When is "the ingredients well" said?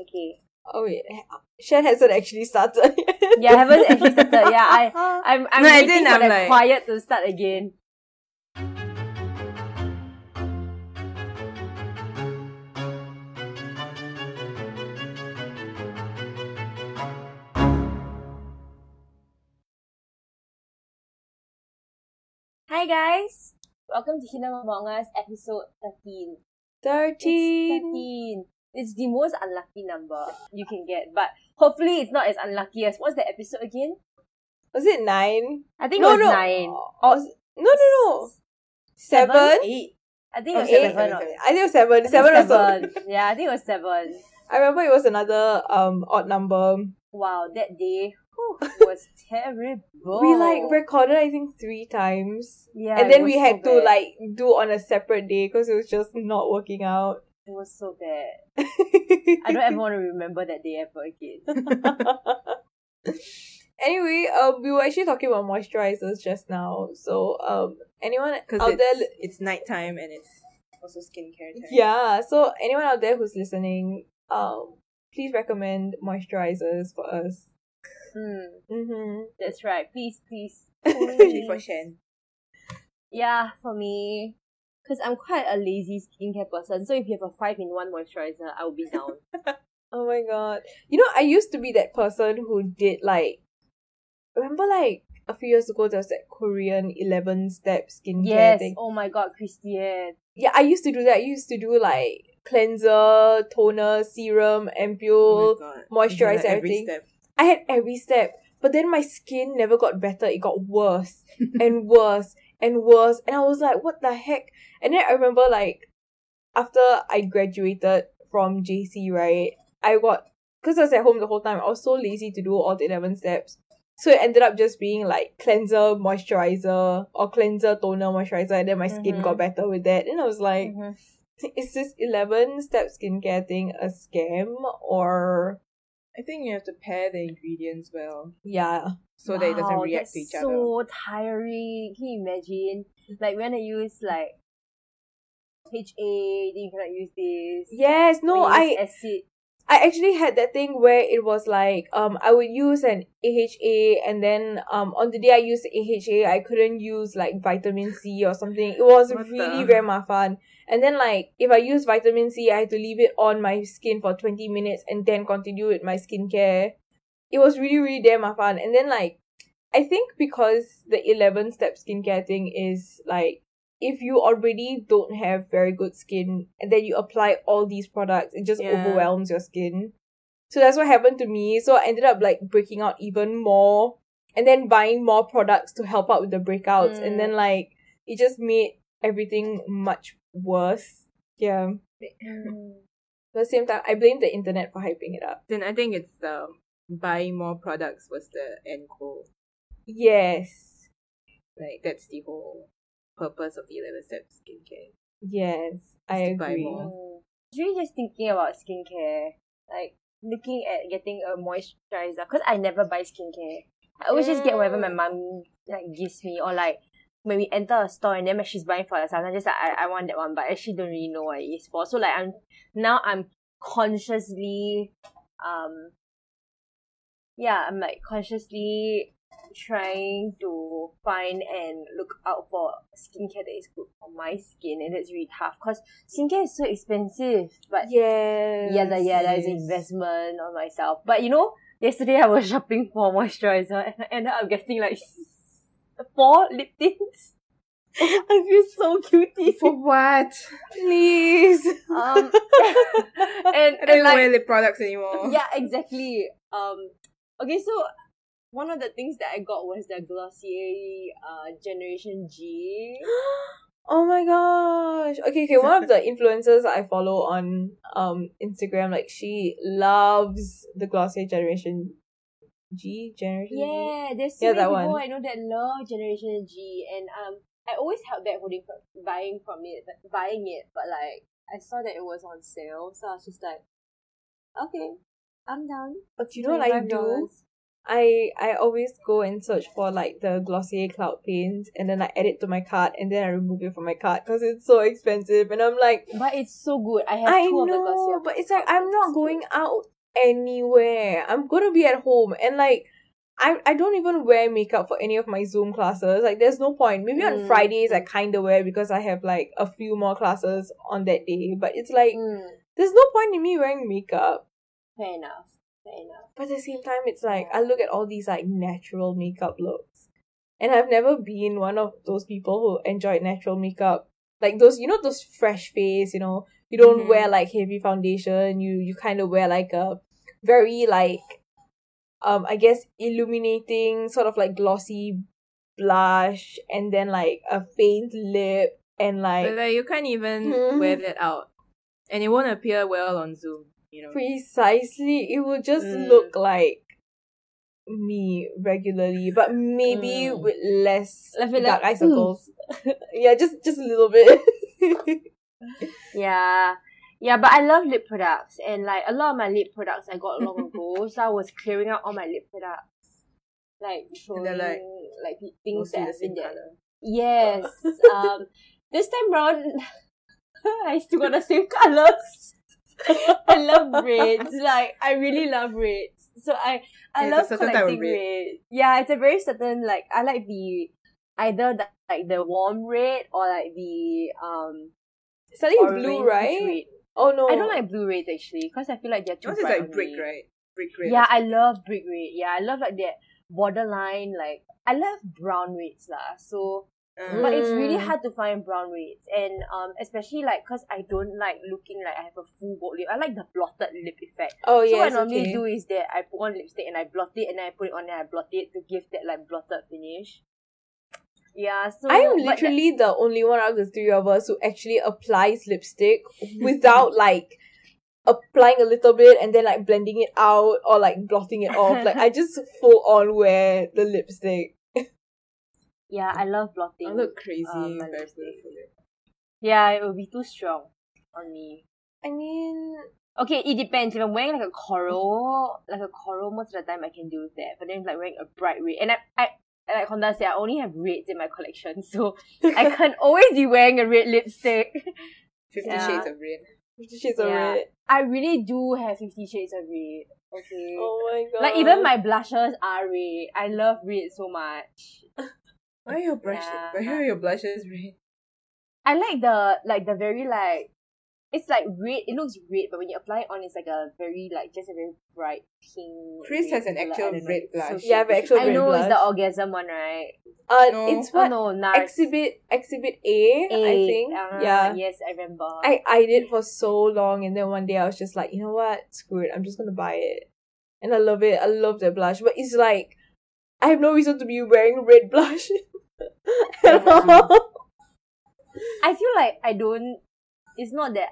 137.10-138.32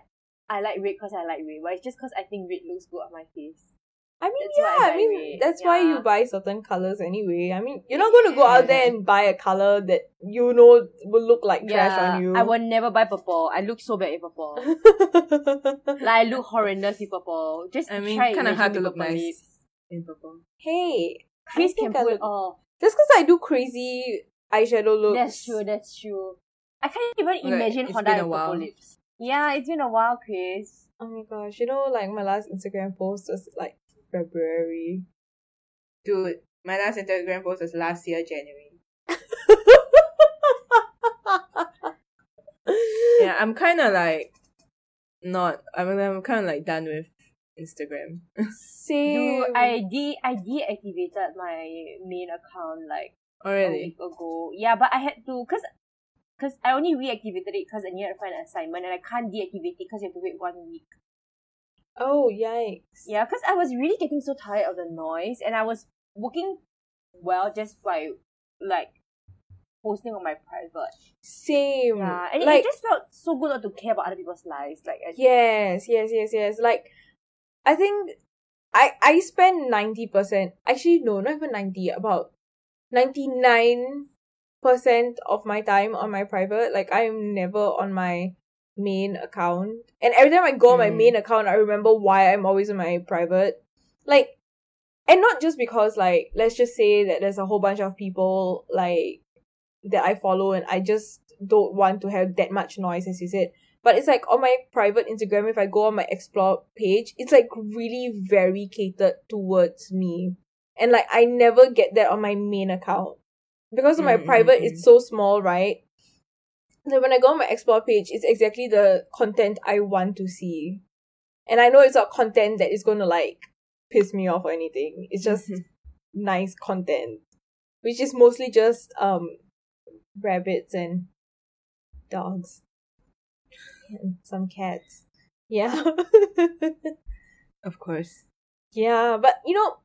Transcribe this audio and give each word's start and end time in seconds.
I 0.49 0.61
like 0.61 0.77
red 0.77 0.95
because 0.95 1.13
I 1.13 1.25
like 1.25 1.41
red, 1.47 1.61
but 1.63 1.73
it's 1.73 1.85
just 1.85 1.97
because 1.97 2.13
I 2.17 2.23
think 2.23 2.49
red 2.51 2.61
looks 2.69 2.87
good 2.87 3.01
on 3.01 3.13
my 3.13 3.25
face. 3.35 3.73
I 4.21 4.27
mean, 4.27 4.47
That's 4.47 4.59
why 4.59 4.79
I 4.79 4.87
yeah. 4.87 4.93
I 4.93 4.97
mean, 4.97 5.33
red, 5.33 5.41
that's 5.41 5.65
why 5.65 5.81
you 5.81 5.99
buy 5.99 6.25
certain 6.25 6.63
colors 6.63 7.01
anyway. 7.01 7.51
I 7.53 7.61
mean, 7.61 7.83
you're 7.89 7.99
not 7.99 8.13
gonna 8.13 8.37
go 8.37 8.47
out 8.47 8.69
there 8.69 8.87
and 8.89 9.05
buy 9.05 9.23
a 9.23 9.35
color 9.35 9.81
that 9.81 10.03
you 10.23 10.53
know 10.53 10.87
will 11.05 11.27
look 11.27 11.41
like 11.43 11.67
trash 11.67 11.99
yeah, 11.99 12.15
on 12.15 12.23
you. 12.23 12.37
I 12.37 12.45
will 12.45 12.61
never 12.61 12.91
buy 12.91 13.05
purple. 13.05 13.51
I 13.53 13.63
look 13.63 13.81
so 13.81 13.97
bad 13.97 14.13
in 14.13 14.21
purple. 14.21 14.63
like 15.87 16.07
I 16.07 16.23
look 16.25 16.47
horrendous 16.47 17.01
in 17.01 17.09
purple. 17.09 17.67
Just 17.73 17.91
I 17.91 17.99
mean, 17.99 18.17
kind 18.19 18.47
of 18.47 18.57
hard 18.57 18.75
to 18.75 18.81
look 18.81 18.95
purple 18.95 19.15
nice 19.15 19.43
in 19.91 20.05
purple. 20.05 20.39
hey, 20.59 21.27
Chris 21.47 21.75
can 21.77 21.93
pull 21.93 22.07
it 22.07 22.21
off. 22.21 22.59
just 22.81 22.95
because 22.95 23.09
I 23.17 23.25
do 23.25 23.39
crazy 23.39 24.23
eyeshadow 24.53 25.01
looks. 25.01 25.19
That's 25.19 25.45
true. 25.45 25.65
That's 25.65 25.99
true. 25.99 26.37
I 26.83 26.89
can't 26.89 27.15
even 27.19 27.27
Like, 27.27 27.45
imagine 27.45 27.93
Honda 27.93 28.27
with 28.27 28.39
purple 28.39 28.57
lips. 28.59 28.99
Yeah, 29.19 29.55
it's 29.55 29.69
been 29.69 29.81
a 29.81 29.89
while, 29.89 30.19
Chris. 30.25 30.89
Oh 30.99 31.07
my 31.07 31.23
gosh, 31.29 31.59
you 31.61 31.67
know, 31.67 31.85
like 31.93 32.11
my 32.11 32.23
last 32.23 32.49
Instagram 32.53 32.97
post 32.97 33.27
was 33.29 33.49
like 33.57 33.77
February. 34.11 35.03
Dude, 36.05 36.41
my 36.65 36.77
last 36.77 36.99
Instagram 36.99 37.45
post 37.45 37.63
was 37.63 37.75
last 37.75 38.07
year, 38.07 38.25
January. 38.29 38.81
Yeah, 43.21 43.37
I'm 43.39 43.55
kind 43.55 43.81
of 43.81 43.93
like 43.93 44.33
not. 45.23 45.63
I 45.75 45.85
mean, 45.85 45.99
I'm 45.99 46.23
kind 46.23 46.41
of 46.41 46.47
like 46.47 46.65
done 46.65 46.85
with 46.85 47.07
Instagram. 47.59 48.21
Dude, 48.89 49.57
I 49.57 49.85
de 49.89 50.17
I 50.25 50.35
deactivated 50.35 51.37
my 51.37 51.97
main 52.05 52.29
account 52.31 52.89
like 52.89 53.15
Oh, 53.45 53.51
Already. 53.51 53.97
Oh, 53.99 54.07
week 54.07 54.15
ago. 54.15 54.51
Yeah, 54.57 54.77
but 54.77 54.91
I 54.93 54.99
had 54.99 55.15
to 55.27 55.45
cause 55.49 55.63
cause 56.41 56.53
I 56.65 56.73
only 56.73 56.95
reactivated 56.95 57.55
it 57.55 57.67
because 57.67 57.85
I 57.87 57.91
needed 57.95 58.15
to 58.15 58.19
find 58.19 58.35
an 58.35 58.45
assignment 58.45 58.85
and 58.85 58.95
I 58.95 58.99
can't 58.99 59.33
deactivate 59.33 59.75
it 59.75 59.79
because 59.79 60.03
you 60.03 60.09
have 60.09 60.15
to 60.15 60.21
wait 60.23 60.35
one 60.39 60.55
week. 60.67 60.87
Oh 61.99 62.31
yikes! 62.33 63.05
Yeah, 63.07 63.25
because 63.25 63.43
I 63.47 63.55
was 63.55 63.75
really 63.75 63.97
getting 63.99 64.21
so 64.21 64.35
tired 64.35 64.67
of 64.69 64.77
the 64.77 64.87
noise 64.91 65.39
and 65.45 65.55
I 65.55 65.63
was 65.63 65.87
working 66.15 66.59
well 67.13 67.53
just 67.55 67.83
by 67.83 68.09
like 68.61 68.91
posting 69.83 70.15
on 70.15 70.25
my 70.25 70.35
private. 70.49 70.91
Same. 71.21 71.99
Yeah, 71.99 72.29
and 72.33 72.43
it- 72.43 72.47
like 72.47 72.61
it 72.61 72.65
just 72.65 72.83
felt 72.83 73.03
so 73.11 73.37
good 73.37 73.51
not 73.51 73.63
to 73.63 73.71
care 73.71 73.93
about 73.93 74.07
other 74.07 74.17
people's 74.17 74.45
lives. 74.47 74.81
Like, 74.87 75.01
I, 75.07 75.13
yes, 75.17 75.87
yes, 75.89 76.11
yes, 76.13 76.31
yes. 76.33 76.59
Like 76.61 76.87
I 77.67 77.75
think 77.75 78.13
I 78.73 78.93
I 79.03 79.21
spend 79.21 79.71
ninety 79.71 80.07
percent. 80.07 80.55
Actually, 80.67 81.01
no, 81.01 81.21
not 81.21 81.35
even 81.35 81.53
ninety. 81.53 81.91
About 81.91 82.33
ninety 82.93 83.27
nine 83.27 84.07
percent 84.63 85.19
of 85.27 85.45
my 85.45 85.61
time 85.61 85.97
on 85.97 86.11
my 86.11 86.25
private. 86.25 86.73
Like 86.73 86.93
I 86.93 87.03
am 87.07 87.35
never 87.35 87.59
on 87.59 87.93
my 87.93 88.35
main 88.77 89.17
account. 89.17 89.73
And 90.01 90.15
every 90.15 90.31
time 90.31 90.45
I 90.45 90.53
go 90.53 90.73
on 90.73 90.79
my 90.79 90.91
Mm. 90.91 90.97
main 90.97 91.17
account, 91.17 91.49
I 91.49 91.55
remember 91.55 91.93
why 91.95 92.33
I'm 92.33 92.47
always 92.47 92.71
on 92.71 92.77
my 92.77 93.05
private. 93.07 93.63
Like 94.07 94.29
and 95.09 95.21
not 95.21 95.41
just 95.41 95.59
because 95.59 95.97
like 95.97 96.31
let's 96.37 96.55
just 96.55 96.77
say 96.77 97.05
that 97.09 97.21
there's 97.21 97.39
a 97.39 97.47
whole 97.47 97.59
bunch 97.59 97.81
of 97.81 97.97
people 97.97 98.65
like 98.71 99.21
that 99.85 100.05
I 100.05 100.15
follow 100.15 100.53
and 100.53 100.65
I 100.71 100.79
just 100.79 101.21
don't 101.45 101.75
want 101.75 102.03
to 102.03 102.09
have 102.09 102.37
that 102.37 102.53
much 102.53 102.79
noise 102.79 103.09
as 103.09 103.21
you 103.21 103.27
said. 103.29 103.51
But 103.83 103.97
it's 103.97 104.07
like 104.07 104.31
on 104.31 104.41
my 104.41 104.55
private 104.73 105.09
Instagram, 105.09 105.51
if 105.51 105.59
I 105.59 105.67
go 105.67 105.87
on 105.87 105.97
my 105.97 106.07
explore 106.09 106.63
page, 106.77 107.15
it's 107.19 107.33
like 107.33 107.49
really 107.57 108.13
very 108.15 108.69
catered 108.71 109.15
towards 109.29 109.91
me. 109.91 110.37
And 110.83 110.93
like 110.93 111.07
I 111.13 111.25
never 111.25 111.71
get 111.71 111.95
that 111.95 112.11
on 112.11 112.21
my 112.21 112.35
main 112.35 112.71
account. 112.71 113.19
Because 113.75 113.99
on 114.01 114.05
my 114.07 114.19
Mm, 114.19 114.25
mm, 114.25 114.27
private 114.27 114.61
mm. 114.61 114.67
it's 114.67 114.85
so 114.85 114.99
small, 114.99 115.41
right? 115.41 115.79
So 116.89 117.01
when 117.01 117.13
I 117.13 117.19
go 117.19 117.29
on 117.29 117.39
my 117.39 117.47
explore 117.47 117.81
page, 117.81 118.09
it's 118.11 118.25
exactly 118.25 118.69
the 118.69 119.07
content 119.15 119.59
I 119.67 119.81
want 119.81 120.17
to 120.17 120.29
see. 120.29 120.83
And 121.49 121.61
I 121.61 121.69
know 121.69 121.81
it's 121.81 121.95
not 121.95 122.11
content 122.11 122.59
that 122.59 122.73
is 122.73 122.83
gonna 122.83 123.07
like 123.07 123.39
piss 123.91 124.13
me 124.13 124.29
off 124.29 124.45
or 124.45 124.53
anything. 124.53 125.07
It's 125.11 125.25
just 125.25 125.51
nice 126.15 126.55
content. 126.55 127.21
Which 127.83 128.01
is 128.01 128.15
mostly 128.15 128.51
just 128.51 128.93
um 129.01 129.39
rabbits 130.21 130.75
and 130.75 131.07
dogs. 132.11 132.63
And 133.91 134.17
some 134.25 134.49
cats. 134.49 135.05
Yeah. 135.49 135.85
Of 137.65 137.79
course. 137.79 138.25
yeah, 138.73 139.19
but 139.21 139.37
you 139.47 139.55
know, 139.55 139.77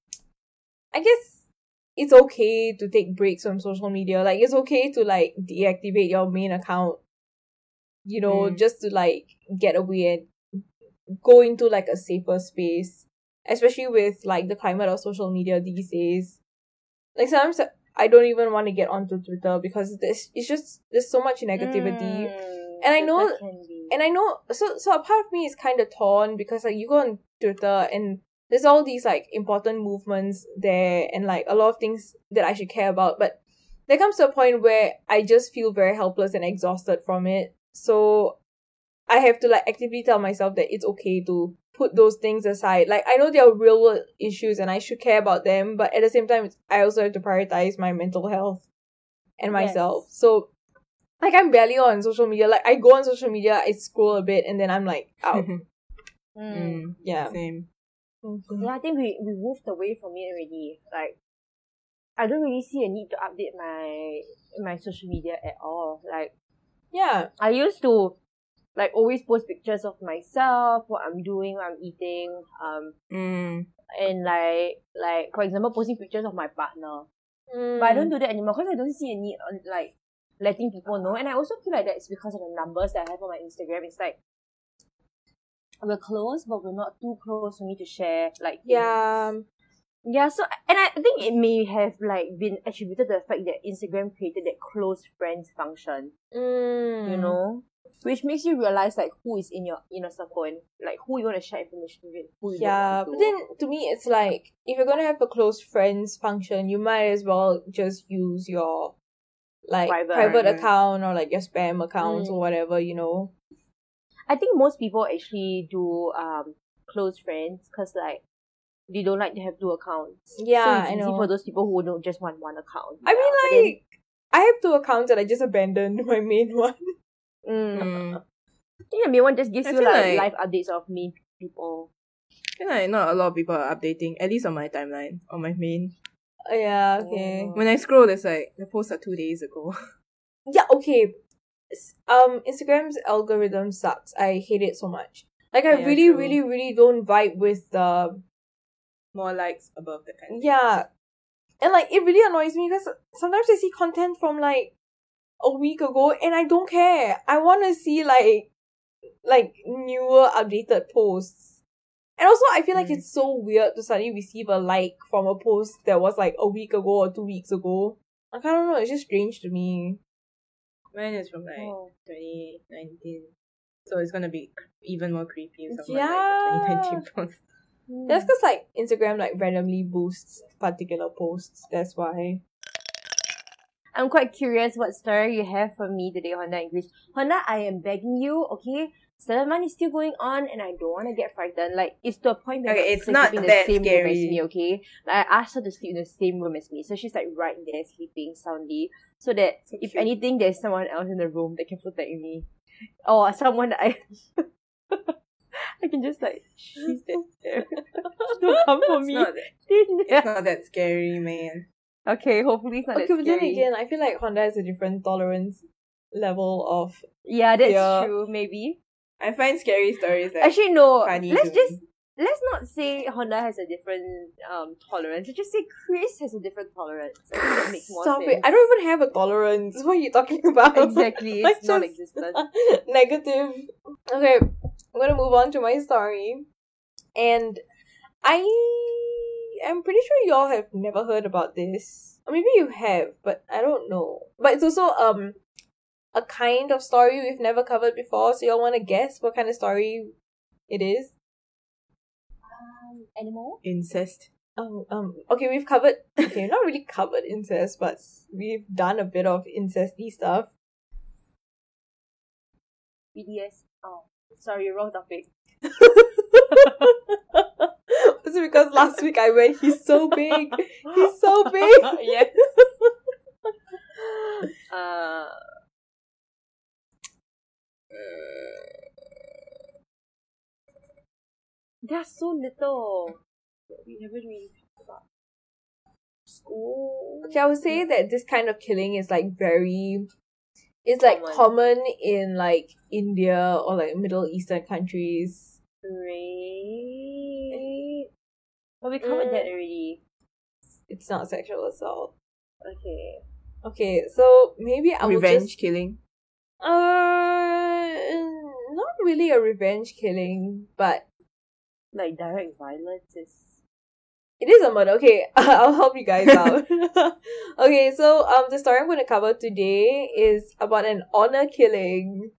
I 0.93 0.99
guess 1.01 1.49
it's 1.95 2.13
okay 2.13 2.75
to 2.77 2.87
take 2.89 3.15
breaks 3.15 3.43
from 3.43 3.59
social 3.59 3.89
media. 3.89 4.23
Like 4.23 4.39
it's 4.39 4.53
okay 4.53 4.91
to 4.93 5.03
like 5.03 5.35
deactivate 5.39 6.09
your 6.09 6.29
main 6.29 6.51
account. 6.51 6.97
You 8.05 8.21
know, 8.21 8.49
Mm. 8.49 8.57
just 8.57 8.81
to 8.81 8.89
like 8.89 9.27
get 9.57 9.75
away 9.75 10.27
and 10.53 10.63
go 11.23 11.41
into 11.41 11.67
like 11.67 11.87
a 11.87 11.97
safer 11.97 12.39
space. 12.39 13.05
Especially 13.49 13.87
with 13.87 14.25
like 14.25 14.47
the 14.49 14.55
climate 14.55 14.89
of 14.89 14.99
social 14.99 15.31
media 15.31 15.59
these 15.61 15.89
days. 15.89 16.39
Like 17.17 17.29
sometimes 17.29 17.61
I 17.95 18.07
don't 18.07 18.25
even 18.25 18.51
want 18.51 18.67
to 18.67 18.73
get 18.73 18.89
onto 18.89 19.21
Twitter 19.21 19.59
because 19.61 19.97
there's 19.99 20.29
it's 20.35 20.47
just 20.47 20.81
there's 20.91 21.09
so 21.09 21.21
much 21.21 21.41
negativity. 21.41 22.27
Mm, 22.27 22.79
And 22.83 22.93
I 22.93 22.99
know- 23.01 23.27
that 23.27 23.39
can 23.39 23.61
be. 23.67 23.87
And 23.91 24.03
I 24.03 24.09
know 24.09 24.37
so 24.51 24.77
so 24.77 24.91
a 24.93 25.01
part 25.01 25.25
of 25.25 25.31
me 25.31 25.45
is 25.45 25.55
kinda 25.55 25.85
torn 25.85 26.35
because 26.37 26.63
like 26.65 26.75
you 26.75 26.87
go 26.87 26.97
on 26.99 27.19
Twitter 27.41 27.87
and 27.91 28.19
there's 28.49 28.65
all 28.65 28.83
these 28.83 29.05
like 29.05 29.27
important 29.31 29.81
movements 29.81 30.45
there 30.57 31.09
and 31.13 31.25
like 31.25 31.45
a 31.47 31.55
lot 31.55 31.69
of 31.69 31.77
things 31.77 32.15
that 32.31 32.45
I 32.45 32.53
should 32.53 32.69
care 32.69 32.89
about, 32.89 33.19
but 33.19 33.41
there 33.87 33.97
comes 33.97 34.17
to 34.17 34.27
a 34.27 34.31
point 34.31 34.61
where 34.61 34.93
I 35.09 35.21
just 35.23 35.53
feel 35.53 35.71
very 35.71 35.95
helpless 35.95 36.33
and 36.33 36.43
exhausted 36.43 36.99
from 37.05 37.27
it. 37.27 37.55
So 37.73 38.37
I 39.07 39.17
have 39.17 39.39
to 39.41 39.47
like 39.47 39.63
actively 39.67 40.03
tell 40.03 40.19
myself 40.19 40.55
that 40.55 40.73
it's 40.73 40.85
okay 40.85 41.23
to 41.25 41.55
put 41.73 41.95
those 41.95 42.15
things 42.17 42.45
aside. 42.45 42.87
Like 42.87 43.03
I 43.07 43.17
know 43.17 43.31
they 43.31 43.39
are 43.39 43.53
real 43.53 43.81
world 43.81 44.01
issues 44.19 44.59
and 44.59 44.69
I 44.69 44.79
should 44.79 44.99
care 44.99 45.19
about 45.19 45.43
them, 45.43 45.77
but 45.77 45.93
at 45.93 46.01
the 46.01 46.09
same 46.09 46.27
time 46.27 46.49
I 46.69 46.81
also 46.81 47.03
have 47.03 47.13
to 47.13 47.19
prioritize 47.19 47.77
my 47.79 47.93
mental 47.93 48.27
health 48.27 48.65
and 49.39 49.51
Yes. 49.51 49.69
myself. 49.69 50.05
So 50.09 50.49
like 51.21 51.33
I'm 51.35 51.51
barely 51.51 51.77
on 51.77 52.01
social 52.01 52.27
media. 52.27 52.47
Like 52.47 52.65
I 52.65 52.75
go 52.75 52.95
on 52.95 53.03
social 53.03 53.29
media, 53.29 53.55
I 53.55 53.71
scroll 53.71 54.15
a 54.15 54.21
bit 54.21 54.45
and 54.47 54.59
then 54.59 54.69
I'm 54.69 54.85
like 54.85 55.09
out. 55.23 55.45
Mm. 55.45 55.61
Mm, 56.37 56.95
yeah. 57.03 57.31
Same. 57.31 57.67
Yeah, 58.23 58.75
I 58.75 58.79
think 58.79 58.97
we, 58.97 59.17
we 59.23 59.33
moved 59.33 59.67
away 59.67 59.97
from 59.99 60.11
it 60.15 60.27
already. 60.33 60.79
Like, 60.91 61.17
I 62.17 62.27
don't 62.27 62.41
really 62.41 62.61
see 62.63 62.83
a 62.83 62.89
need 62.89 63.09
to 63.11 63.17
update 63.17 63.53
my 63.57 64.21
my 64.63 64.75
social 64.75 65.07
media 65.07 65.33
at 65.43 65.55
all. 65.63 66.01
Like, 66.09 66.33
Yeah. 66.91 67.29
I 67.39 67.49
used 67.51 67.81
to 67.83 68.15
like 68.75 68.91
always 68.93 69.21
post 69.23 69.47
pictures 69.47 69.85
of 69.85 69.95
myself, 70.01 70.85
what 70.87 71.01
I'm 71.05 71.21
doing, 71.23 71.55
what 71.55 71.65
I'm 71.65 71.77
eating, 71.81 72.29
um, 72.63 72.93
Mm. 73.11 73.65
and 73.99 74.23
like 74.23 74.81
like 74.95 75.29
for 75.33 75.43
example, 75.43 75.71
posting 75.71 75.97
pictures 75.97 76.25
of 76.25 76.33
my 76.33 76.47
partner. 76.47 77.05
Mm. 77.55 77.79
But 77.79 77.89
I 77.89 77.93
don't 77.93 78.09
do 78.09 78.19
that 78.19 78.29
anymore 78.29 78.53
because 78.53 78.71
I 78.71 78.75
don't 78.75 78.93
see 78.93 79.11
a 79.11 79.15
need 79.15 79.37
on 79.49 79.61
like 79.69 79.95
letting 80.39 80.71
people 80.71 81.01
know. 81.01 81.15
And 81.15 81.27
I 81.27 81.33
also 81.33 81.55
feel 81.63 81.73
like 81.73 81.85
that's 81.85 82.07
because 82.07 82.33
of 82.35 82.41
the 82.41 82.53
numbers 82.55 82.93
that 82.93 83.07
I 83.07 83.11
have 83.11 83.21
on 83.21 83.29
my 83.29 83.37
Instagram. 83.41 83.85
It's 83.85 83.99
like 83.99 84.19
we're 85.81 85.97
close, 85.97 86.45
but 86.45 86.63
we're 86.63 86.71
not 86.73 86.99
too 86.99 87.17
close 87.23 87.57
for 87.57 87.65
me 87.65 87.75
to 87.75 87.85
share 87.85 88.31
like 88.41 88.55
things. 88.63 88.65
Yeah. 88.67 89.33
Yeah, 90.09 90.29
so 90.29 90.43
and 90.69 90.77
I 90.77 90.89
think 90.95 91.21
it 91.21 91.33
may 91.35 91.65
have 91.65 91.95
like 91.99 92.27
been 92.39 92.59
attributed 92.65 93.07
to 93.09 93.13
the 93.15 93.21
fact 93.27 93.41
that 93.45 93.55
Instagram 93.69 94.15
created 94.15 94.45
that 94.45 94.57
close 94.71 95.03
friends 95.17 95.51
function, 95.55 96.11
Mm. 96.33 97.11
you 97.11 97.17
know, 97.17 97.63
which 98.03 98.23
makes 98.23 98.45
you 98.45 98.57
realize 98.57 98.95
like 98.97 99.11
who 99.23 99.37
is 99.37 99.49
in 99.51 99.65
your 99.65 99.79
inner 99.91 100.09
circle 100.09 100.43
and 100.43 100.57
like 100.85 100.97
who 101.05 101.19
you 101.19 101.25
want 101.25 101.35
to 101.35 101.41
share 101.41 101.59
information 101.59 102.03
with, 102.41 102.61
Yeah, 102.61 103.03
but 103.05 103.17
then 103.19 103.35
to 103.59 103.67
me 103.67 103.89
it's 103.91 104.05
like 104.05 104.53
if 104.65 104.77
you're 104.77 104.85
gonna 104.85 105.03
have 105.03 105.21
a 105.21 105.27
close 105.27 105.59
friends 105.59 106.15
function, 106.15 106.69
you 106.69 106.77
might 106.79 107.07
as 107.07 107.25
well 107.25 107.61
just 107.69 108.05
use 108.09 108.47
your 108.47 108.95
like 109.67 109.89
Private. 109.89 110.13
private, 110.13 110.31
Private. 110.43 110.55
account 110.59 111.03
or 111.03 111.13
like 111.13 111.31
your 111.31 111.41
spam 111.41 111.83
accounts 111.83 112.29
Mm. 112.29 112.33
or 112.33 112.39
whatever, 112.39 112.79
you 112.79 112.95
know. 112.95 113.33
I 114.29 114.35
think 114.35 114.57
most 114.57 114.79
people 114.79 115.05
actually 115.05 115.67
do 115.71 116.11
um 116.17 116.55
close 116.89 117.17
friends 117.19 117.69
because 117.69 117.93
like 117.95 118.21
they 118.93 119.03
don't 119.03 119.19
like 119.19 119.33
to 119.35 119.41
have 119.41 119.59
two 119.59 119.71
accounts. 119.71 120.35
Yeah, 120.39 120.63
so 120.65 120.71
it's 120.81 120.89
I 120.89 120.93
easy 120.93 121.01
know. 121.01 121.17
for 121.17 121.27
those 121.27 121.43
people 121.43 121.65
who 121.65 121.83
don't 121.83 122.03
just 122.03 122.21
want 122.21 122.39
one 122.39 122.55
account. 122.57 122.99
I 123.05 123.11
Yeah, 123.11 123.17
mean 123.19 123.33
but 123.33 123.49
then- 123.51 123.63
like 123.63 123.83
I 124.33 124.39
have 124.41 124.55
two 124.61 124.73
accounts 124.73 125.11
and 125.11 125.19
I 125.19 125.25
just 125.25 125.41
abandoned 125.41 126.01
my 126.05 126.19
main 126.19 126.55
one. 126.55 126.75
Mm. 127.47 127.79
Mm. 127.81 128.15
I 128.17 128.83
think 128.91 129.05
the 129.05 129.11
main 129.11 129.23
one 129.23 129.35
just 129.35 129.51
gives 129.51 129.67
I 129.67 129.71
you 129.71 129.81
like, 129.83 130.17
like- 130.17 130.33
live 130.33 130.33
updates 130.47 130.69
of 130.69 130.83
main 130.89 131.13
people. 131.39 131.91
I 132.31 132.57
feel 132.57 132.67
like 132.67 132.89
not 132.89 133.09
a 133.09 133.13
lot 133.13 133.27
of 133.27 133.35
people 133.35 133.55
are 133.55 133.73
updating, 133.75 134.15
at 134.19 134.29
least 134.29 134.45
on 134.45 134.53
my 134.53 134.67
timeline, 134.67 135.19
on 135.31 135.41
my 135.41 135.53
main. 135.57 135.93
Uh, 136.49 136.55
yeah, 136.55 137.01
okay. 137.03 137.43
Oh. 137.47 137.53
When 137.53 137.67
I 137.67 137.75
scroll, 137.75 138.09
it's 138.09 138.23
like 138.23 138.53
the 138.57 138.65
posts 138.65 138.91
are 138.91 138.97
two 138.97 139.15
days 139.15 139.41
ago. 139.41 139.73
Yeah, 140.49 140.63
okay. 140.71 141.13
Um, 142.07 142.41
Instagram's 142.47 142.97
algorithm 143.07 143.71
sucks. 143.71 144.13
I 144.17 144.43
hate 144.47 144.61
it 144.61 144.75
so 144.77 144.87
much. 144.87 145.25
Like 145.53 145.65
I 145.65 145.79
Yeah, 145.79 145.85
really, 145.85 146.07
true. 146.07 146.17
really, 146.17 146.41
really 146.41 146.73
don't 146.73 147.05
vibe 147.05 147.37
with 147.37 147.69
the 147.71 148.21
More 149.13 149.33
likes 149.33 149.71
above 149.75 150.05
the 150.05 150.13
kind. 150.13 150.43
yeah, 150.43 150.85
and 151.61 151.73
like 151.73 151.87
it 151.91 152.03
really 152.03 152.23
annoys 152.25 152.55
me 152.55 152.69
because 152.69 152.87
sometimes 153.15 153.47
I 153.51 153.55
see 153.55 153.71
content 153.71 154.17
from 154.19 154.39
like 154.39 154.75
a 155.41 155.51
week 155.57 155.81
ago 155.81 156.11
and 156.11 156.33
I 156.35 156.43
don't 156.45 156.69
care. 156.69 157.17
I 157.27 157.39
want 157.39 157.63
to 157.65 157.73
see 157.73 158.03
like 158.03 158.51
like 159.23 159.55
newer, 159.65 160.29
updated 160.35 160.89
posts. 160.93 161.61
And 162.19 162.27
also, 162.27 162.45
I 162.51 162.61
feel 162.63 162.75
like 162.75 162.87
Mm. 162.87 162.97
it's 162.97 163.11
so 163.11 163.35
weird 163.35 163.75
to 163.75 163.83
suddenly 163.83 164.11
receive 164.13 164.49
a 164.49 164.57
like 164.57 164.95
from 165.09 165.27
a 165.27 165.35
post 165.35 165.73
that 165.85 166.01
was 166.01 166.17
like 166.17 166.35
a 166.39 166.47
week 166.47 166.73
ago 166.73 166.89
or 167.05 167.11
two 167.13 167.25
weeks 167.25 167.51
ago. 167.51 167.97
Like, 168.33 168.43
I 168.45 168.51
don't 168.53 168.67
know. 168.67 168.77
It's 168.77 168.89
just 168.89 169.05
strange 169.05 169.39
to 169.41 169.49
me. 169.49 169.99
Mine 170.97 171.13
is 171.13 171.29
from 171.29 171.45
like 171.45 171.59
Oh. 171.59 171.91
2019. 172.07 173.21
So 173.85 173.99
it's 173.99 174.11
gonna 174.11 174.29
be 174.29 174.49
cr- 174.57 174.65
even 174.83 175.13
more 175.13 175.25
creepy 175.25 175.65
if 175.69 175.77
someone 175.85 176.01
Yeah. 176.03 176.09
like 176.09 176.89
2019 176.89 177.05
post. 177.15 177.39
Hmm. 177.87 178.07
That's 178.07 178.25
because 178.25 178.41
like 178.41 178.67
Instagram 178.77 179.19
like 179.19 179.33
randomly 179.35 179.83
boosts 179.83 180.41
particular 180.59 181.09
posts. 181.15 181.67
That's 181.71 181.95
why. 181.95 182.41
I'm 183.95 184.09
quite 184.09 184.33
curious 184.33 184.75
what 184.75 184.93
story 184.93 185.37
you 185.37 185.45
have 185.45 185.75
for 185.75 185.87
me 185.89 186.11
today, 186.11 186.33
Honda 186.33 186.57
and 186.57 186.69
Grace. 186.71 186.89
Honda, 187.15 187.41
I 187.47 187.59
am 187.59 187.79
begging 187.79 188.17
you, 188.17 188.45
okay? 188.51 188.91
Salaman 189.19 189.63
is 189.63 189.73
still 189.73 189.89
going 189.89 190.13
on 190.19 190.47
and 190.47 190.61
I 190.61 190.71
don't 190.79 190.91
want 190.93 191.07
to 191.09 191.15
get 191.15 191.33
frightened. 191.33 191.75
Like, 191.75 191.97
it's 192.03 192.17
to 192.17 192.31
a 192.31 192.35
point 192.35 192.63
where 192.65 192.75
Okay, 192.75 192.93
it's 192.93 193.07
not 193.07 193.33
in 193.33 193.45
that 193.47 193.65
the 193.67 193.73
same 193.73 193.83
room 193.83 194.07
as 194.07 194.17
me, 194.17 194.41
okay? 194.43 194.81
Like, 195.05 195.27
I 195.29 195.39
asked 195.39 195.55
her 195.55 195.61
to 195.61 195.71
sleep 195.71 195.95
in 195.95 196.01
the 196.01 196.05
same 196.05 196.39
room 196.39 196.55
as 196.55 196.71
me. 196.71 196.83
So 196.83 196.95
she's 196.95 197.15
like 197.15 197.27
right 197.35 197.55
there 197.71 197.83
sleeping 197.95 198.33
soundly. 198.35 198.89
So 199.17 199.33
that 199.33 199.61
So 199.65 199.77
if 199.81 199.95
anything, 199.95 200.37
there's 200.37 200.61
someone 200.61 200.87
else 200.87 201.07
in 201.09 201.17
the 201.17 201.27
room 201.27 201.55
that 201.57 201.67
can 201.67 201.79
protect 201.79 202.09
me. 202.11 202.45
Or 203.07 203.33
someone 203.33 203.69
that 203.69 203.79
I... 203.81 203.97
I 205.83 205.87
can 205.87 206.03
just 206.03 206.21
like, 206.21 206.43
she's 206.55 207.01
there. 207.43 207.65
Don't 208.41 208.65
come 208.65 208.81
for 208.85 208.97
It's 208.99 209.07
me. 209.07 209.13
not, 209.15 209.33
that, 209.33 209.43
it's 209.69 210.25
not 210.25 210.43
that 210.43 210.65
scary, 210.65 211.19
man. 211.19 211.67
Okay, 212.07 212.43
hopefully 212.43 212.79
it's 212.79 212.87
not 212.87 212.97
Okay, 212.97 213.07
but 213.15 213.25
then 213.25 213.39
again, 213.43 213.73
I 213.75 213.85
feel 213.87 213.99
like 213.99 214.19
Honda 214.19 214.41
has 214.41 214.57
a 214.57 214.63
different 214.63 215.03
tolerance 215.03 215.63
level 216.13 216.65
of. 216.69 216.95
yeah, 217.25 217.57
that's 217.57 217.71
Yeah. 217.71 218.03
true, 218.05 218.27
maybe. 218.29 218.79
I 219.21 219.31
find 219.33 219.59
scary 219.59 219.93
stories 219.93 220.31
like 220.33 220.43
Actually, 220.43 220.69
no. 220.73 221.05
funny 221.05 221.31
Let's 221.33 221.49
just 221.49 221.73
me. 221.81 221.87
let's 222.19 222.41
not 222.51 222.67
say 222.67 223.05
Honda 223.05 223.39
has 223.41 223.57
a 223.57 223.65
different 223.65 224.29
um 224.51 224.75
tolerance. 224.89 225.27
Let's 225.27 225.37
just 225.37 225.51
say 225.51 225.65
Chris 225.85 226.19
has 226.19 226.33
a 226.33 226.39
different 226.39 226.73
tolerance. 226.75 227.17
I 227.33 227.37
think 227.39 227.55
that 227.63 227.71
makes 227.71 227.89
more 227.89 228.03
Stop 228.03 228.21
sense. 228.21 228.33
it! 228.33 228.41
I 228.43 228.51
don't 228.51 228.77
even 228.77 228.89
have 228.91 229.01
a 229.01 229.09
tolerance. 229.11 229.75
What 229.83 229.93
are 229.97 230.01
you 230.05 230.11
talking 230.11 230.41
about? 230.51 230.77
exactly. 230.77 231.41
It's 231.41 231.59
just- 231.65 231.67
non-existent. 231.67 232.37
Negative. 232.87 233.51
Okay, 234.13 234.37
I'm 234.39 235.01
gonna 235.01 235.15
move 235.15 235.33
on 235.33 235.51
to 235.53 235.61
my 235.61 235.79
story, 235.79 236.45
and 237.15 237.59
I 238.23 238.37
am 239.65 239.81
pretty 239.83 239.99
sure 240.07 240.27
y'all 240.27 240.49
have 240.49 240.67
never 240.73 241.03
heard 241.05 241.25
about 241.25 241.55
this, 241.55 242.19
or 242.27 242.33
maybe 242.33 242.47
you 242.55 242.67
have, 242.67 243.09
but 243.23 243.43
I 243.49 243.61
don't 243.61 243.89
know. 243.89 244.21
But 244.39 244.53
it's 244.53 244.63
also 244.63 244.83
um 244.93 245.33
a 246.17 246.21
kind 246.23 246.71
of 246.71 246.81
story 246.81 247.21
we've 247.21 247.39
never 247.39 247.63
covered 247.63 247.95
before. 247.95 248.33
So 248.33 248.45
y'all 248.45 248.59
want 248.59 248.75
to 248.75 248.83
guess 248.83 249.21
what 249.21 249.35
kind 249.35 249.47
of 249.47 249.55
story 249.55 250.09
it 250.67 250.81
is? 250.81 251.11
Um, 252.33 253.05
animal. 253.19 253.59
incest. 253.63 254.31
um, 254.57 254.85
um, 254.89 255.15
okay, 255.29 255.47
we've 255.49 255.65
covered, 255.65 255.95
okay, 256.19 256.47
not 256.47 256.65
really 256.65 256.85
covered 256.89 257.23
incest, 257.23 257.79
but 257.79 257.99
we've 258.33 258.65
done 258.73 258.99
a 258.99 259.05
bit 259.05 259.27
of 259.27 259.45
incesty 259.45 260.09
stuff. 260.09 260.47
BDS. 263.15 263.63
Oh, 263.83 264.01
sorry, 264.39 264.71
wrong 264.71 264.91
topic. 264.91 265.25
Was 268.25 268.35
it 268.35 268.41
because 268.41 268.73
last 268.73 269.01
week 269.01 269.17
I 269.17 269.29
went, 269.29 269.59
he's 269.59 269.85
so 269.85 270.09
big, 270.09 270.49
he's 270.95 271.19
so 271.21 271.43
big. 271.51 271.81
yes. 272.01 272.27
Uh, 274.71 275.25
there's 281.83 282.07
so 282.07 282.29
little 282.29 283.19
that 283.69 283.77
we 283.85 283.99
haven't 284.01 284.25
really 284.27 284.49
talked 284.49 284.87
about. 284.89 285.03
School. 286.25 287.21
Okay, 287.27 287.39
I 287.39 287.45
would 287.45 287.57
say 287.61 287.85
that 287.85 288.09
this 288.09 288.23
kind 288.23 288.49
of 288.49 288.59
killing 288.59 288.95
is 288.95 289.09
like 289.09 289.31
very, 289.37 290.05
it's 290.85 291.03
like 291.03 291.21
Common. 291.23 291.35
common 291.35 291.83
in 292.03 292.35
like 292.35 292.71
India 292.91 293.57
or 293.65 293.75
like 293.75 293.95
Middle 293.95 294.25
Eastern 294.27 294.63
countries. 294.63 295.61
Right. 295.83 296.17
But 298.81 298.91
we 298.91 298.99
covered 298.99 299.31
that 299.31 299.45
Mm. 299.45 299.51
already. 299.51 300.01
It's 300.89 301.09
not 301.09 301.29
sexual 301.29 301.65
assault. 301.67 302.15
Okay. 302.65 303.19
Okay, 303.65 304.03
so 304.13 304.55
maybe 304.57 304.93
I 304.93 305.05
will 305.05 305.15
Revenge 305.15 305.43
just 305.49 305.59
killing. 305.59 305.97
uh 306.61 307.56
not 308.77 308.93
really 309.01 309.31
a 309.33 309.41
revenge 309.41 309.95
killing, 309.97 310.67
but 310.77 311.07
Like 311.93 312.17
direct 312.17 312.57
violence 312.61 313.15
is. 313.17 313.33
it 314.39 314.49
is 314.53 314.61
a 314.61 314.69
murder. 314.71 314.91
Okay, 315.01 315.25
I'll 315.35 315.73
help 315.73 315.97
you 315.97 316.05
guys 316.05 316.29
out. 316.29 316.69
okay, 317.59 317.89
so 317.95 318.21
um 318.27 318.45
the 318.53 318.59
story 318.61 318.79
I'm 318.79 318.87
gonna 318.87 319.05
cover 319.07 319.33
today 319.33 320.13
is 320.15 320.53
about 320.61 320.85
an 320.85 321.03
honor 321.13 321.47
killing. 321.49 322.31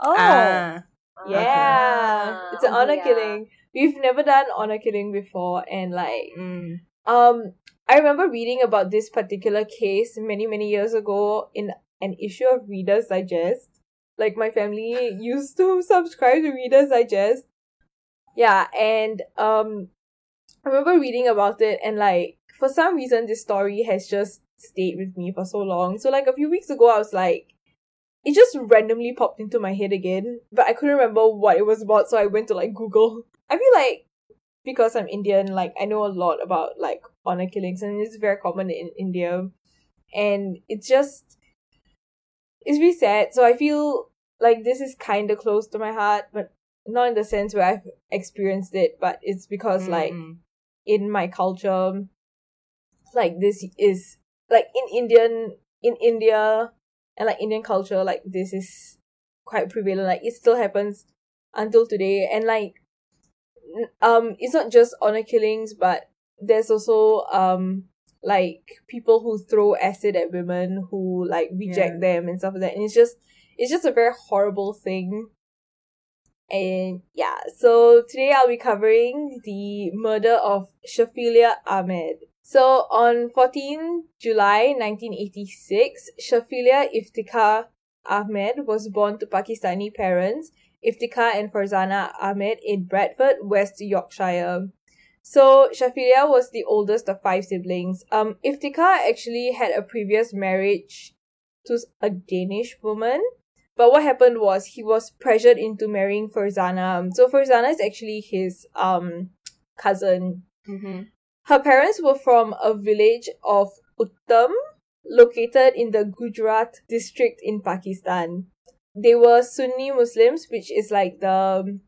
Oh! 0.00 0.16
Ah. 0.18 0.82
Yeah, 1.28 2.36
Ah, 2.36 2.50
it's 2.52 2.64
an 2.64 2.74
honor 2.74 2.94
yeah. 2.98 3.04
killing. 3.04 3.48
We've 3.74 3.96
never 4.00 4.22
done 4.22 4.46
honor 4.56 4.78
killing 4.78 5.12
before, 5.12 5.64
and 5.70 5.92
like 5.92 6.32
Mm. 6.36 6.80
um, 7.06 7.54
I 7.88 7.98
remember 8.00 8.28
reading 8.28 8.60
about 8.62 8.90
this 8.90 9.08
particular 9.10 9.64
case 9.64 10.16
many 10.20 10.46
many 10.46 10.68
years 10.70 10.92
ago 10.94 11.48
in 11.54 11.70
an 12.00 12.16
issue 12.20 12.48
of 12.50 12.68
Reader's 12.68 13.08
Digest. 13.08 13.70
Like 14.18 14.36
my 14.36 14.50
family 14.50 15.16
used 15.20 15.56
to 15.56 15.82
subscribe 15.86 16.42
to 16.42 16.50
Reader's 16.52 16.90
Digest. 16.90 17.44
Yeah, 18.36 18.66
and 18.78 19.22
um, 19.36 19.88
I 20.64 20.68
remember 20.70 20.98
reading 20.98 21.28
about 21.28 21.60
it, 21.60 21.80
and 21.84 21.96
like 21.96 22.38
for 22.58 22.68
some 22.68 22.96
reason, 22.96 23.26
this 23.26 23.42
story 23.42 23.82
has 23.82 24.08
just 24.08 24.40
stayed 24.56 24.96
with 24.98 25.16
me 25.16 25.32
for 25.32 25.44
so 25.44 25.58
long. 25.58 25.98
So 25.98 26.10
like 26.10 26.26
a 26.26 26.32
few 26.32 26.50
weeks 26.50 26.70
ago, 26.70 26.94
I 26.94 26.98
was 26.98 27.12
like, 27.12 27.52
it 28.24 28.34
just 28.34 28.56
randomly 28.60 29.12
popped 29.12 29.40
into 29.40 29.60
my 29.60 29.74
head 29.74 29.92
again, 29.92 30.40
but 30.52 30.66
I 30.66 30.72
couldn't 30.72 30.96
remember 30.96 31.28
what 31.28 31.56
it 31.56 31.66
was 31.66 31.82
about, 31.82 32.08
so 32.08 32.16
I 32.18 32.26
went 32.26 32.48
to 32.48 32.54
like 32.54 32.74
Google. 32.74 33.22
I 33.50 33.58
feel 33.58 33.74
like 33.74 34.06
because 34.64 34.96
I'm 34.96 35.08
Indian, 35.08 35.48
like 35.48 35.74
I 35.80 35.84
know 35.84 36.04
a 36.04 36.08
lot 36.08 36.42
about 36.42 36.80
like 36.80 37.02
honor 37.26 37.48
killings, 37.48 37.82
and 37.82 38.00
it's 38.00 38.16
very 38.16 38.38
common 38.38 38.70
in 38.70 38.90
India, 38.98 39.48
and 40.14 40.58
it's 40.68 40.88
just 40.88 41.38
it's 42.64 42.78
really 42.78 42.96
sad. 42.96 43.28
So 43.32 43.44
I 43.44 43.56
feel 43.56 44.10
like 44.40 44.64
this 44.64 44.80
is 44.80 44.94
kind 44.94 45.30
of 45.30 45.38
close 45.38 45.66
to 45.68 45.78
my 45.78 45.92
heart, 45.92 46.26
but 46.32 46.52
not 46.86 47.08
in 47.08 47.14
the 47.14 47.24
sense 47.24 47.54
where 47.54 47.64
I've 47.64 47.88
experienced 48.10 48.74
it, 48.74 48.98
but 49.00 49.18
it's 49.22 49.46
because 49.46 49.88
like 49.88 50.12
Mm-mm. 50.12 50.36
in 50.86 51.10
my 51.10 51.28
culture, 51.28 52.04
like 53.14 53.40
this 53.40 53.64
is 53.78 54.18
like 54.50 54.66
in 54.74 54.98
Indian 54.98 55.56
in 55.82 55.96
India 55.96 56.70
and 57.16 57.26
like 57.26 57.40
Indian 57.40 57.62
culture, 57.62 58.02
like 58.04 58.22
this 58.24 58.52
is 58.52 58.98
quite 59.44 59.70
prevalent. 59.70 60.06
Like 60.06 60.24
it 60.24 60.34
still 60.34 60.56
happens 60.56 61.06
until 61.54 61.86
today, 61.86 62.28
and 62.32 62.44
like 62.44 62.74
um, 64.02 64.36
it's 64.38 64.54
not 64.54 64.70
just 64.70 64.94
honor 65.00 65.22
killings, 65.22 65.74
but 65.74 66.10
there's 66.40 66.70
also 66.70 67.24
um 67.32 67.84
like 68.24 68.80
people 68.88 69.20
who 69.20 69.38
throw 69.38 69.76
acid 69.76 70.16
at 70.16 70.32
women 70.32 70.86
who 70.90 71.28
like 71.28 71.50
reject 71.52 72.00
them 72.00 72.28
and 72.28 72.38
stuff 72.38 72.54
like 72.54 72.62
that, 72.62 72.74
and 72.74 72.82
it's 72.82 72.94
just 72.94 73.16
it's 73.56 73.70
just 73.70 73.84
a 73.84 73.92
very 73.92 74.12
horrible 74.28 74.72
thing. 74.72 75.28
And 76.50 77.02
yeah, 77.14 77.38
so 77.56 78.02
today 78.08 78.32
I'll 78.36 78.48
be 78.48 78.56
covering 78.56 79.40
the 79.44 79.90
murder 79.92 80.34
of 80.34 80.68
Shafilea 80.86 81.54
Ahmed. 81.66 82.16
So 82.42 82.86
on 82.90 83.30
14 83.30 84.04
July 84.20 84.74
1986, 84.76 86.10
Shafilea 86.20 86.88
Iftikhar 86.94 87.66
Ahmed 88.06 88.66
was 88.66 88.88
born 88.88 89.18
to 89.18 89.26
Pakistani 89.26 89.92
parents, 89.94 90.50
Iftikhar 90.86 91.34
and 91.34 91.50
Farzana 91.50 92.12
Ahmed 92.20 92.58
in 92.62 92.84
Bradford, 92.84 93.36
West 93.42 93.80
Yorkshire. 93.80 94.68
So 95.26 95.70
Shafilea 95.72 96.28
was 96.28 96.50
the 96.50 96.64
oldest 96.64 97.08
of 97.08 97.22
five 97.22 97.46
siblings. 97.46 98.04
Um, 98.12 98.36
Iftikhar 98.44 99.08
actually 99.08 99.52
had 99.52 99.72
a 99.72 99.80
previous 99.80 100.34
marriage 100.34 101.14
to 101.64 101.78
a 102.02 102.10
Danish 102.10 102.76
woman. 102.82 103.22
But 103.74 103.90
what 103.90 104.02
happened 104.02 104.38
was 104.38 104.66
he 104.66 104.82
was 104.84 105.12
pressured 105.18 105.56
into 105.56 105.88
marrying 105.88 106.28
Farzana. 106.28 107.08
So 107.14 107.26
Farzana 107.26 107.70
is 107.70 107.80
actually 107.80 108.20
his 108.20 108.66
um 108.76 109.30
cousin. 109.78 110.42
Mhm. 110.68 111.06
Her 111.46 111.58
parents 111.58 112.02
were 112.02 112.14
from 112.14 112.54
a 112.62 112.74
village 112.74 113.30
of 113.42 113.70
Uttam, 113.98 114.52
located 115.06 115.72
in 115.74 115.90
the 115.90 116.04
Gujrat 116.04 116.74
district 116.86 117.40
in 117.42 117.62
Pakistan. 117.62 118.46
They 118.94 119.14
were 119.14 119.42
Sunni 119.42 119.90
Muslims, 119.90 120.46
which 120.50 120.70
is 120.70 120.90
like 120.90 121.20
the, 121.20 121.80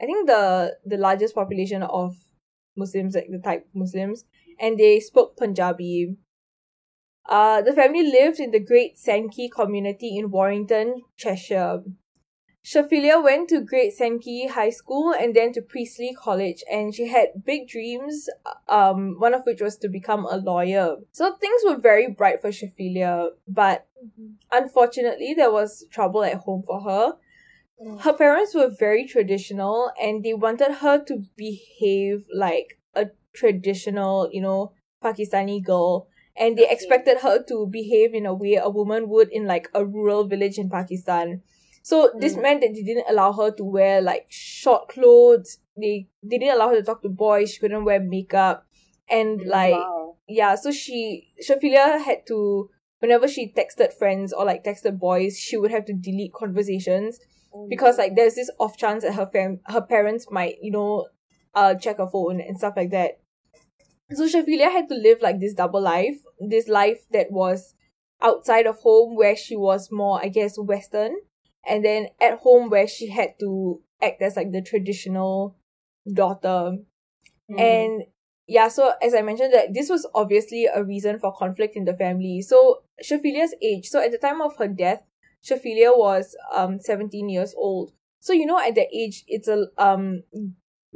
I 0.00 0.04
think 0.04 0.26
the 0.26 0.76
the 0.84 0.98
largest 0.98 1.34
population 1.34 1.82
of 1.82 2.14
Muslims, 2.76 3.14
like 3.14 3.28
the 3.30 3.38
type 3.38 3.66
of 3.66 3.74
Muslims, 3.74 4.24
and 4.58 4.78
they 4.78 5.00
spoke 5.00 5.36
Punjabi. 5.36 6.16
Uh, 7.28 7.62
the 7.62 7.72
family 7.72 8.02
lived 8.02 8.38
in 8.38 8.50
the 8.50 8.60
Great 8.60 8.98
Sankey 8.98 9.48
community 9.48 10.16
in 10.16 10.30
Warrington, 10.30 11.02
Cheshire. 11.16 11.82
Shafilea 12.64 13.22
went 13.22 13.50
to 13.50 13.60
Great 13.60 13.92
Sankey 13.92 14.46
High 14.46 14.70
School 14.70 15.12
and 15.12 15.34
then 15.34 15.52
to 15.52 15.60
Priestley 15.60 16.16
College, 16.18 16.64
and 16.70 16.94
she 16.94 17.08
had 17.08 17.44
big 17.44 17.68
dreams. 17.68 18.28
Um, 18.68 19.16
one 19.18 19.34
of 19.34 19.44
which 19.44 19.60
was 19.60 19.76
to 19.78 19.88
become 19.88 20.24
a 20.24 20.38
lawyer. 20.38 20.96
So 21.12 21.34
things 21.34 21.60
were 21.66 21.76
very 21.76 22.08
bright 22.10 22.40
for 22.40 22.48
Shafilea, 22.48 23.30
but 23.46 23.86
unfortunately, 24.50 25.34
there 25.34 25.52
was 25.52 25.84
trouble 25.90 26.24
at 26.24 26.36
home 26.36 26.62
for 26.66 26.80
her. 26.80 27.12
Her 28.00 28.12
parents 28.12 28.54
were 28.54 28.68
very 28.68 29.04
traditional, 29.06 29.90
and 30.00 30.22
they 30.22 30.34
wanted 30.34 30.72
her 30.84 31.02
to 31.04 31.22
behave 31.36 32.24
like 32.34 32.78
a 32.94 33.06
traditional, 33.32 34.30
you 34.32 34.40
know, 34.40 34.72
Pakistani 35.02 35.62
girl. 35.62 36.06
And 36.36 36.56
they 36.56 36.64
Okay. 36.64 36.72
expected 36.74 37.18
her 37.18 37.42
to 37.44 37.66
behave 37.66 38.14
in 38.14 38.26
a 38.26 38.34
way 38.34 38.54
a 38.54 38.68
woman 38.68 39.08
would 39.08 39.28
in 39.30 39.46
like 39.46 39.68
a 39.74 39.84
rural 39.84 40.24
village 40.24 40.58
in 40.58 40.68
Pakistan. 40.70 41.42
So 41.82 42.10
this 42.18 42.34
Mm. 42.34 42.42
meant 42.42 42.60
that 42.62 42.74
they 42.74 42.82
didn't 42.82 43.06
allow 43.08 43.32
her 43.32 43.50
to 43.52 43.64
wear 43.64 44.00
like 44.00 44.26
short 44.30 44.88
clothes. 44.88 45.58
They 45.76 46.08
they 46.22 46.38
didn't 46.38 46.54
allow 46.56 46.70
her 46.70 46.76
to 46.76 46.82
talk 46.82 47.02
to 47.02 47.08
boys. 47.08 47.52
She 47.52 47.60
couldn't 47.60 47.84
wear 47.84 48.00
makeup, 48.00 48.66
and 49.08 49.42
like 49.46 49.72
wow. 49.74 50.16
yeah. 50.26 50.54
So 50.54 50.72
she 50.72 51.28
Shafilea 51.46 52.00
had 52.02 52.26
to 52.28 52.70
whenever 53.00 53.28
she 53.28 53.52
texted 53.52 53.92
friends 53.92 54.32
or 54.32 54.44
like 54.44 54.64
texted 54.64 54.98
boys, 54.98 55.38
she 55.38 55.56
would 55.56 55.70
have 55.70 55.84
to 55.86 55.92
delete 55.92 56.32
conversations 56.32 57.20
because 57.68 57.98
like 57.98 58.14
there's 58.16 58.34
this 58.34 58.50
off 58.58 58.76
chance 58.76 59.02
that 59.04 59.14
her 59.14 59.28
fam 59.32 59.60
her 59.66 59.80
parents 59.80 60.26
might 60.30 60.56
you 60.62 60.70
know 60.70 61.06
uh 61.54 61.74
check 61.74 61.98
her 61.98 62.06
phone 62.06 62.40
and 62.40 62.58
stuff 62.58 62.74
like 62.76 62.90
that. 62.90 63.20
So 64.12 64.26
Shafilea 64.26 64.70
had 64.70 64.88
to 64.90 64.94
live 64.94 65.18
like 65.22 65.40
this 65.40 65.54
double 65.54 65.80
life, 65.80 66.18
this 66.38 66.68
life 66.68 67.00
that 67.12 67.32
was 67.32 67.74
outside 68.22 68.66
of 68.66 68.76
home 68.78 69.16
where 69.16 69.36
she 69.36 69.56
was 69.56 69.90
more 69.90 70.20
I 70.22 70.28
guess 70.28 70.58
western 70.58 71.16
and 71.66 71.84
then 71.84 72.08
at 72.20 72.38
home 72.38 72.70
where 72.70 72.86
she 72.86 73.10
had 73.10 73.38
to 73.40 73.80
act 74.02 74.22
as 74.22 74.36
like 74.36 74.52
the 74.52 74.62
traditional 74.62 75.56
daughter 76.12 76.78
Mm. 77.50 77.60
and 77.60 78.02
yeah, 78.46 78.68
so 78.68 78.92
as 79.02 79.14
I 79.14 79.22
mentioned 79.22 79.54
that 79.54 79.72
this 79.72 79.88
was 79.88 80.06
obviously 80.14 80.66
a 80.66 80.82
reason 80.82 81.18
for 81.18 81.32
conflict 81.32 81.76
in 81.76 81.84
the 81.84 81.94
family. 81.94 82.42
So 82.42 82.82
Shafilea's 83.02 83.54
age, 83.62 83.88
so 83.88 84.02
at 84.02 84.12
the 84.12 84.18
time 84.18 84.42
of 84.42 84.56
her 84.58 84.68
death, 84.68 85.02
Shafilea 85.44 85.96
was 85.96 86.36
um 86.52 86.80
17 86.80 87.28
years 87.28 87.54
old. 87.56 87.92
So 88.20 88.32
you 88.32 88.46
know 88.46 88.58
at 88.58 88.74
that 88.76 88.88
age 88.92 89.24
it's 89.28 89.48
a 89.48 89.66
um 89.78 90.22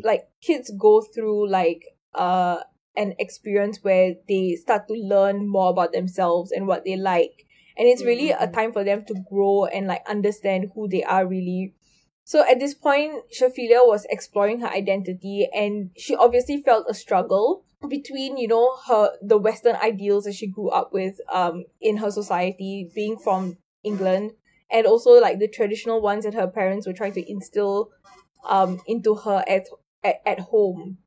like 0.03 0.29
kids 0.41 0.71
go 0.79 1.01
through 1.03 1.49
like 1.51 1.85
uh 2.15 2.59
an 2.97 3.15
experience 3.19 3.79
where 3.83 4.15
they 4.29 4.57
start 4.57 4.89
to 4.89 4.95
learn 4.95 5.47
more 5.49 5.71
about 5.71 5.93
themselves 5.93 6.51
and 6.51 6.67
what 6.67 6.85
they 6.85 6.97
like. 6.97 7.47
And 7.77 7.87
it's 7.87 8.03
really 8.05 8.31
a 8.31 8.49
Mhm. 8.49 8.53
time 8.53 8.73
for 8.73 8.83
them 8.83 9.05
to 9.05 9.15
grow 9.31 9.67
and 9.67 9.87
like 9.87 10.03
understand 10.09 10.73
who 10.75 10.89
they 10.89 11.05
are 11.05 11.25
really. 11.27 11.75
So 12.25 12.43
at 12.47 12.59
this 12.59 12.75
point, 12.75 13.25
Shafilea 13.31 13.87
was 13.87 14.05
exploring 14.11 14.61
her 14.61 14.69
identity 14.69 15.49
and 15.55 15.91
she 15.97 16.15
obviously 16.17 16.61
felt 16.61 16.87
a 16.89 16.95
struggle 16.95 17.65
between 17.89 18.37
you 18.37 18.49
know 18.49 18.75
her 18.89 19.13
the 19.23 19.39
western 19.39 19.77
ideals 19.77 20.25
that 20.25 20.35
she 20.35 20.49
grew 20.49 20.69
up 20.69 20.93
with 20.93 21.21
um 21.33 21.65
in 21.81 21.99
her 21.99 22.11
society 22.11 22.91
being 22.93 23.17
from 23.17 23.57
england 23.85 24.33
and 24.71 24.87
also 24.87 25.13
like 25.21 25.39
the 25.39 25.49
traditional 25.49 26.01
ones 26.01 26.25
that 26.25 26.35
her 26.35 26.47
parents 26.47 26.87
were 26.87 26.93
trying 26.93 27.13
to 27.13 27.31
instill 27.31 27.91
um 28.49 28.81
into 28.87 29.15
her 29.15 29.45
at 29.49 29.67
at, 30.05 30.17
at 30.27 30.41
home. 30.41 30.99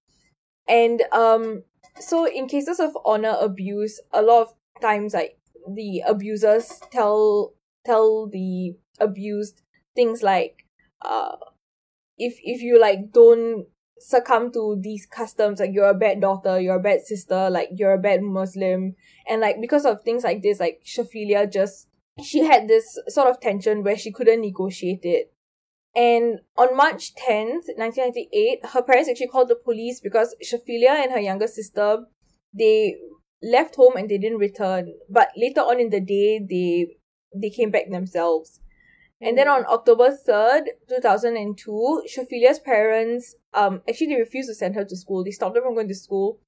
And 0.67 1.01
um 1.11 1.63
so 1.99 2.25
in 2.25 2.47
cases 2.47 2.79
of 2.79 2.97
honor 3.05 3.35
abuse 3.39 3.99
a 4.11 4.21
lot 4.21 4.43
of 4.43 4.53
times 4.81 5.13
like 5.13 5.37
the 5.75 6.01
abusers 6.07 6.79
tell 6.91 7.53
tell 7.85 8.27
the 8.27 8.75
abused 8.99 9.61
things 9.95 10.23
like 10.23 10.65
uh 11.01 11.35
if 12.17 12.37
if 12.43 12.61
you 12.61 12.79
like 12.79 13.11
don't 13.11 13.65
succumb 13.99 14.51
to 14.51 14.79
these 14.81 15.05
customs 15.05 15.59
like 15.59 15.71
you're 15.73 15.89
a 15.89 15.93
bad 15.93 16.19
daughter 16.21 16.59
you're 16.59 16.77
a 16.77 16.81
bad 16.81 17.01
sister 17.01 17.49
like 17.49 17.69
you're 17.71 17.93
a 17.93 17.99
bad 17.99 18.21
muslim. 18.21 18.95
And 19.27 19.41
like 19.41 19.57
because 19.61 19.85
of 19.85 20.01
things 20.01 20.23
like 20.23 20.41
this 20.41 20.59
like 20.59 20.81
shafilea 20.85 21.51
just 21.51 21.87
she 22.23 22.39
had 22.39 22.67
this 22.67 22.99
sort 23.07 23.27
of 23.27 23.39
tension 23.39 23.83
where 23.83 23.97
she 23.97 24.11
couldn't 24.11 24.41
negotiate 24.41 25.01
it 25.03 25.33
and 25.95 26.39
on 26.57 26.75
March 26.75 27.13
10th, 27.15 27.67
1998, 27.75 28.65
her 28.67 28.81
parents 28.81 29.09
actually 29.09 29.27
called 29.27 29.49
the 29.49 29.55
police 29.55 29.99
because 29.99 30.35
Shafilea 30.41 31.03
and 31.03 31.11
her 31.11 31.19
younger 31.19 31.47
sister, 31.47 32.05
they 32.53 32.95
left 33.43 33.75
home 33.75 33.97
and 33.97 34.09
they 34.09 34.17
didn't 34.17 34.37
return. 34.37 34.93
But 35.09 35.29
later 35.35 35.61
on 35.61 35.79
in 35.79 35.89
the 35.89 35.99
day, 35.99 36.39
they 36.39 36.95
they 37.35 37.49
came 37.49 37.71
back 37.71 37.89
themselves. 37.89 38.59
And 39.21 39.37
then 39.37 39.47
on 39.47 39.65
October 39.67 40.17
3rd, 40.27 40.63
2002, 40.89 42.03
Shafilea's 42.07 42.59
parents, 42.59 43.35
um, 43.53 43.81
actually 43.87 44.07
they 44.07 44.19
refused 44.19 44.49
to 44.49 44.55
send 44.55 44.75
her 44.75 44.83
to 44.83 44.97
school. 44.97 45.23
They 45.23 45.31
stopped 45.31 45.55
her 45.55 45.61
from 45.61 45.75
going 45.75 45.87
to 45.89 45.95
school. 45.95 46.39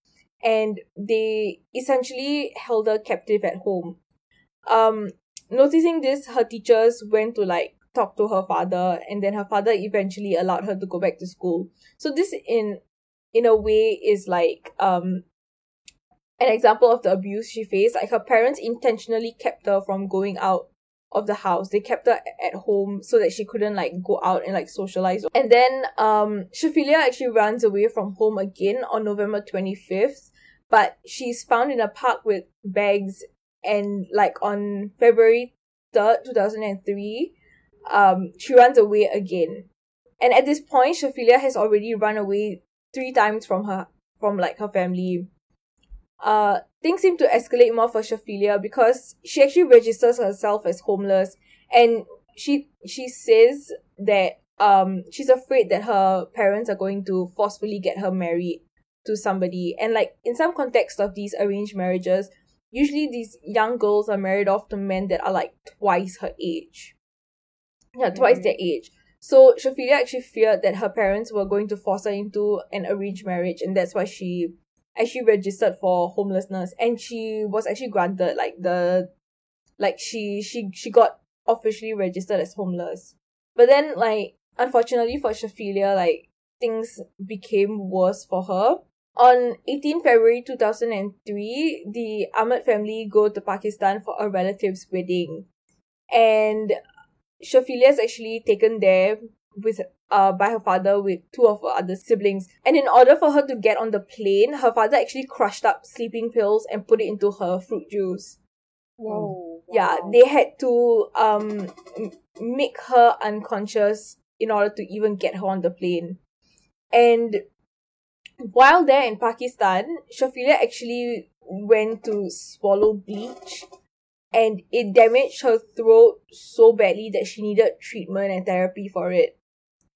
And 0.44 0.80
they 0.98 1.62
essentially 1.76 2.52
held 2.58 2.88
her 2.88 2.98
captive 2.98 3.44
at 3.46 3.58
home. 3.58 3.98
Um, 4.70 5.10
noticing 5.50 6.02
this, 6.02 6.28
her 6.28 6.44
teachers 6.44 7.04
went 7.10 7.36
to 7.36 7.46
like 7.46 7.76
talk 7.94 8.18
to 8.18 8.28
her 8.28 8.44
father 8.48 9.00
and 9.10 9.24
then 9.24 9.34
her 9.34 9.46
father 9.46 9.72
eventually 9.72 10.36
allowed 10.36 10.66
her 10.66 10.76
to 10.76 10.86
go 10.86 11.00
back 11.00 11.18
to 11.20 11.28
school. 11.28 11.70
So 11.98 12.12
this 12.12 12.34
in 12.48 12.80
in 13.34 13.46
a 13.46 13.56
way 13.56 14.00
is 14.04 14.28
like 14.28 14.72
um 14.80 15.24
an 16.40 16.52
example 16.52 16.92
of 16.92 17.04
the 17.04 17.12
abuse 17.12 17.50
she 17.50 17.64
faced. 17.64 17.96
Like 17.96 18.10
her 18.10 18.20
parents 18.20 18.60
intentionally 18.62 19.36
kept 19.40 19.66
her 19.66 19.82
from 19.82 20.08
going 20.08 20.38
out 20.38 20.68
of 21.12 21.28
the 21.28 21.36
house. 21.36 21.70
They 21.70 21.80
kept 21.80 22.08
her 22.08 22.20
at 22.44 22.54
home 22.56 23.02
so 23.04 23.20
that 23.20 23.32
she 23.32 23.46
couldn't 23.46 23.76
like 23.76 23.94
go 24.04 24.20
out 24.24 24.44
and 24.44 24.54
like 24.54 24.70
socialize. 24.70 25.26
And 25.36 25.52
then 25.52 25.84
um 25.98 26.46
Shafilea 26.54 26.96
actually 26.96 27.30
runs 27.30 27.64
away 27.64 27.88
from 27.88 28.14
home 28.14 28.38
again 28.38 28.84
on 28.92 29.04
November 29.04 29.42
25th, 29.42 30.32
but 30.70 30.98
she's 31.06 31.44
found 31.44 31.72
in 31.72 31.80
a 31.80 31.88
park 31.88 32.26
with 32.26 32.44
bags 32.66 33.24
and 33.64 34.06
like 34.14 34.42
on 34.42 34.92
February 35.00 35.54
3rd, 35.96 36.26
2003, 36.26 37.34
um 37.92 38.32
she 38.38 38.56
runs 38.56 38.78
away 38.78 39.10
again. 39.14 39.66
And 40.22 40.34
at 40.34 40.46
this 40.46 40.62
point 40.62 40.98
Shafilea 40.98 41.40
has 41.40 41.58
already 41.58 41.96
run 41.96 42.18
away 42.18 42.62
three 42.94 43.12
times 43.12 43.46
from 43.46 43.66
her 43.66 43.88
from 44.20 44.38
like 44.38 44.58
her 44.60 44.70
family. 44.70 45.28
Uh 46.24 46.60
things 46.82 47.02
seem 47.02 47.18
to 47.18 47.28
escalate 47.28 47.76
more 47.76 47.90
for 47.90 48.02
Shafilea 48.02 48.62
because 48.62 49.16
she 49.26 49.44
actually 49.44 49.64
registers 49.64 50.18
herself 50.18 50.66
as 50.66 50.80
homeless 50.82 51.36
and 51.74 52.06
she 52.36 52.70
she 52.86 53.08
says 53.08 53.72
that 53.98 54.40
um 54.60 55.04
she's 55.12 55.30
afraid 55.30 55.70
that 55.70 55.84
her 55.84 56.26
parents 56.34 56.70
are 56.70 56.76
going 56.76 57.04
to 57.06 57.32
forcefully 57.36 57.80
get 57.80 57.98
her 57.98 58.12
married 58.12 58.62
to 59.06 59.18
somebody 59.18 59.76
and 59.80 59.94
like 59.94 60.16
in 60.24 60.36
some 60.36 60.56
context 60.56 61.00
of 61.00 61.16
these 61.16 61.36
arranged 61.40 61.76
marriages 61.76 62.30
usually 62.74 63.08
these 63.08 63.38
young 63.44 63.78
girls 63.78 64.10
are 64.10 64.18
married 64.18 64.48
off 64.48 64.68
to 64.70 64.76
men 64.76 65.08
that 65.10 65.24
are 65.24 65.32
like 65.32 65.54
twice 65.78 66.18
her 66.22 66.34
age. 66.42 66.96
Yeah 67.96 68.10
twice 68.10 68.40
Mhm. 68.40 68.44
their 68.44 68.56
age. 68.60 68.92
So 69.20 69.54
Shafilea 69.54 69.92
actually 70.02 70.22
feared 70.22 70.64
that 70.64 70.76
her 70.78 70.90
parents 70.90 71.32
were 71.32 71.46
going 71.46 71.68
to 71.70 71.78
force 71.78 72.06
her 72.06 72.12
into 72.12 72.60
an 72.74 72.86
arranged 72.86 73.26
marriage 73.26 73.62
and 73.62 73.78
that's 73.78 73.94
why 73.96 74.06
she 74.06 74.50
actually 74.98 75.24
registered 75.24 75.78
for 75.80 76.10
homelessness. 76.10 76.74
And 76.80 77.00
she 77.00 77.46
was 77.46 77.68
actually 77.68 77.90
granted 77.90 78.36
like 78.36 78.56
the 78.60 79.10
like 79.78 80.00
she 80.00 80.42
she 80.42 80.70
she 80.74 80.90
got 80.90 81.20
officially 81.48 81.94
registered 81.94 82.40
as 82.40 82.54
homeless. 82.56 83.16
But 83.56 83.68
then 83.68 83.96
like 83.96 84.36
unfortunately 84.58 85.18
for 85.20 85.30
Shafilea 85.32 85.96
like 85.96 86.30
things 86.60 87.00
became 87.24 87.90
worse 87.90 88.26
for 88.26 88.44
her 88.44 88.78
on 89.16 89.56
18 89.68 90.02
February 90.02 90.44
2003 90.46 91.86
the 91.92 92.28
Ahmed 92.36 92.66
family 92.66 93.08
go 93.10 93.30
to 93.30 93.42
Pakistan 93.42 94.02
for 94.02 94.16
a 94.20 94.30
relative's 94.30 94.88
wedding 94.92 95.46
and 96.12 96.74
Shafilea 97.44 97.90
is 97.90 98.00
actually 98.00 98.44
taken 98.46 98.80
there 98.80 99.18
with 99.58 99.82
uh 100.12 100.32
by 100.32 100.50
her 100.50 100.60
father 100.60 101.02
with 101.02 101.20
two 101.34 101.48
of 101.48 101.62
her 101.62 101.70
other 101.70 101.96
siblings. 101.96 102.48
And 102.66 102.76
in 102.76 102.88
order 102.88 103.16
for 103.16 103.32
her 103.32 103.46
to 103.48 103.56
get 103.56 103.78
on 103.78 103.92
the 103.92 104.00
plane, 104.00 104.54
her 104.54 104.74
father 104.74 104.98
actually 104.98 105.26
crushed 105.26 105.66
up 105.66 105.86
sleeping 105.86 106.32
pills 106.32 106.66
and 106.72 106.88
put 106.88 107.02
it 107.02 107.08
into 107.08 107.32
her 107.32 107.60
fruit 107.60 107.90
juice. 107.90 108.38
Whoa. 108.98 109.64
Yeah, 109.72 109.96
wow. 110.02 110.12
they 110.12 110.28
had 110.28 110.60
to 110.60 111.10
um 111.16 111.68
make 112.40 112.78
her 112.88 113.18
unconscious 113.24 114.18
in 114.40 114.52
order 114.52 114.74
to 114.76 114.84
even 114.84 115.16
get 115.16 115.36
her 115.36 115.46
on 115.48 115.62
the 115.62 115.72
plane. 115.72 116.18
And 116.92 117.42
while 118.38 118.86
there 118.86 119.04
in 119.04 119.18
Pakistan, 119.18 119.98
Shafilea 120.12 120.62
actually 120.62 121.30
went 121.42 122.04
to 122.06 122.30
swallow 122.30 122.94
bleach 122.94 123.66
and 124.34 124.62
it 124.72 124.94
damaged 124.94 125.42
her 125.44 125.60
throat 125.76 126.22
so 126.32 126.74
badly 126.74 127.12
that 127.14 127.28
she 127.28 127.42
needed 127.42 127.80
treatment 127.80 128.32
and 128.32 128.46
therapy 128.46 128.88
for 128.88 129.12
it. 129.12 129.38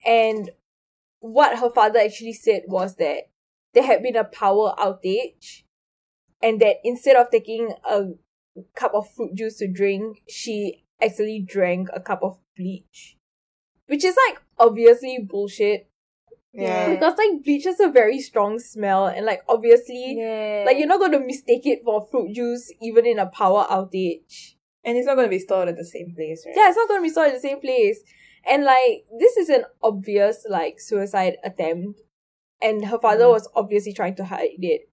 And 0.05 0.51
what 1.19 1.57
her 1.57 1.71
father 1.71 1.99
actually 1.99 2.33
said 2.33 2.63
was 2.67 2.95
that 2.97 3.29
there 3.73 3.83
had 3.83 4.03
been 4.03 4.15
a 4.15 4.23
power 4.23 4.75
outage 4.77 5.63
and 6.41 6.61
that 6.61 6.77
instead 6.83 7.15
of 7.15 7.31
taking 7.31 7.73
a 7.89 8.09
cup 8.75 8.93
of 8.93 9.09
fruit 9.15 9.33
juice 9.35 9.57
to 9.57 9.67
drink, 9.67 10.21
she 10.29 10.85
actually 11.01 11.43
drank 11.47 11.89
a 11.93 11.99
cup 11.99 12.19
of 12.21 12.37
bleach. 12.55 13.17
Which 13.87 14.03
is 14.03 14.17
like 14.27 14.41
obviously 14.59 15.17
bullshit 15.19 15.86
Yeah. 16.57 16.89
because 16.89 17.17
like 17.17 17.43
bleach 17.43 17.65
has 17.65 17.79
a 17.79 17.89
very 17.89 18.19
strong 18.19 18.57
smell 18.59 19.05
and 19.07 19.25
like 19.25 19.41
obviously 19.47 20.15
Yeah. 20.17 20.63
like 20.65 20.77
you're 20.77 20.87
not 20.87 20.99
going 20.99 21.11
to 21.11 21.19
mistake 21.19 21.65
it 21.65 21.83
for 21.83 22.07
fruit 22.09 22.33
juice 22.33 22.73
even 22.81 23.05
in 23.05 23.19
a 23.19 23.27
power 23.27 23.65
outage. 23.69 24.55
And 24.83 24.97
it's 24.97 25.05
not 25.05 25.15
going 25.15 25.27
to 25.27 25.29
be 25.37 25.39
stored 25.39 25.67
at 25.67 25.75
the 25.75 25.83
same 25.85 26.13
place, 26.15 26.43
right? 26.45 26.55
Yeah, 26.55 26.69
it's 26.69 26.77
not 26.77 26.87
going 26.87 27.01
to 27.01 27.03
be 27.03 27.09
stored 27.09 27.27
in 27.29 27.33
the 27.35 27.39
same 27.41 27.59
place. 27.59 27.99
And 28.49 28.63
like 28.63 29.05
this 29.19 29.35
is 29.37 29.49
an 29.49 29.65
obvious 29.83 30.45
like 30.49 30.79
suicide 30.79 31.35
attempt 31.43 31.99
and 32.61 32.85
her 32.85 32.97
father 32.99 33.25
Mhm. 33.25 33.31
was 33.31 33.49
obviously 33.55 33.93
trying 33.93 34.15
to 34.15 34.25
hide 34.25 34.63
it. 34.63 34.89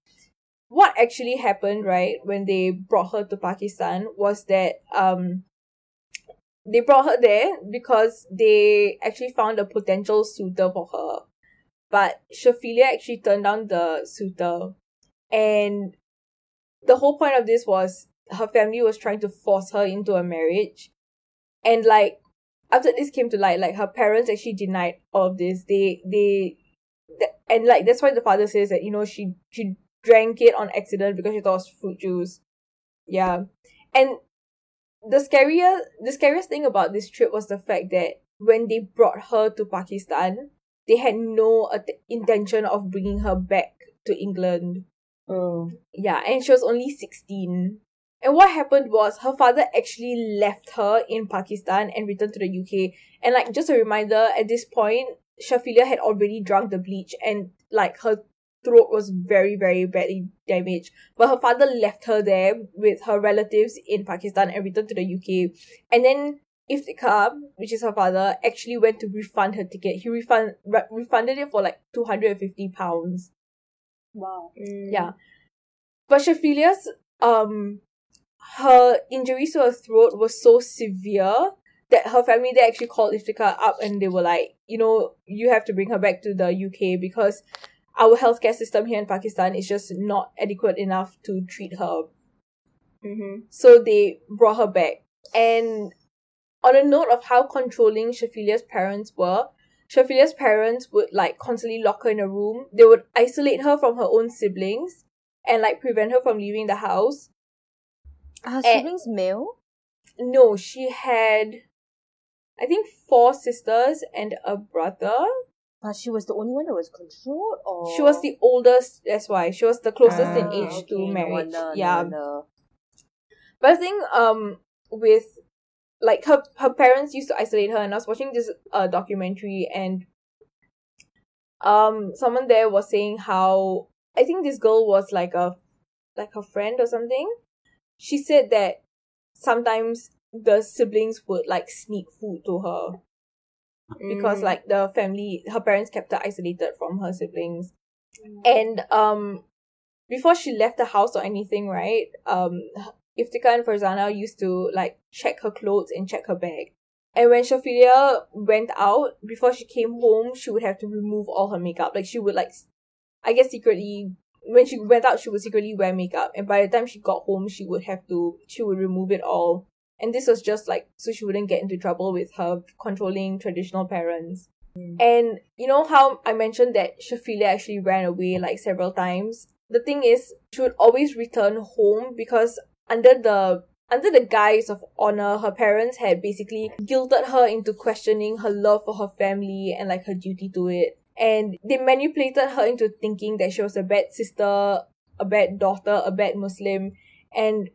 What 0.67 0.93
actually 0.99 1.37
happened, 1.37 1.85
right, 1.85 2.17
when 2.23 2.45
they 2.45 2.71
brought 2.71 3.11
her 3.13 3.23
to 3.23 3.37
Pakistan 3.37 4.07
was 4.17 4.45
that 4.45 4.81
um 4.95 5.43
they 6.65 6.81
brought 6.81 7.05
her 7.05 7.17
there 7.21 7.57
because 7.69 8.25
they 8.31 8.97
actually 9.03 9.31
found 9.31 9.59
a 9.59 9.65
potential 9.65 10.23
suitor 10.23 10.69
for 10.71 10.87
her. 10.91 11.25
But 11.95 12.19
Shafilea 12.29 12.93
actually 12.93 13.21
turned 13.21 13.45
down 13.45 13.67
the 13.67 14.01
suitor. 14.03 14.73
And 15.31 15.95
the 16.85 16.97
whole 16.97 17.17
point 17.17 17.39
of 17.39 17.45
this 17.45 17.63
was 17.65 18.09
her 18.31 18.49
family 18.49 18.81
was 18.81 18.97
trying 18.97 19.21
to 19.21 19.29
force 19.29 19.71
her 19.71 19.85
into 19.85 20.15
a 20.15 20.21
marriage. 20.21 20.91
And 21.63 21.85
like 21.85 22.19
after 22.69 22.91
this 22.91 23.11
came 23.11 23.29
to 23.29 23.37
light, 23.37 23.61
like 23.61 23.75
her 23.75 23.87
parents 23.87 24.29
actually 24.29 24.55
denied 24.55 24.95
all 25.13 25.27
of 25.27 25.37
this. 25.37 25.63
They 25.69 26.01
they 26.05 26.57
th- 27.17 27.31
and 27.49 27.65
like 27.65 27.85
that's 27.85 28.01
why 28.01 28.13
the 28.13 28.19
father 28.19 28.47
says 28.47 28.71
that, 28.71 28.83
you 28.83 28.91
know, 28.91 29.05
she 29.05 29.31
she 29.49 29.77
drank 30.03 30.41
it 30.41 30.53
on 30.53 30.71
accident 30.75 31.15
because 31.15 31.33
she 31.33 31.39
thought 31.39 31.51
it 31.51 31.63
was 31.63 31.69
fruit 31.79 31.99
juice. 31.99 32.41
Yeah. 33.07 33.43
And 33.93 34.17
the 35.01 35.25
scarier 35.25 35.79
the 36.03 36.11
scariest 36.11 36.49
thing 36.49 36.65
about 36.65 36.91
this 36.91 37.09
trip 37.09 37.31
was 37.31 37.47
the 37.47 37.57
fact 37.57 37.85
that 37.91 38.15
when 38.37 38.67
they 38.67 38.79
brought 38.79 39.31
her 39.31 39.49
to 39.51 39.63
Pakistan, 39.63 40.49
they 40.87 40.97
had 40.97 41.15
no 41.15 41.69
uh, 41.71 41.75
at- 41.75 41.89
intention 42.09 42.65
of 42.65 42.91
bringing 42.91 43.19
her 43.19 43.35
back 43.35 43.73
to 44.05 44.15
England. 44.17 44.85
Oh. 45.27 45.71
Yeah, 45.93 46.21
and 46.27 46.43
she 46.43 46.51
was 46.51 46.63
only 46.63 46.89
16. 46.89 47.79
And 48.21 48.33
what 48.33 48.51
happened 48.51 48.91
was 48.91 49.19
her 49.19 49.35
father 49.35 49.65
actually 49.77 50.37
left 50.39 50.71
her 50.71 51.03
in 51.07 51.27
Pakistan 51.27 51.91
and 51.95 52.07
returned 52.07 52.33
to 52.33 52.39
the 52.39 52.49
UK. 52.49 52.93
And 53.21 53.33
like 53.33 53.51
just 53.51 53.69
a 53.69 53.73
reminder, 53.73 54.29
at 54.37 54.47
this 54.47 54.65
point, 54.65 55.09
Shafilea 55.41 55.85
had 55.85 55.99
already 55.99 56.41
drunk 56.41 56.71
the 56.71 56.77
bleach 56.77 57.13
and 57.23 57.51
like 57.71 57.99
her 58.01 58.23
throat 58.63 58.89
was 58.89 59.09
very, 59.09 59.55
very 59.55 59.85
badly 59.85 60.27
damaged. 60.47 60.91
But 61.15 61.29
her 61.29 61.39
father 61.39 61.67
left 61.67 62.05
her 62.05 62.21
there 62.21 62.55
with 62.73 63.03
her 63.05 63.19
relatives 63.19 63.79
in 63.87 64.05
Pakistan 64.05 64.49
and 64.49 64.63
returned 64.63 64.89
to 64.89 64.95
the 64.95 65.05
UK. 65.05 65.55
And 65.91 66.03
then 66.03 66.39
Iftikhar, 66.69 67.31
which 67.57 67.73
is 67.73 67.83
her 67.83 67.93
father, 67.93 68.35
actually 68.45 68.77
went 68.77 68.99
to 68.99 69.07
refund 69.07 69.55
her 69.55 69.63
ticket. 69.63 69.97
He 69.97 70.09
refund 70.09 70.55
re- 70.65 70.83
refunded 70.91 71.37
it 71.37 71.51
for 71.51 71.61
like 71.61 71.79
two 71.93 72.03
hundred 72.03 72.31
and 72.31 72.39
fifty 72.39 72.69
pounds. 72.69 73.31
Wow. 74.13 74.51
Yeah. 74.55 75.11
But 76.07 76.21
Shafilea's 76.21 76.89
um 77.21 77.81
her 78.57 78.99
injuries 79.11 79.53
to 79.53 79.59
her 79.59 79.71
throat 79.71 80.17
was 80.17 80.41
so 80.41 80.59
severe 80.59 81.51
that 81.91 82.07
her 82.07 82.23
family 82.23 82.51
they 82.55 82.65
actually 82.65 82.87
called 82.87 83.13
Iftikhar 83.13 83.57
up 83.61 83.77
and 83.81 84.01
they 84.01 84.07
were 84.07 84.21
like, 84.21 84.55
you 84.67 84.77
know, 84.77 85.13
you 85.25 85.49
have 85.49 85.65
to 85.65 85.73
bring 85.73 85.89
her 85.89 85.99
back 85.99 86.21
to 86.23 86.33
the 86.33 86.49
UK 86.49 86.99
because 86.99 87.43
our 87.99 88.17
healthcare 88.17 88.53
system 88.53 88.85
here 88.85 88.99
in 88.99 89.05
Pakistan 89.05 89.55
is 89.55 89.67
just 89.67 89.91
not 89.95 90.31
adequate 90.39 90.77
enough 90.77 91.17
to 91.23 91.41
treat 91.47 91.77
her. 91.77 92.03
Mm-hmm. 93.05 93.41
So 93.49 93.81
they 93.83 94.19
brought 94.29 94.57
her 94.57 94.67
back. 94.67 95.03
And 95.33 95.93
on 96.65 96.75
a 96.75 96.83
note 96.83 97.09
of 97.11 97.23
how 97.25 97.43
controlling 97.43 98.11
Shafilea's 98.11 98.63
parents 98.63 99.13
were, 99.15 99.47
Shafilea's 99.87 100.33
parents 100.33 100.91
would 100.91 101.09
like 101.13 101.37
constantly 101.37 101.81
lock 101.81 102.03
her 102.03 102.09
in 102.09 102.19
a 102.19 102.27
room. 102.27 102.65
They 102.73 102.85
would 102.85 103.03
isolate 103.15 103.61
her 103.61 103.77
from 103.77 103.97
her 103.97 104.07
own 104.09 104.29
siblings 104.29 105.05
and 105.47 105.61
like 105.61 105.79
prevent 105.79 106.11
her 106.11 106.21
from 106.21 106.37
leaving 106.39 106.67
the 106.67 106.77
house. 106.77 107.29
Her 108.43 108.61
Eh. 108.63 108.77
siblings 108.77 109.05
male? 109.07 109.59
No, 110.19 110.55
she 110.55 110.89
had 110.89 111.61
I 112.59 112.65
think 112.65 112.87
four 113.09 113.33
sisters 113.33 114.03
and 114.15 114.35
a 114.45 114.55
brother. 114.57 115.17
But 115.81 115.95
she 115.95 116.09
was 116.09 116.25
the 116.25 116.33
only 116.33 116.53
one 116.53 116.65
that 116.65 116.73
was 116.73 116.89
controlled 116.89 117.59
or 117.65 117.95
She 117.95 118.01
was 118.01 118.21
the 118.21 118.37
oldest, 118.41 119.01
that's 119.05 119.27
why. 119.29 119.51
She 119.51 119.65
was 119.65 119.81
the 119.81 119.91
closest 119.91 120.31
in 120.37 120.47
Ah, 120.47 120.51
age 120.51 120.71
okay, 120.73 120.85
to 120.89 120.97
no 120.99 121.07
marriage. 121.13 121.31
wonder, 121.53 121.71
yeah. 121.75 121.97
wonder. 121.97 122.41
But 123.59 123.71
I 123.71 123.75
think 123.75 124.03
um 124.13 124.57
with 124.89 125.37
like 126.01 126.25
her 126.25 126.43
her 126.57 126.73
parents 126.73 127.13
used 127.13 127.27
to 127.29 127.37
isolate 127.37 127.71
her 127.71 127.77
and 127.77 127.93
I 127.93 127.97
was 127.97 128.07
watching 128.07 128.31
this 128.33 128.51
uh 128.73 128.87
documentary 128.87 129.69
and 129.73 130.05
um 131.61 132.11
someone 132.15 132.47
there 132.47 132.69
was 132.69 132.89
saying 132.89 133.17
how 133.19 133.87
I 134.17 134.23
think 134.23 134.43
this 134.43 134.57
girl 134.59 134.87
was 134.87 135.11
like 135.11 135.33
a 135.33 135.55
like 136.17 136.35
a 136.35 136.43
friend 136.43 136.79
or 136.79 136.87
something. 136.87 137.33
She 137.97 138.17
said 138.17 138.49
that 138.51 138.83
sometimes 139.33 140.11
the 140.33 140.61
siblings 140.61 141.23
would 141.27 141.47
like 141.47 141.69
sneak 141.69 142.05
food 142.19 142.43
to 142.45 142.59
her 142.59 142.99
because 144.09 144.39
Mm. 144.39 144.43
like 144.43 144.65
the 144.67 144.91
family 144.95 145.43
her 145.51 145.61
parents 145.61 145.89
kept 145.89 146.11
her 146.11 146.19
isolated 146.23 146.71
from 146.77 146.99
her 146.99 147.13
siblings 147.13 147.73
and 148.45 148.81
um 148.91 149.43
before 150.09 150.35
she 150.35 150.51
left 150.57 150.77
the 150.77 150.85
house 150.85 151.15
or 151.15 151.23
anything 151.23 151.67
right 151.69 152.07
um 152.25 152.61
iftikhar 153.17 153.55
and 153.55 153.65
farzana 153.65 154.15
used 154.15 154.39
to 154.39 154.69
like 154.73 154.99
check 155.11 155.41
her 155.41 155.51
clothes 155.51 155.91
and 155.95 156.07
check 156.07 156.27
her 156.27 156.35
bag. 156.35 156.73
And 157.15 157.29
when 157.29 157.43
shafilea 157.43 158.25
went 158.33 158.71
out 158.77 159.17
before 159.25 159.53
she 159.53 159.65
came 159.65 159.93
home 159.93 160.35
she 160.35 160.51
would 160.51 160.63
have 160.63 160.79
to 160.79 160.87
remove 160.87 161.29
all 161.29 161.49
her 161.51 161.59
makeup. 161.59 161.93
Like 161.95 162.05
she 162.05 162.19
would 162.19 162.35
like 162.35 162.51
I 163.23 163.33
guess 163.33 163.49
secretly 163.49 164.11
when 164.47 164.65
she 164.65 164.79
went 164.79 165.05
out 165.05 165.19
she 165.19 165.29
would 165.29 165.41
secretly 165.41 165.75
wear 165.75 165.93
makeup. 165.93 166.31
And 166.35 166.47
by 166.47 166.61
the 166.61 166.67
time 166.67 166.87
she 166.87 166.99
got 166.99 167.23
home 167.23 167.47
she 167.47 167.65
would 167.65 167.83
have 167.83 168.07
to 168.09 168.37
she 168.47 168.63
would 168.63 168.77
remove 168.77 169.11
it 169.11 169.21
all. 169.21 169.67
And 169.99 170.13
this 170.13 170.27
was 170.27 170.41
just 170.41 170.67
like 170.67 170.89
so 170.97 171.11
she 171.11 171.25
wouldn't 171.25 171.49
get 171.49 171.61
into 171.61 171.77
trouble 171.77 172.11
with 172.11 172.33
her 172.35 172.61
controlling 172.81 173.39
traditional 173.39 173.85
parents. 173.85 174.49
Mm. 174.77 175.01
And 175.01 175.39
you 175.57 175.67
know 175.67 175.85
how 175.85 176.19
I 176.25 176.33
mentioned 176.33 176.75
that 176.75 177.01
Shafilea 177.01 177.45
actually 177.45 177.79
ran 177.79 178.05
away 178.05 178.37
like 178.39 178.59
several 178.59 178.91
times? 178.91 179.47
The 179.69 179.79
thing 179.79 180.03
is, 180.03 180.33
she 180.53 180.61
would 180.61 180.75
always 180.77 181.15
return 181.15 181.57
home 181.57 182.13
because 182.15 182.59
under 182.89 183.13
the 183.21 183.63
under 183.91 184.09
the 184.09 184.25
guise 184.25 184.69
of 184.69 184.83
honor, 184.97 185.37
her 185.37 185.51
parents 185.51 185.97
had 185.97 186.21
basically 186.21 186.71
guilted 186.81 187.25
her 187.25 187.45
into 187.47 187.71
questioning 187.73 188.37
her 188.37 188.49
love 188.49 188.81
for 188.83 188.95
her 188.95 189.07
family 189.07 189.75
and 189.77 189.89
like 189.89 190.05
her 190.05 190.15
duty 190.15 190.49
to 190.49 190.67
it. 190.69 190.97
And 191.17 191.57
they 191.63 191.77
manipulated 191.77 192.49
her 192.49 192.65
into 192.65 192.89
thinking 192.89 193.37
that 193.37 193.53
she 193.53 193.61
was 193.61 193.77
a 193.77 193.83
bad 193.83 194.05
sister, 194.11 194.81
a 195.19 195.25
bad 195.25 195.59
daughter, 195.59 196.01
a 196.03 196.11
bad 196.11 196.35
Muslim. 196.35 196.93
And 197.35 197.69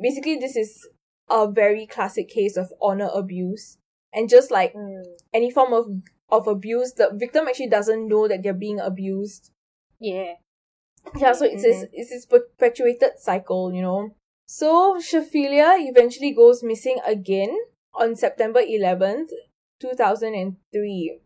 basically 0.00 0.36
this 0.36 0.56
is 0.56 0.88
a 1.28 1.46
very 1.50 1.86
classic 1.86 2.28
case 2.30 2.56
of 2.56 2.72
honor 2.80 3.10
abuse. 3.12 3.76
And 4.12 4.28
just 4.28 4.50
like 4.50 4.72
Mm. 4.74 5.04
any 5.32 5.50
form 5.50 5.72
of 5.72 5.86
of 6.30 6.46
abuse, 6.46 6.92
the 6.94 7.10
victim 7.12 7.46
actually 7.48 7.68
doesn't 7.68 8.08
know 8.08 8.28
that 8.28 8.42
they're 8.42 8.54
being 8.54 8.80
abused. 8.80 9.50
Yeah. 9.98 10.34
Yeah, 11.16 11.32
so 11.32 11.44
it's 11.44 11.62
this 11.62 11.84
it's 11.92 12.10
this 12.10 12.26
perpetuated 12.26 13.18
cycle, 13.18 13.72
you 13.74 13.82
know. 13.82 14.14
So 14.52 14.96
Shafilea 14.98 15.76
eventually 15.78 16.32
goes 16.32 16.64
missing 16.64 16.98
again 17.06 17.56
on 17.94 18.16
September 18.16 18.58
eleventh, 18.58 19.30
two 19.78 19.92
thousand 19.96 20.34
and 20.34 20.56
three. 20.72 21.20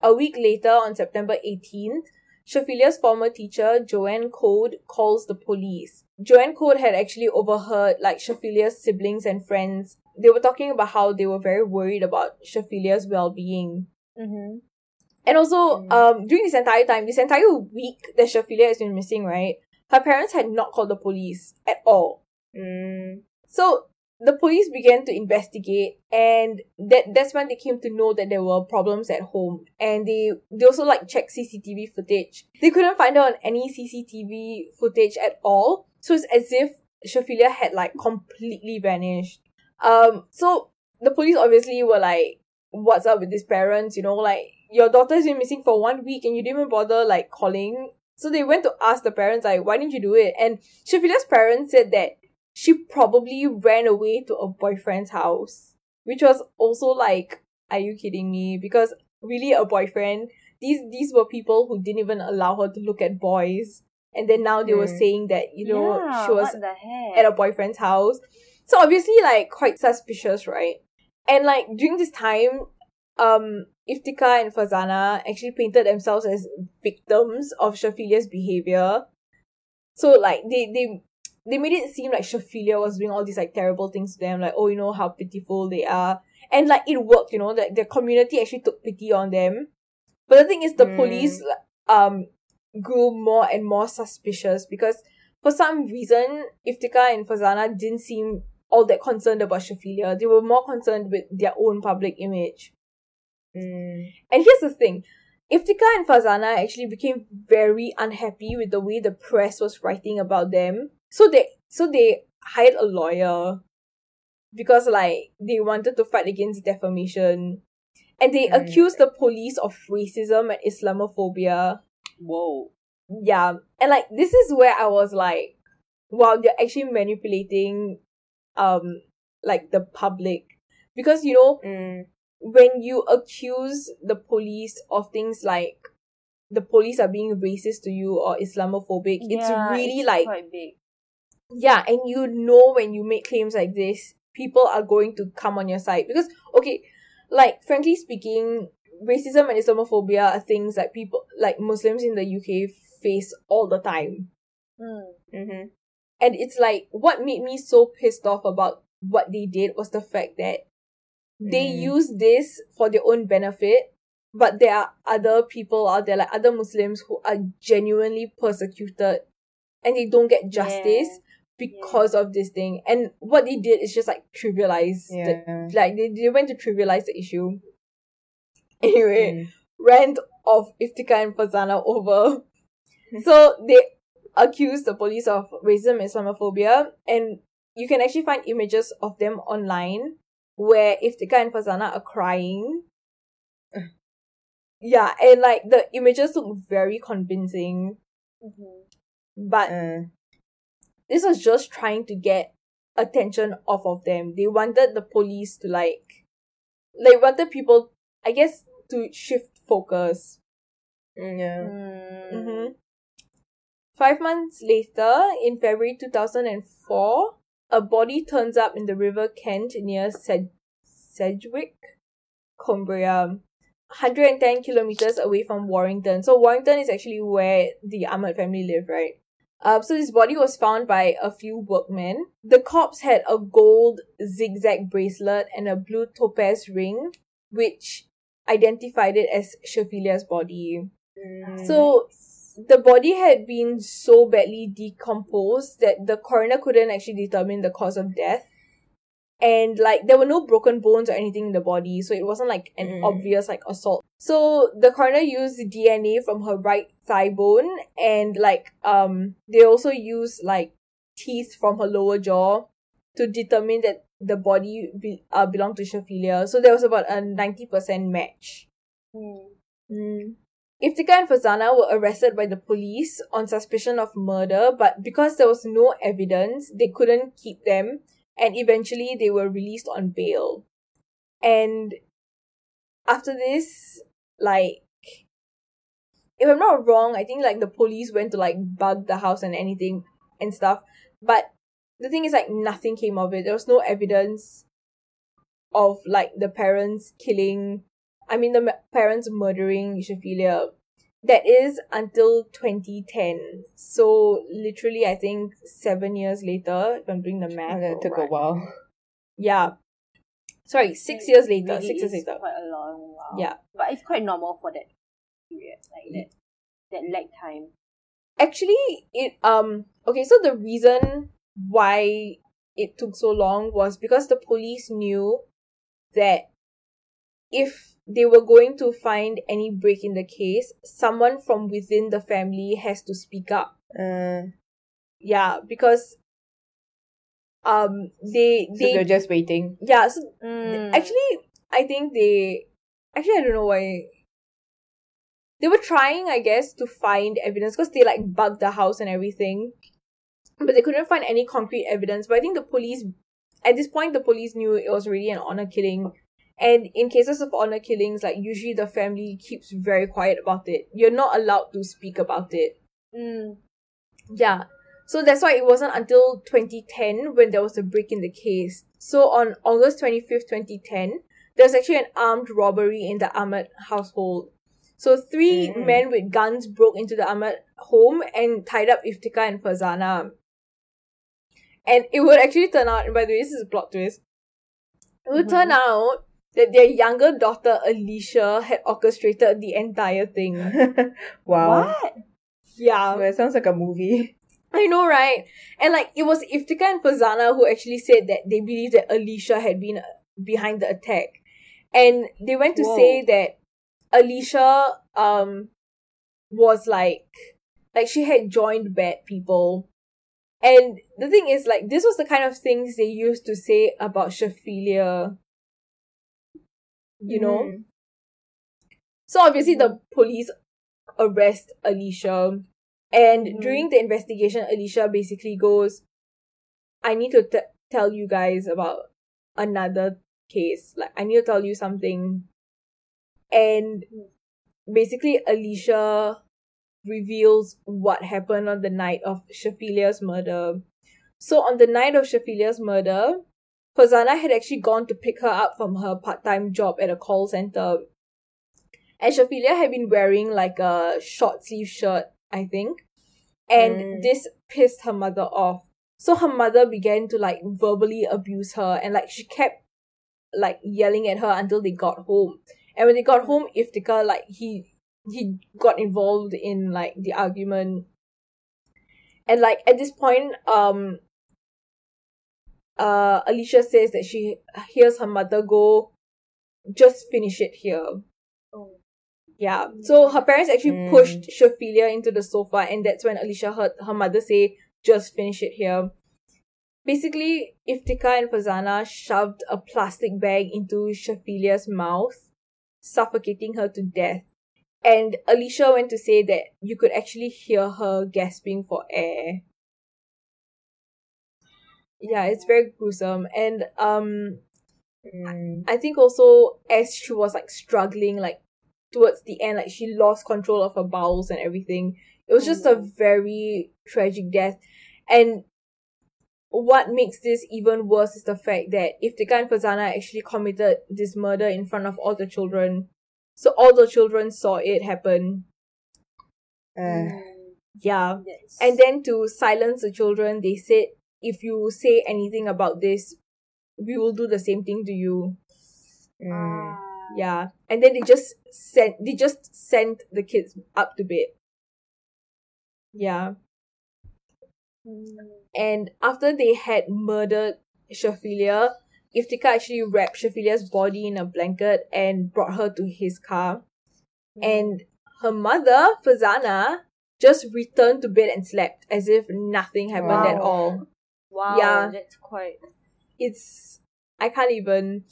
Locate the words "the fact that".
159.90-160.60, 518.44-519.12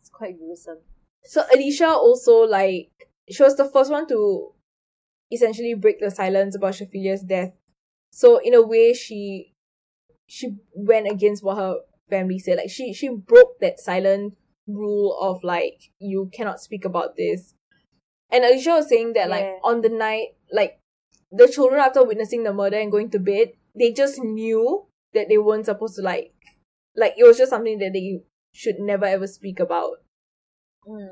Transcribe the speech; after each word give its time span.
it's 0.00 0.10
quite 0.10 0.38
gruesome. 0.38 0.78
So 1.24 1.44
Alesha 1.54 1.88
also 1.88 2.42
like 2.42 2.90
she 3.30 3.42
was 3.42 3.56
the 3.56 3.64
first 3.64 3.90
one 3.90 4.06
to 4.08 4.52
essentially 5.32 5.74
break 5.74 6.00
the 6.00 6.10
silence 6.10 6.54
about 6.56 6.74
Shafilea's 6.74 7.22
death. 7.22 7.52
So 8.10 8.38
in 8.38 8.54
a 8.54 8.62
way 8.62 8.92
she 8.94 9.54
she 10.26 10.56
went 10.74 11.10
against 11.10 11.42
what 11.42 11.56
her 11.56 11.76
family 12.08 12.38
said. 12.38 12.58
Like 12.58 12.70
she 12.70 12.92
she 12.92 13.08
broke 13.08 13.58
that 13.60 13.78
silent 13.78 14.34
rule 14.66 15.16
of 15.20 15.42
like 15.42 15.90
you 15.98 16.30
cannot 16.32 16.60
speak 16.60 16.84
about 16.84 17.16
this. 17.16 17.54
And 18.30 18.44
Alesha 18.44 18.76
was 18.76 18.88
saying 18.88 19.14
that 19.14 19.30
like 19.30 19.46
on 19.64 19.80
the 19.80 19.88
night 19.88 20.36
like 20.52 20.80
the 21.30 21.48
children 21.48 21.80
after 21.80 22.04
witnessing 22.04 22.42
the 22.42 22.52
murder 22.52 22.78
and 22.78 22.92
going 22.92 23.10
to 23.10 23.18
bed, 23.18 23.52
they 23.74 23.92
just 23.92 24.18
knew 24.18 24.86
that 25.14 25.28
they 25.28 25.38
weren't 25.38 25.66
supposed 25.66 25.96
to 25.96 26.02
like 26.02 26.32
like 26.96 27.14
it 27.16 27.24
was 27.24 27.38
just 27.38 27.50
something 27.50 27.78
that 27.78 27.92
they 27.92 28.20
should 28.52 28.78
never 28.78 29.04
ever 29.04 29.26
speak 29.26 29.60
about. 29.60 30.02
Mm. 30.86 31.08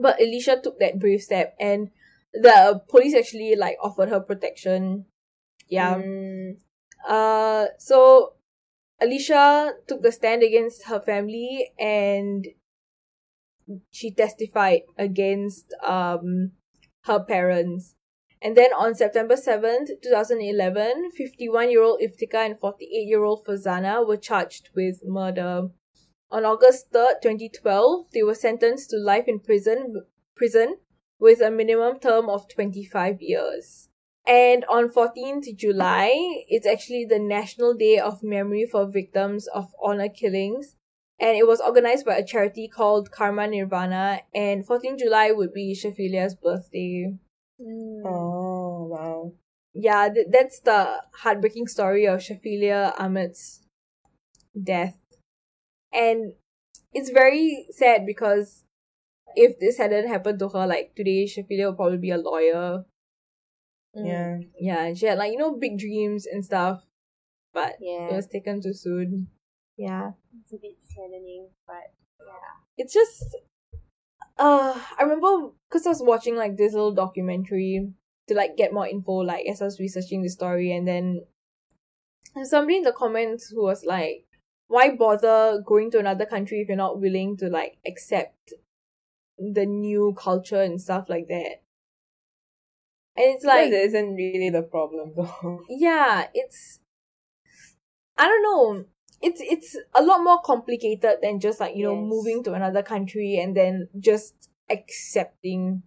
But 0.00 0.18
Alesha 0.18 0.62
took 0.62 0.78
that 0.80 0.98
brave 0.98 1.22
step 1.22 1.54
and 1.60 1.90
the 2.32 2.82
police 2.88 3.14
actually 3.14 3.54
like 3.56 3.76
offered 3.82 4.08
her 4.08 4.20
protection. 4.20 5.06
Yeah. 5.68 5.94
Mm. 5.96 6.58
Uh 7.06 7.66
so 7.78 8.34
Alesha 9.02 9.72
took 9.86 10.02
the 10.02 10.12
stand 10.12 10.42
against 10.42 10.84
her 10.86 11.00
family 11.00 11.70
and 11.78 12.46
she 13.90 14.10
testified 14.10 14.82
against 14.98 15.74
um 15.84 16.52
her 17.02 17.20
parents. 17.20 17.94
And 18.42 18.56
then 18.56 18.72
on 18.74 18.94
September 18.94 19.34
7th, 19.34 19.88
2011, 20.02 21.10
51-year-old 21.18 22.00
Iftikhar 22.00 22.44
and 22.44 22.60
48-year-old 22.60 23.46
Farzana 23.46 24.06
were 24.06 24.18
charged 24.18 24.68
with 24.74 25.00
murder. 25.04 25.70
On 26.30 26.44
August 26.44 26.92
3rd, 26.92 27.22
2012, 27.22 28.06
they 28.12 28.22
were 28.22 28.34
sentenced 28.34 28.90
to 28.90 28.98
life 28.98 29.24
in 29.26 29.40
prison 29.40 30.02
prison 30.34 30.76
with 31.18 31.40
a 31.40 31.50
minimum 31.50 31.98
term 31.98 32.28
of 32.28 32.48
25 32.48 33.22
years. 33.22 33.88
And 34.26 34.64
on 34.64 34.88
14th 34.88 35.54
July, 35.56 36.10
it's 36.48 36.66
actually 36.66 37.04
the 37.04 37.18
National 37.18 37.74
Day 37.74 37.98
of 37.98 38.22
Memory 38.22 38.66
for 38.66 38.86
Victims 38.86 39.46
of 39.46 39.72
Honor 39.82 40.08
Killings. 40.08 40.74
And 41.20 41.36
it 41.36 41.46
was 41.46 41.60
organized 41.60 42.04
by 42.04 42.16
a 42.16 42.26
charity 42.26 42.68
called 42.68 43.10
Karma 43.10 43.46
Nirvana. 43.46 44.22
And 44.34 44.66
14th 44.66 44.98
July 44.98 45.30
would 45.30 45.54
be 45.54 45.74
Shafilea's 45.74 46.34
birthday. 46.34 47.14
Mm. 47.60 48.02
Oh 48.04 48.88
wow. 48.90 49.32
Yeah, 49.72 50.08
th- 50.12 50.26
that's 50.30 50.60
the 50.60 51.02
heartbreaking 51.14 51.68
story 51.68 52.06
of 52.06 52.20
Shafilea 52.20 52.98
Ahmed's 52.98 53.62
death. 54.60 54.98
And 55.92 56.32
it's 56.92 57.10
very 57.10 57.66
sad 57.70 58.04
because 58.06 58.64
if 59.34 59.58
this 59.60 59.78
hadn't 59.78 60.08
happened 60.08 60.38
to 60.40 60.48
her, 60.48 60.66
like 60.66 60.94
today, 60.96 61.26
Shafilea 61.26 61.68
would 61.68 61.76
probably 61.76 61.98
be 61.98 62.10
a 62.10 62.18
lawyer. 62.18 62.84
Mm. 63.96 64.06
Yeah. 64.06 64.38
Yeah, 64.58 64.84
and 64.84 64.98
she 64.98 65.06
had 65.06 65.18
like, 65.18 65.32
you 65.32 65.38
know, 65.38 65.56
big 65.56 65.78
dreams 65.78 66.26
and 66.26 66.44
stuff. 66.44 66.84
But 67.52 67.76
Yeah. 67.80 68.08
it 68.10 68.14
was 68.14 68.26
taken 68.26 68.60
too 68.60 68.74
soon. 68.74 69.28
Yeah. 69.76 70.12
It's 70.40 70.52
a 70.52 70.56
bit 70.56 70.76
saddening, 70.80 71.48
but 71.66 71.92
yeah. 72.20 72.56
It's 72.76 72.92
just 72.92 73.24
uh 74.38 74.78
I 74.98 75.02
remember 75.02 75.50
because 75.68 75.86
I 75.86 75.90
was 75.90 76.02
watching 76.02 76.36
like 76.36 76.56
this 76.56 76.74
little 76.74 76.92
documentary 76.92 77.92
to 78.28 78.34
like 78.34 78.56
get 78.56 78.72
more 78.72 78.86
info, 78.86 79.12
like 79.12 79.46
as 79.46 79.62
I 79.62 79.66
was 79.66 79.80
researching 79.80 80.22
the 80.22 80.28
story 80.28 80.72
and 80.72 80.86
then 80.86 81.22
somebody 82.44 82.76
in 82.78 82.82
the 82.82 82.92
comments 82.92 83.48
who 83.50 83.62
was 83.62 83.84
like, 83.84 84.26
Why 84.68 84.90
bother 84.94 85.62
going 85.64 85.90
to 85.92 85.98
another 85.98 86.26
country 86.26 86.60
if 86.60 86.68
you're 86.68 86.76
not 86.76 87.00
willing 87.00 87.36
to 87.38 87.48
like 87.48 87.78
accept 87.86 88.52
the 89.38 89.64
new 89.66 90.14
culture 90.18 90.60
and 90.60 90.80
stuff 90.80 91.08
like 91.08 91.28
that? 91.28 91.62
And 93.16 93.34
it's 93.34 93.44
like 93.44 93.70
that 93.70 93.84
isn't 93.84 94.14
really 94.14 94.50
the 94.50 94.62
problem 94.62 95.12
though. 95.16 95.60
yeah, 95.68 96.28
it's 96.34 96.80
I 98.18 98.28
don't 98.28 98.42
know. 98.42 98.84
It's 99.22 99.40
it's 99.40 99.76
a 99.94 100.02
lot 100.02 100.22
more 100.22 100.40
complicated 100.42 101.18
than 101.22 101.40
just 101.40 101.60
like, 101.60 101.74
you 101.74 101.84
know, 101.84 101.96
moving 101.96 102.44
to 102.44 102.52
another 102.52 102.82
country 102.82 103.38
and 103.38 103.56
then 103.56 103.88
just 103.98 104.34
accepting 104.70 105.82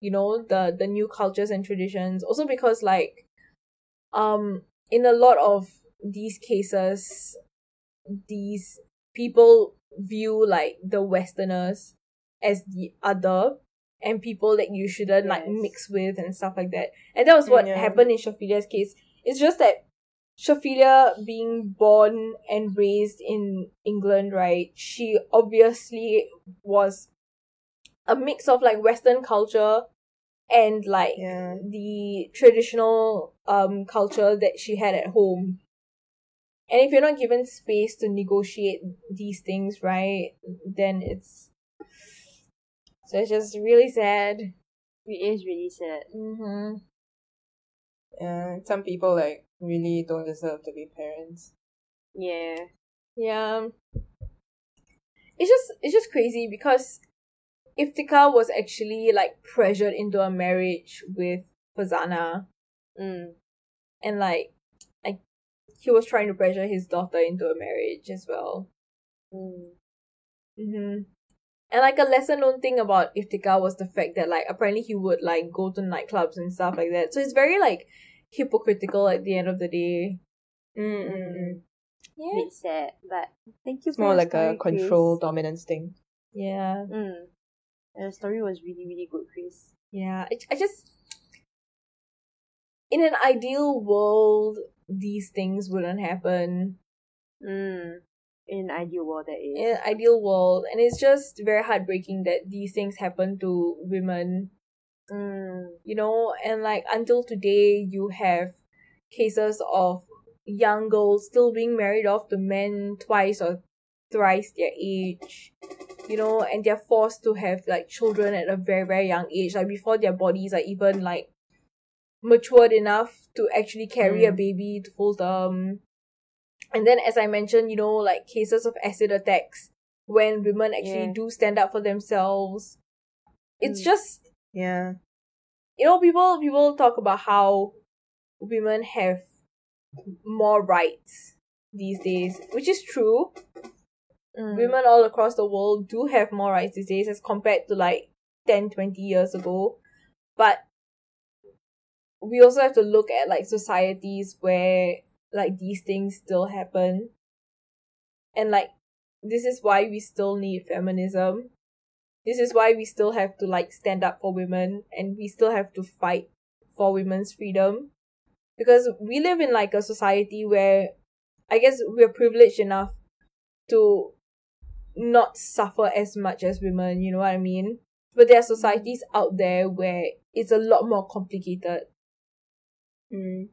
you 0.00 0.10
know, 0.10 0.42
the 0.42 0.74
the 0.76 0.86
new 0.86 1.08
cultures 1.08 1.50
and 1.50 1.64
traditions. 1.64 2.24
Also 2.24 2.46
because 2.46 2.82
like 2.82 3.26
um 4.12 4.62
in 4.90 5.06
a 5.06 5.12
lot 5.12 5.38
of 5.38 5.68
these 6.02 6.38
cases 6.38 7.36
these 8.28 8.80
people 9.14 9.74
view 9.98 10.46
like 10.46 10.78
the 10.82 11.02
westerners 11.02 11.94
as 12.42 12.64
the 12.64 12.92
other 13.02 13.56
and 14.02 14.22
people 14.22 14.56
that 14.56 14.70
you 14.70 14.88
shouldn't 14.88 15.26
like 15.26 15.46
mix 15.46 15.88
with 15.88 16.18
and 16.18 16.34
stuff 16.34 16.54
like 16.56 16.70
that. 16.70 16.90
And 17.14 17.26
that 17.28 17.36
was 17.36 17.48
what 17.48 17.66
Yeah. 17.66 17.78
happened 17.78 18.10
in 18.10 18.16
Shafilea's 18.18 18.66
case. 18.66 18.94
It's 19.24 19.38
just 19.38 19.58
that 19.58 19.84
Shafilea 20.38 21.24
being 21.26 21.74
born 21.78 22.34
and 22.48 22.76
raised 22.76 23.20
in 23.20 23.70
England, 23.84 24.32
right? 24.32 24.72
She 24.74 25.18
obviously 25.32 26.28
was 26.62 27.08
a 28.06 28.16
mix 28.16 28.48
of 28.48 28.62
like 28.62 28.82
Western 28.82 29.22
culture 29.22 29.82
and 30.50 30.84
like 30.86 31.14
Yeah. 31.16 31.56
the 31.62 32.30
traditional 32.34 33.34
um 33.46 33.84
culture 33.84 34.34
that 34.36 34.58
she 34.58 34.76
had 34.76 34.94
at 34.94 35.08
home. 35.08 35.60
And 36.70 36.80
if 36.80 36.92
you're 36.92 37.00
not 37.00 37.18
given 37.18 37.44
space 37.46 37.96
to 37.96 38.08
negotiate 38.08 38.80
these 39.12 39.40
things, 39.40 39.82
right, 39.82 40.34
then 40.64 41.02
it's 41.02 41.49
so 43.10 43.18
it's 43.18 43.28
just 43.28 43.56
really 43.56 43.88
sad. 43.90 44.38
It 45.04 45.34
is 45.34 45.44
really 45.44 45.68
sad. 45.68 46.04
Mm-hmm. 46.14 46.76
Yeah, 48.20 48.58
some 48.64 48.84
people 48.84 49.16
like 49.16 49.46
really 49.60 50.04
don't 50.06 50.26
deserve 50.26 50.62
to 50.62 50.72
be 50.72 50.88
parents. 50.96 51.52
Yeah. 52.14 52.56
Yeah. 53.16 53.66
It's 55.38 55.50
just 55.50 55.72
it's 55.82 55.92
just 55.92 56.12
crazy 56.12 56.46
because 56.48 57.00
Iftikhar 57.76 58.32
was 58.32 58.48
actually 58.56 59.10
like 59.12 59.42
pressured 59.42 59.94
into 59.94 60.20
a 60.20 60.30
marriage 60.30 61.02
with 61.08 61.40
Farzana 61.76 62.46
Mm. 63.00 63.32
and 64.04 64.18
like 64.18 64.52
like 65.04 65.20
he 65.80 65.90
was 65.90 66.04
trying 66.04 66.28
to 66.28 66.34
pressure 66.34 66.66
his 66.66 66.86
daughter 66.86 67.18
into 67.18 67.46
a 67.46 67.58
marriage 67.58 68.10
as 68.10 68.26
well. 68.28 68.68
Mm. 69.34 69.70
Mm-hmm. 70.60 71.02
And 71.72 71.82
like 71.82 71.98
a 71.98 72.02
lesser 72.02 72.36
known 72.36 72.60
thing 72.60 72.80
about 72.80 73.14
Iftikhar 73.14 73.60
was 73.60 73.76
the 73.76 73.86
fact 73.86 74.16
that 74.16 74.28
like 74.28 74.44
apparently 74.48 74.82
he 74.82 74.94
would 74.94 75.20
like 75.22 75.52
go 75.52 75.70
to 75.70 75.80
nightclubs 75.80 76.36
and 76.36 76.52
stuff 76.52 76.76
like 76.76 76.90
that. 76.92 77.14
So 77.14 77.20
it's 77.20 77.32
very 77.32 77.60
like 77.60 77.86
hypocritical 78.30 79.08
at 79.08 79.22
the 79.24 79.38
end 79.38 79.48
of 79.48 79.58
the 79.58 79.68
day. 79.68 80.18
Mm-mm. 80.76 81.60
Yeah. 82.16 82.42
Bit 82.44 82.52
sad, 82.52 82.90
but 83.08 83.28
thank 83.64 83.86
you 83.86 83.90
It's 83.90 83.96
for 83.96 84.02
more 84.02 84.14
like 84.14 84.34
a 84.34 84.54
story, 84.54 84.56
Chris. 84.58 84.80
control 84.80 85.18
dominance 85.18 85.64
thing. 85.64 85.94
Yeah. 86.32 86.84
Mm. 86.90 87.14
And 87.94 88.08
the 88.08 88.12
story 88.12 88.42
was 88.42 88.62
really, 88.62 88.86
really 88.86 89.08
good, 89.10 89.26
Chris. 89.32 89.72
Yeah. 89.92 90.26
I, 90.30 90.38
I 90.50 90.58
just 90.58 90.90
in 92.90 93.04
an 93.04 93.14
ideal 93.24 93.80
world 93.80 94.58
these 94.88 95.30
things 95.30 95.68
wouldn't 95.70 96.00
happen. 96.00 96.78
Mm. 97.46 98.00
In 98.50 98.68
an 98.68 98.76
ideal 98.76 99.06
world, 99.06 99.26
that 99.26 99.38
is. 99.38 99.54
In 99.56 99.76
ideal 99.86 100.20
world. 100.20 100.64
And 100.70 100.80
it's 100.80 100.98
just 100.98 101.40
very 101.44 101.62
heartbreaking 101.62 102.24
that 102.24 102.40
these 102.48 102.72
things 102.72 102.96
happen 102.98 103.38
to 103.38 103.76
women 103.80 104.50
Mm. 105.10 105.70
you 105.84 105.96
know, 105.96 106.32
and 106.44 106.62
like 106.62 106.84
until 106.92 107.24
today, 107.24 107.84
you 107.88 108.08
have 108.08 108.52
cases 109.10 109.60
of 109.72 110.04
young 110.44 110.88
girls 110.88 111.26
still 111.26 111.52
being 111.52 111.76
married 111.76 112.06
off 112.06 112.28
to 112.28 112.38
men 112.38 112.96
twice 113.00 113.40
or 113.40 113.60
thrice 114.12 114.52
their 114.56 114.70
age, 114.80 115.52
you 116.08 116.16
know, 116.16 116.42
and 116.42 116.64
they're 116.64 116.76
forced 116.88 117.24
to 117.24 117.34
have 117.34 117.62
like 117.66 117.88
children 117.88 118.34
at 118.34 118.48
a 118.48 118.56
very, 118.56 118.86
very 118.86 119.08
young 119.08 119.26
age, 119.34 119.54
like 119.54 119.68
before 119.68 119.98
their 119.98 120.12
bodies 120.12 120.52
are 120.52 120.62
even 120.64 121.02
like 121.02 121.30
matured 122.22 122.72
enough 122.72 123.28
to 123.34 123.48
actually 123.56 123.86
carry 123.88 124.24
a 124.24 124.32
Mm. 124.32 124.36
baby 124.36 124.80
to 124.84 124.90
full 124.92 125.14
term. 125.14 125.80
And 126.72 126.86
then, 126.86 126.98
as 127.00 127.16
I 127.18 127.26
mentioned, 127.26 127.70
you 127.70 127.76
know, 127.76 127.94
like 127.96 128.26
cases 128.26 128.64
of 128.66 128.76
acid 128.84 129.10
attacks 129.10 129.70
when 130.06 130.42
women 130.42 130.72
actually 130.74 131.06
Yeah. 131.06 131.12
do 131.14 131.30
stand 131.30 131.58
up 131.58 131.72
for 131.72 131.80
themselves. 131.80 132.78
It's 133.60 133.80
Mm. 133.80 133.84
just 133.84 134.28
Yeah. 134.52 134.94
you 135.78 135.86
know 135.86 135.98
people 136.00 136.38
people 136.40 136.76
talk 136.76 136.96
about 136.98 137.20
how 137.20 137.72
women 138.40 138.82
have 138.82 139.22
more 140.24 140.62
rights 140.62 141.34
these 141.72 142.00
days 142.00 142.40
which 142.52 142.68
is 142.68 142.82
true 142.82 143.32
Mm. 144.36 144.56
women 144.56 144.84
all 144.86 145.04
across 145.04 145.34
the 145.36 145.46
world 145.46 145.88
do 145.88 146.06
have 146.06 146.32
more 146.32 146.50
rights 146.52 146.74
these 146.74 146.86
days 146.88 147.08
as 147.08 147.20
compared 147.20 147.66
to 147.68 147.74
like 147.74 148.10
10 148.46 148.70
20 148.70 149.02
years 149.02 149.34
ago 149.34 149.78
but 150.36 150.64
we 152.20 152.40
also 152.42 152.60
have 152.60 152.74
to 152.74 152.82
look 152.82 153.10
at 153.10 153.28
like 153.28 153.46
societies 153.46 154.36
where 154.40 154.96
like 155.32 155.58
these 155.58 155.82
things 155.82 156.16
still 156.16 156.46
happen. 156.46 157.10
And 158.36 158.50
like 158.50 158.70
this 159.22 159.44
is 159.44 159.60
why 159.62 159.84
we 159.84 160.00
still 160.00 160.36
need 160.36 160.66
feminism. 160.66 161.50
This 162.24 162.38
is 162.38 162.52
why 162.52 162.74
we 162.74 162.84
still 162.84 163.12
have 163.12 163.36
to 163.38 163.46
like 163.46 163.72
stand 163.72 164.04
up 164.04 164.20
for 164.20 164.32
women 164.32 164.84
and 164.96 165.16
we 165.16 165.28
still 165.28 165.50
have 165.50 165.72
to 165.74 165.82
fight 165.82 166.30
for 166.76 166.92
women's 166.92 167.32
freedom. 167.32 167.90
Because 168.56 168.90
we 169.00 169.20
live 169.20 169.40
in 169.40 169.52
like 169.52 169.74
a 169.74 169.82
society 169.82 170.44
where 170.44 170.90
i 171.50 171.58
guess 171.58 171.78
we're 171.84 172.12
privileged 172.12 172.60
enough 172.60 172.92
to 173.68 174.12
not 174.96 175.36
suffer 175.36 175.90
as 175.96 176.16
much 176.16 176.44
as 176.44 176.60
women 176.60 177.02
you 177.02 177.10
know 177.10 177.18
what 177.18 177.34
i 177.34 177.38
mean? 177.38 177.78
But 178.14 178.28
there 178.28 178.40
are 178.40 178.42
societies 178.42 179.02
out 179.14 179.36
there 179.36 179.68
where 179.68 180.04
it's 180.34 180.52
a 180.52 180.58
lot 180.58 180.88
more 180.88 181.06
complicated. 181.06 181.82
Mm. 183.12 183.48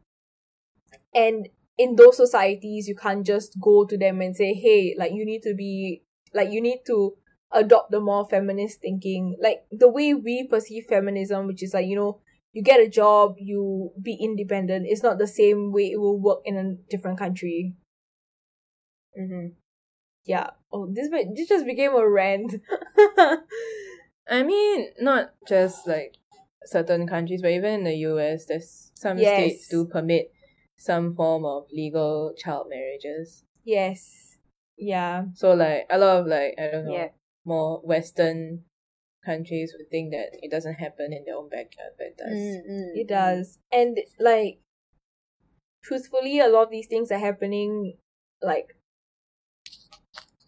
and 1.15 1.49
in 1.77 1.95
those 1.95 2.17
societies 2.17 2.87
you 2.87 2.95
can't 2.95 3.25
just 3.25 3.59
go 3.59 3.85
to 3.85 3.97
them 3.97 4.21
and 4.21 4.35
say 4.35 4.53
hey 4.53 4.95
like 4.97 5.11
you 5.13 5.25
need 5.25 5.41
to 5.41 5.53
be 5.53 6.03
like 6.33 6.51
you 6.51 6.61
need 6.61 6.81
to 6.85 7.15
adopt 7.51 7.91
the 7.91 7.99
more 7.99 8.27
feminist 8.27 8.81
thinking 8.81 9.37
like 9.41 9.65
the 9.71 9.87
way 9.89 10.13
we 10.13 10.47
perceive 10.47 10.85
feminism 10.89 11.47
which 11.47 11.63
is 11.63 11.73
like 11.73 11.85
you 11.87 11.95
know 11.95 12.19
you 12.51 12.61
get 12.61 12.79
a 12.79 12.89
job 12.89 13.35
you 13.37 13.91
be 14.01 14.13
independent 14.19 14.85
it's 14.87 15.03
not 15.03 15.17
the 15.17 15.27
same 15.27 15.71
way 15.71 15.91
it 15.91 15.99
will 15.99 16.19
work 16.19 16.39
in 16.45 16.57
a 16.57 16.73
different 16.89 17.17
country 17.17 17.73
Mm-hmm. 19.19 19.47
yeah 20.25 20.51
oh 20.71 20.85
this 20.91 21.09
be- 21.09 21.31
this 21.35 21.49
just 21.49 21.65
became 21.65 21.93
a 21.95 22.07
rant 22.07 22.55
I 24.29 24.43
mean, 24.43 24.89
not 24.99 25.31
just 25.47 25.87
like 25.87 26.17
certain 26.65 27.07
countries, 27.07 27.41
but 27.41 27.51
even 27.51 27.73
in 27.73 27.83
the 27.85 27.95
US, 28.07 28.45
there's 28.45 28.91
some 28.93 29.17
Yes. 29.17 29.33
states 29.33 29.69
do 29.69 29.85
permit 29.85 30.33
some 30.77 31.13
form 31.13 31.45
of 31.45 31.67
legal 31.71 32.33
child 32.37 32.67
marriages. 32.69 33.43
yes 33.63 34.37
yeah 34.77 35.25
So 35.35 35.53
like 35.53 35.87
a 35.89 35.97
lot 35.97 36.21
of 36.21 36.27
like 36.27 36.55
I 36.57 36.67
don't 36.71 36.85
know 36.85 36.93
Yeah. 36.93 37.09
more 37.45 37.79
Western 37.81 38.65
countries 39.25 39.73
would 39.77 39.89
think 39.89 40.11
that 40.11 40.29
it 40.43 40.51
doesn't 40.51 40.75
happen 40.75 41.13
in 41.13 41.25
their 41.25 41.35
own 41.35 41.49
backyard, 41.49 41.93
but 41.97 42.07
it 42.07 42.17
does. 42.17 42.31
Mm, 42.31 42.69
mm, 42.69 42.95
It 42.95 43.05
mm. 43.05 43.09
does. 43.09 43.59
And 43.71 43.99
like 44.19 44.59
truthfully 45.81 46.39
a 46.39 46.47
lot 46.47 46.63
of 46.63 46.69
these 46.71 46.87
things 46.87 47.11
are 47.11 47.19
happening 47.19 47.97
like 48.41 48.75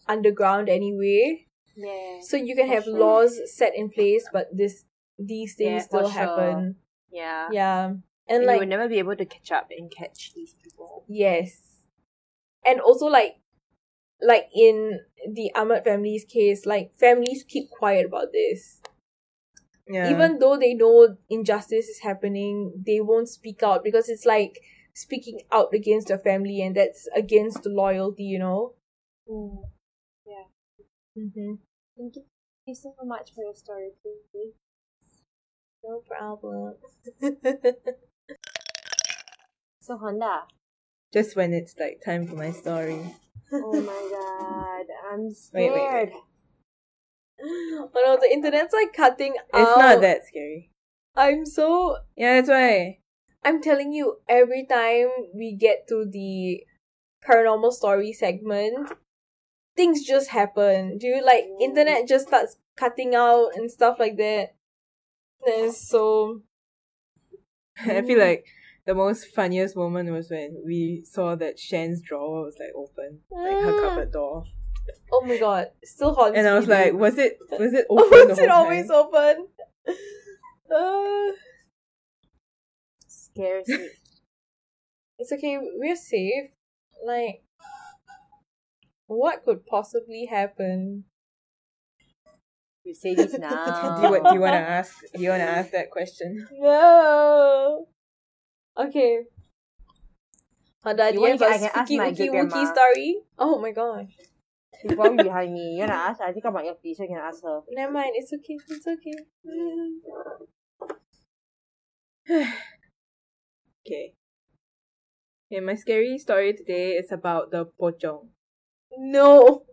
underground 0.08 0.70
anyway. 0.70 1.46
Yeah. 1.76 2.20
So 2.22 2.38
you 2.38 2.56
can 2.56 2.68
have 2.68 2.84
sure. 2.84 3.00
laws 3.00 3.40
set 3.56 3.76
in 3.76 3.90
place 3.90 4.28
but 4.32 4.48
this 4.56 4.86
these 5.18 5.56
things 5.56 5.72
Yeah, 5.72 5.80
still 5.84 6.04
for 6.04 6.12
sure. 6.12 6.20
happen. 6.20 6.76
Yeah. 7.12 7.50
Yeah. 7.52 7.94
And 8.30 8.36
And 8.36 8.42
you 8.44 8.48
like 8.48 8.60
will 8.60 8.68
never 8.68 8.88
be 8.88 9.00
able 9.00 9.16
to 9.16 9.26
catch 9.26 9.52
up 9.52 9.68
and 9.76 9.92
catch 9.92 10.34
these 10.34 10.54
people. 10.64 11.04
yes. 11.08 11.62
And 12.66 12.80
also 12.80 13.08
like 13.08 13.38
like 14.22 14.50
in 14.54 15.00
the 15.28 15.52
Ahmed 15.56 15.84
family's 15.84 16.26
case, 16.26 16.66
like 16.66 16.94
families 17.00 17.44
keep 17.48 17.70
quiet 17.70 18.06
about 18.06 18.32
this. 18.32 18.82
Yeah. 19.92 20.12
even 20.12 20.38
though 20.38 20.56
they 20.56 20.76
know 20.76 21.18
injustice 21.32 21.88
is 21.88 22.00
happening, 22.02 22.84
they 22.86 23.00
won't 23.02 23.28
speak 23.28 23.64
out 23.64 23.84
because 23.84 24.08
it's 24.08 24.24
like 24.24 24.60
speaking 24.94 25.42
out 25.52 25.74
against 25.74 26.10
their 26.10 26.20
family 26.20 26.62
and 26.62 26.76
that's 26.76 27.08
against 27.16 27.64
the 27.64 27.70
loyalty, 27.72 28.24
you 28.24 28.38
know? 28.38 28.76
Mm. 29.28 29.64
Mm-hmm. 31.20 31.56
Thank 31.98 32.16
you. 32.16 32.24
Thank 32.66 32.68
you 32.68 32.76
so 32.76 32.94
much 33.04 33.34
for 33.34 33.44
your 33.44 33.56
story, 33.56 33.90
Chris. 34.02 34.54
No 35.84 36.02
problem. 36.08 36.76
So 39.90 39.98
Honda. 39.98 40.44
just 41.12 41.36
when 41.36 41.52
it's 41.52 41.74
like 41.80 42.00
time 42.06 42.28
for 42.28 42.36
my 42.36 42.52
story. 42.52 43.16
Oh 43.52 43.82
my 43.82 44.10
god. 44.14 44.86
I'm 45.12 45.30
Wait, 45.30 45.34
scared. 45.34 45.74
wait, 45.74 46.14
wait. 46.14 46.24
oh 47.42 47.90
no, 47.96 48.18
the 48.22 48.32
internet's 48.32 48.72
like 48.72 48.94
cutting 48.94 49.34
It's 49.34 49.56
out. 49.56 49.62
It's 49.62 49.80
not 49.80 50.02
that 50.02 50.28
scary. 50.28 50.70
I'm 51.16 51.44
so. 51.44 51.98
Yeah, 52.16 52.36
that's 52.36 52.50
why. 52.50 53.00
I'm 53.44 53.64
telling 53.64 53.92
you, 53.92 54.18
every 54.30 54.68
time 54.70 55.08
we 55.34 55.56
get 55.56 55.88
to 55.88 56.06
the 56.06 56.64
paranormal 57.28 57.74
story 57.74 58.14
segment, 58.14 58.92
things 59.76 60.06
just 60.06 60.30
happen. 60.30 61.00
Do 61.00 61.08
you 61.08 61.26
like 61.26 61.46
internet 61.60 62.08
just 62.08 62.28
starts 62.28 62.58
cutting 62.78 63.16
out 63.16 63.54
and 63.56 63.72
stuff 63.72 63.98
like 63.98 64.18
that? 64.18 64.54
That 65.48 65.58
is 65.58 65.82
so. 65.82 66.44
I 67.80 68.04
feel 68.04 68.20
like 68.20 68.46
the 68.90 68.96
most 68.96 69.28
funniest 69.36 69.76
moment 69.76 70.10
was 70.12 70.32
when 70.32 70.64
we 70.66 71.04
saw 71.06 71.36
that 71.36 71.60
Shen's 71.60 72.02
drawer 72.02 72.44
was 72.46 72.58
like 72.60 72.74
open, 72.76 73.20
like 73.32 73.60
her 73.62 73.74
Mm. 73.74 73.82
cupboard 73.84 74.12
door, 74.12 74.46
Oh 75.14 75.22
my 75.28 75.38
god, 75.38 75.68
still 75.84 76.16
haunts 76.16 76.36
and 76.36 76.48
I 76.48 76.56
was 76.58 76.68
like, 76.68 76.94
was 76.94 77.20
it 77.20 77.38
was 77.52 77.72
it 77.76 77.86
open 77.90 78.10
the 78.10 78.26
was 78.30 78.38
whole 78.40 78.46
it 78.46 78.52
always 78.52 78.88
time? 78.88 78.98
open? 79.02 79.48
Uh, 80.72 81.32
Scares 83.08 83.68
me. 83.68 83.90
it's 85.20 85.32
okay, 85.32 85.58
we're 85.82 85.96
safe. 85.96 86.50
Like, 87.06 87.44
what 89.08 89.44
could 89.46 89.66
possibly 89.66 90.26
happen? 90.26 91.06
You 92.84 92.94
say 92.96 93.14
this 93.16 93.38
now. 93.38 93.50
do 93.66 93.72
you, 93.82 93.94
do 93.96 94.34
you 94.36 94.42
want 94.42 94.54
to 94.54 94.60
ask? 94.78 94.94
Do 95.16 95.22
you 95.22 95.30
want 95.30 95.42
to 95.42 95.50
ask 95.60 95.72
that 95.72 95.90
question? 95.92 96.48
No. 96.52 97.88
Okay. 98.80 99.26
Hold 100.84 101.00
on, 101.02 101.08
You 101.08 101.12
do 101.12 101.16
you 101.16 101.22
want 101.22 101.42
have 101.42 101.52
I 101.52 101.56
a 101.56 101.60
can 101.60 101.64
ask 101.68 101.76
spooky 101.76 101.98
my 101.98 102.12
wookie 102.12 102.30
wookie 102.32 102.72
story? 102.72 103.22
Oh 103.38 103.60
my 103.60 103.72
gosh. 103.72 104.16
She's 104.82 104.94
probably 104.96 105.24
behind 105.24 105.54
me. 105.54 105.76
You 105.76 105.82
wanna 105.82 105.94
ask? 105.94 106.22
I 106.22 106.32
think 106.32 106.46
I 106.46 106.50
might 106.50 106.66
have 106.66 106.82
to, 106.82 106.96
so 106.96 107.04
you 107.04 107.10
can 107.10 107.18
ask 107.18 107.44
her. 107.44 107.62
Never 107.70 107.92
mind, 107.92 108.14
it's 108.16 108.32
okay, 108.32 108.58
it's 108.70 108.88
okay. 108.88 109.14
Okay. 113.86 114.14
Okay, 115.52 115.62
my 115.62 115.74
scary 115.74 116.18
story 116.20 116.54
today 116.54 116.92
is 116.94 117.12
about 117.12 117.50
the 117.50 117.66
pocong. 117.66 118.28
No, 118.98 119.66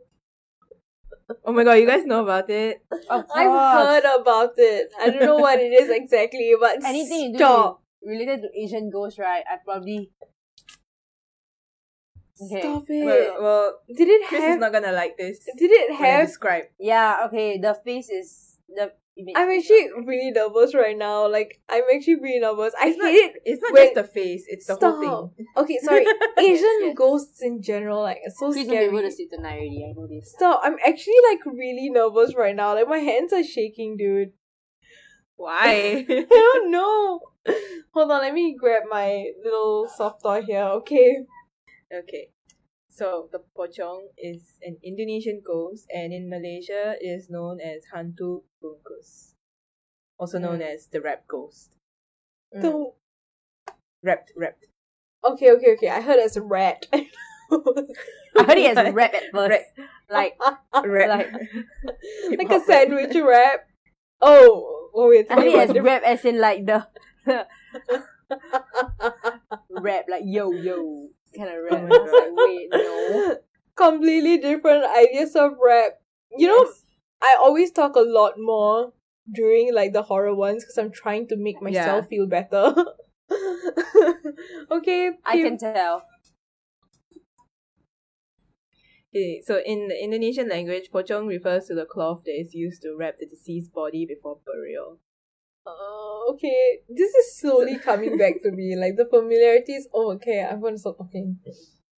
Oh 1.44 1.52
my 1.52 1.64
god, 1.64 1.74
you 1.74 1.86
guys 1.86 2.06
know 2.06 2.22
about 2.22 2.48
it? 2.50 2.82
Of 3.10 3.26
I've 3.34 3.50
heard 3.50 4.04
about 4.20 4.54
it. 4.56 4.92
I 4.98 5.10
don't 5.10 5.26
know 5.26 5.38
what 5.38 5.58
it 5.58 5.72
is 5.72 5.90
exactly, 5.90 6.54
but 6.58 6.84
anything 6.84 7.20
you 7.20 7.32
do 7.32 7.38
stop. 7.38 7.82
Related 8.04 8.42
to 8.42 8.48
Asian 8.58 8.90
ghosts, 8.90 9.18
right? 9.18 9.44
I 9.50 9.56
probably 9.64 10.10
okay. 12.42 12.60
Stop 12.60 12.84
it. 12.88 13.04
Well, 13.04 13.42
well 13.42 13.78
did 13.88 14.08
it 14.08 14.28
Chris 14.28 14.42
have? 14.42 14.54
is 14.54 14.60
not 14.60 14.72
gonna 14.72 14.92
like 14.92 15.16
this. 15.16 15.38
did 15.56 15.70
it 15.70 15.94
have? 15.96 16.26
describe. 16.26 16.64
Yeah, 16.78 17.24
okay. 17.26 17.58
The 17.58 17.74
face 17.84 18.08
is 18.10 18.58
the. 18.68 18.92
I'm 19.34 19.48
actually 19.48 19.88
really 20.04 20.30
nervous 20.30 20.74
right 20.74 20.96
now. 20.96 21.26
Like 21.26 21.58
I'm 21.70 21.84
actually 21.94 22.16
really 22.16 22.38
nervous. 22.38 22.74
I 22.78 22.88
It's 22.88 22.96
hate 22.96 23.02
not- 23.02 23.14
it. 23.14 23.32
It's 23.46 23.62
not 23.62 23.72
When- 23.72 23.82
just 23.84 23.94
the 23.94 24.04
face, 24.04 24.44
it's 24.46 24.66
the 24.66 24.74
whole 24.76 25.02
Stop. 25.02 25.36
thing. 25.36 25.46
Okay, 25.56 25.78
sorry. 25.82 26.04
Asian 26.38 26.78
yes. 26.82 26.94
ghosts 26.94 27.40
in 27.40 27.62
general, 27.62 28.02
like 28.02 28.18
it's 28.22 28.38
so 28.38 28.52
Please 28.52 28.66
don't 28.66 28.76
be 28.76 28.84
able 28.84 29.00
to 29.00 29.10
sleep 29.10 29.30
tonight 29.30 29.54
already. 29.56 29.86
I 29.88 29.92
know 29.98 30.06
this. 30.06 30.32
Stop. 30.36 30.60
I'm 30.62 30.76
actually 30.86 31.14
like 31.30 31.40
really 31.46 31.88
nervous 31.88 32.34
right 32.36 32.54
now. 32.54 32.74
Like 32.74 32.88
my 32.88 32.98
hands 32.98 33.32
are 33.32 33.42
shaking, 33.42 33.96
dude. 33.96 34.32
Why? 35.36 36.04
I 36.10 36.26
don't 36.28 36.70
know. 36.70 37.20
Hold 37.94 38.10
on, 38.10 38.20
let 38.22 38.34
me 38.34 38.56
grab 38.58 38.82
my 38.90 39.30
little 39.42 39.88
soft 39.88 40.22
toy 40.22 40.42
here. 40.42 40.64
Okay. 40.82 41.24
okay. 41.92 42.28
So 42.90 43.28
the 43.32 43.40
pocong 43.56 44.08
is 44.16 44.56
an 44.62 44.78
Indonesian 44.82 45.42
ghost 45.44 45.86
and 45.92 46.12
in 46.12 46.28
Malaysia 46.30 46.94
it 47.00 47.06
is 47.06 47.28
known 47.28 47.60
as 47.60 47.82
hantu 47.94 48.42
bungkus. 48.62 49.34
Also 50.18 50.38
known 50.38 50.60
Mm. 50.60 50.72
as 50.74 50.88
the 50.88 51.00
rap 51.02 51.28
ghost. 51.28 51.76
Mm. 52.56 52.62
Don't. 52.62 52.94
Wrapped, 54.02 54.32
wrapped. 54.36 54.64
Okay, 55.24 55.50
okay, 55.52 55.72
okay. 55.76 55.88
I 55.90 56.00
heard 56.00 56.18
it's 56.20 56.36
a 56.36 56.42
rat. 56.42 56.86
I 56.92 58.42
heard 58.44 58.58
it 58.58 58.76
as 58.76 58.94
rap 58.94 59.12
at 59.14 59.24
first. 59.32 59.64
Rap. 59.76 59.88
Like, 60.08 60.38
Rap. 60.86 61.08
like, 61.08 61.32
like 62.38 62.50
a 62.50 62.60
sandwich 62.64 63.16
wrap. 63.16 63.66
Oh, 64.20 64.88
oh 64.94 65.08
wait. 65.10 65.26
I 65.30 65.34
heard 65.34 65.46
it 65.46 65.58
as 65.58 65.70
wait. 65.74 65.82
rap 65.82 66.02
as 66.04 66.24
in 66.24 66.40
like 66.40 66.64
the, 66.66 66.86
rap, 69.70 70.04
like 70.08 70.22
yo 70.24 70.52
yo 70.52 71.08
kind 71.36 71.48
of 71.50 71.56
rap. 71.64 71.82
Oh 71.82 71.86
I 71.86 71.98
was 71.98 72.12
like, 72.12 72.32
wait, 72.34 72.68
no. 72.72 73.36
Completely 73.76 74.38
different 74.38 74.84
ideas 74.86 75.36
of 75.36 75.52
rap. 75.64 76.00
You 76.36 76.46
know, 76.48 76.66
I 77.22 77.36
always 77.40 77.70
talk 77.72 77.94
a 77.96 78.00
lot 78.00 78.34
more 78.38 78.92
during 79.32 79.74
like 79.74 79.92
the 79.92 80.02
horror 80.02 80.34
ones 80.34 80.64
because 80.64 80.78
I'm 80.78 80.92
trying 80.92 81.28
to 81.28 81.36
make 81.36 81.60
myself 81.60 82.04
Yeah. 82.04 82.08
feel 82.08 82.26
better. 82.26 82.74
okay. 84.70 85.10
I 85.24 85.32
keep- 85.36 85.44
can 85.44 85.58
tell. 85.58 86.02
Okay, 89.14 89.40
so 89.46 89.60
in 89.64 89.88
the 89.88 89.96
Indonesian 90.02 90.48
language, 90.48 90.90
pocong 90.92 91.26
refers 91.26 91.66
to 91.66 91.74
the 91.74 91.86
cloth 91.86 92.24
that 92.24 92.38
is 92.38 92.52
used 92.54 92.82
to 92.82 92.94
wrap 92.98 93.14
the 93.18 93.24
deceased 93.26 93.72
body 93.72 94.04
before 94.04 94.38
burial. 94.44 94.98
Uh, 95.66 96.30
okay, 96.32 96.78
this 96.88 97.12
is 97.14 97.36
slowly 97.38 97.78
coming 97.78 98.16
back 98.18 98.34
to 98.42 98.50
me. 98.52 98.76
Like 98.76 98.96
the 98.96 99.06
familiarities. 99.06 99.88
Oh, 99.92 100.12
okay. 100.12 100.46
I'm 100.48 100.60
gonna 100.60 100.78
stop 100.78 100.98
talking. 100.98 101.38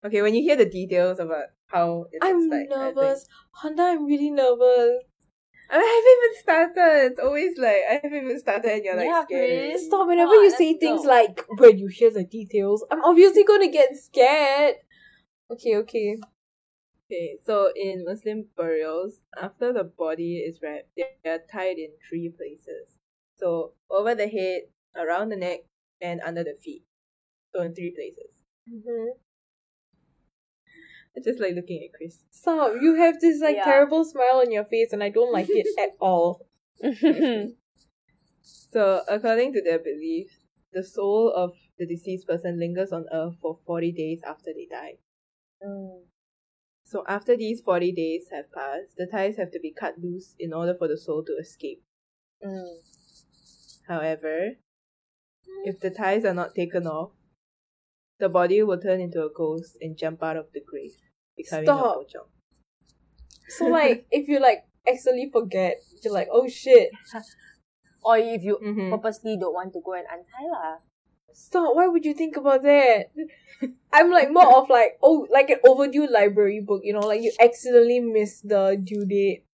Okay, 0.04 0.22
when 0.22 0.34
you 0.34 0.42
hear 0.42 0.56
the 0.56 0.64
details 0.64 1.18
about 1.18 1.46
how 1.66 2.06
it 2.12 2.18
I'm 2.22 2.38
looks 2.38 2.50
like, 2.50 2.78
I 2.78 2.84
think- 2.84 2.96
nervous, 2.96 3.26
Honda. 3.52 3.82
I'm 3.82 4.04
really 4.06 4.30
nervous. 4.30 5.04
I 5.70 5.76
haven't 5.76 6.16
even 6.16 6.42
started. 6.42 7.12
It's 7.12 7.20
always 7.20 7.58
like 7.58 7.82
I 7.90 8.00
haven't 8.02 8.24
even 8.24 8.40
started, 8.40 8.70
and 8.72 8.84
you're 8.84 8.96
like 8.96 9.04
Yeah, 9.06 9.24
scared. 9.24 9.70
Chris. 9.72 9.86
Stop. 9.86 10.06
Whenever 10.08 10.30
Come 10.30 10.38
on, 10.38 10.44
you 10.44 10.50
say 10.50 10.68
let's 10.70 10.80
things 10.80 11.02
go. 11.02 11.08
like 11.08 11.44
when 11.58 11.78
you 11.78 11.88
hear 11.88 12.10
the 12.10 12.24
details, 12.24 12.84
I'm 12.90 13.04
obviously 13.04 13.44
gonna 13.44 13.68
get 13.68 13.94
scared. 13.96 14.76
Okay, 15.50 15.76
okay. 15.76 16.16
Okay, 17.10 17.38
so 17.44 17.70
in 17.74 18.04
Muslim 18.06 18.46
burials, 18.56 19.20
after 19.42 19.72
the 19.72 19.84
body 19.84 20.38
is 20.38 20.60
wrapped, 20.62 20.88
they 20.96 21.30
are 21.30 21.38
tied 21.50 21.78
in 21.78 21.90
three 22.08 22.28
places. 22.30 22.96
So 23.38 23.72
over 23.90 24.14
the 24.14 24.28
head, 24.28 24.62
around 24.96 25.30
the 25.30 25.36
neck, 25.36 25.60
and 26.00 26.20
under 26.20 26.44
the 26.44 26.54
feet. 26.62 26.82
So 27.54 27.62
in 27.62 27.74
three 27.74 27.90
places. 27.92 28.30
hmm 28.68 29.10
I 31.16 31.20
just 31.24 31.40
like 31.40 31.54
looking 31.54 31.82
at 31.82 31.96
Chris. 31.96 32.18
Stop. 32.30 32.74
You 32.80 32.94
have 32.94 33.20
this 33.20 33.40
like 33.40 33.56
Yeah. 33.56 33.64
terrible 33.64 34.04
smile 34.04 34.40
on 34.40 34.52
your 34.52 34.64
face, 34.64 34.92
and 34.92 35.02
I 35.02 35.08
don't 35.08 35.32
like 35.32 35.48
it 35.50 35.66
at 35.78 35.96
all. 36.00 36.46
So 38.70 39.02
according 39.08 39.52
to 39.54 39.62
their 39.62 39.78
belief, 39.78 40.30
the 40.72 40.82
soul 40.84 41.32
of 41.34 41.54
the 41.78 41.86
deceased 41.86 42.26
person 42.26 42.58
lingers 42.58 42.92
on 42.92 43.06
earth 43.12 43.36
for 43.40 43.56
40 43.66 43.92
days 43.92 44.20
after 44.26 44.52
they 44.54 44.66
die. 44.70 44.98
Mm. 45.64 46.02
So 46.84 47.04
after 47.06 47.36
these 47.36 47.60
40 47.60 47.92
days 47.92 48.28
have 48.30 48.52
passed, 48.52 48.96
the 48.96 49.06
ties 49.06 49.36
have 49.36 49.50
to 49.52 49.60
be 49.60 49.72
cut 49.72 49.98
loose 49.98 50.34
in 50.38 50.52
order 50.52 50.74
for 50.74 50.88
the 50.88 50.96
soul 50.96 51.22
to 51.24 51.32
escape. 51.40 51.82
Mm. 52.44 52.78
However, 53.88 54.60
if 55.64 55.80
the 55.80 55.90
ties 55.90 56.24
are 56.24 56.34
not 56.34 56.54
taken 56.54 56.86
off, 56.86 57.12
the 58.20 58.28
body 58.28 58.62
will 58.62 58.78
turn 58.78 59.00
into 59.00 59.24
a 59.24 59.30
ghost 59.34 59.78
and 59.80 59.96
jump 59.96 60.22
out 60.22 60.36
of 60.36 60.52
the 60.52 60.60
grave, 60.60 60.92
becoming 61.36 61.64
Stop. 61.64 61.96
a 61.96 61.98
pocong. 62.04 62.28
So 63.48 63.66
like, 63.66 64.06
if 64.10 64.28
you 64.28 64.40
like 64.40 64.64
accidentally 64.86 65.30
forget, 65.32 65.80
you're 66.04 66.12
like, 66.12 66.28
oh 66.30 66.46
shit. 66.48 66.90
Or 68.04 68.18
if 68.18 68.44
you 68.44 68.58
Mhm. 68.60 68.90
purposely 68.90 69.36
don't 69.40 69.54
want 69.54 69.72
to 69.72 69.80
go 69.80 69.94
and 69.94 70.06
untie 70.06 70.48
lah. 70.52 70.78
Stop. 71.32 71.74
Why 71.74 71.86
would 71.88 72.04
you 72.04 72.14
think 72.14 72.36
about 72.36 72.62
that? 72.62 73.10
I'm 73.92 74.10
like 74.10 74.30
more 74.30 74.52
of 74.58 74.68
like, 74.68 74.98
oh, 75.02 75.26
like 75.30 75.50
an 75.50 75.60
overdue 75.64 76.06
library 76.06 76.60
book. 76.60 76.82
You 76.84 76.92
know, 76.92 77.06
like 77.08 77.22
you 77.22 77.32
accidentally 77.40 78.00
miss 78.00 78.40
the 78.42 78.76
due 78.76 79.06
date, 79.06 79.44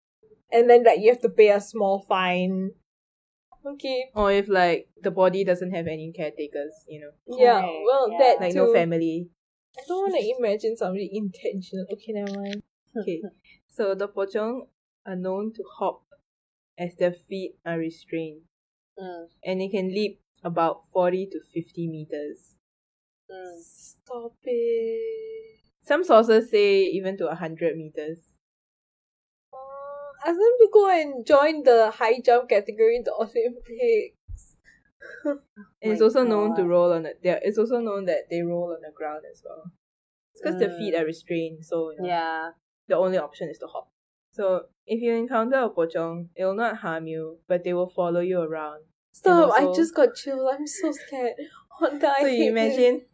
and 0.51 0.69
then 0.69 0.83
like 0.83 1.01
you 1.01 1.11
have 1.11 1.23
to 1.23 1.31
pay 1.31 1.51
a 1.51 1.61
small 1.61 2.03
fine. 2.03 2.73
Okay. 3.65 4.11
Or 4.15 4.31
if 4.33 4.49
like 4.49 4.89
the 5.01 5.11
body 5.11 5.45
doesn't 5.45 5.71
have 5.73 5.87
any 5.87 6.13
caretakers, 6.13 6.73
you 6.89 7.01
know, 7.01 7.13
Yeah. 7.39 7.61
Correct, 7.61 7.83
Well, 7.87 8.11
yeah. 8.13 8.19
that 8.19 8.41
like 8.41 8.53
too. 8.53 8.59
no 8.67 8.73
family. 8.73 9.31
I 9.77 9.83
don't 9.89 10.11
want 10.11 10.21
to 10.23 10.35
imagine 10.39 10.77
somebody 10.77 11.11
intentional. 11.13 11.87
Okay, 11.93 12.13
never 12.13 12.33
mind. 12.41 12.63
Okay, 12.97 13.21
so 13.69 13.97
the 13.97 14.07
pocong 14.07 14.69
are 15.05 15.17
known 15.17 15.53
to 15.55 15.65
hop 15.79 16.05
as 16.79 16.95
their 16.95 17.13
feet 17.13 17.57
are 17.67 17.77
restrained, 17.79 18.43
Mm. 18.97 19.27
and 19.45 19.61
they 19.61 19.67
can 19.69 19.89
leap 19.89 20.21
about 20.45 20.87
40 20.93 21.27
to 21.33 21.41
50 21.41 21.89
meters. 21.89 22.55
Mm. 23.29 23.59
Stop 23.61 24.37
it. 24.45 25.59
Some 25.83 26.05
sources 26.05 26.51
say 26.51 26.85
even 26.85 27.17
to 27.19 27.27
100 27.27 27.77
meters. 27.77 28.34
Ask 30.25 30.37
them 30.37 30.57
to 30.61 30.69
go 30.73 30.89
and 30.91 31.27
join 31.27 31.63
the 31.65 31.91
high 31.91 32.21
jump 32.21 32.49
category 32.49 32.97
in 32.97 33.05
the 33.05 33.13
Olympics. 33.19 34.57
And 35.83 35.93
it's 35.93 36.01
also 36.01 36.25
known 36.25 36.57
to 36.57 36.65
roll 36.65 36.93
on 36.93 37.03
the. 37.03 37.15
There, 37.23 37.39
it's 37.43 37.59
also 37.59 37.79
known 37.79 38.07
that 38.07 38.31
they 38.31 38.41
roll 38.43 38.73
on 38.73 38.81
the 38.81 38.91
ground 38.91 39.23
as 39.31 39.43
well. 39.45 39.71
It's 40.33 40.41
because 40.43 40.59
their 40.59 40.71
Mm. 40.71 40.79
feet 40.79 40.95
are 40.95 41.05
restrained, 41.05 41.65
so 41.65 41.91
you 41.91 41.99
know, 42.01 42.07
Yeah. 42.09 42.51
the 42.89 42.97
only 42.97 43.19
option 43.19 43.49
is 43.51 43.59
to 43.59 43.67
hop. 43.67 43.91
So 44.33 44.67
if 44.87 45.01
you 45.01 45.15
encounter 45.15 45.59
a 45.59 45.71
pocong, 45.71 46.31
it 46.35 46.45
will 46.45 46.55
not 46.55 46.79
harm 46.79 47.07
you, 47.07 47.39
but 47.47 47.63
they 47.65 47.73
will 47.75 47.89
follow 47.89 48.21
you 48.21 48.41
around. 48.41 48.85
Stop! 49.13 49.53
I 49.53 49.73
just 49.77 49.95
got 49.95 50.15
chills. 50.17 50.49
I'm 50.53 50.67
so 50.67 50.91
scared. 50.93 51.35
Honda, 51.79 52.15
so 52.21 52.27
you 52.27 52.39
this. 52.39 52.49
imagine 52.51 53.07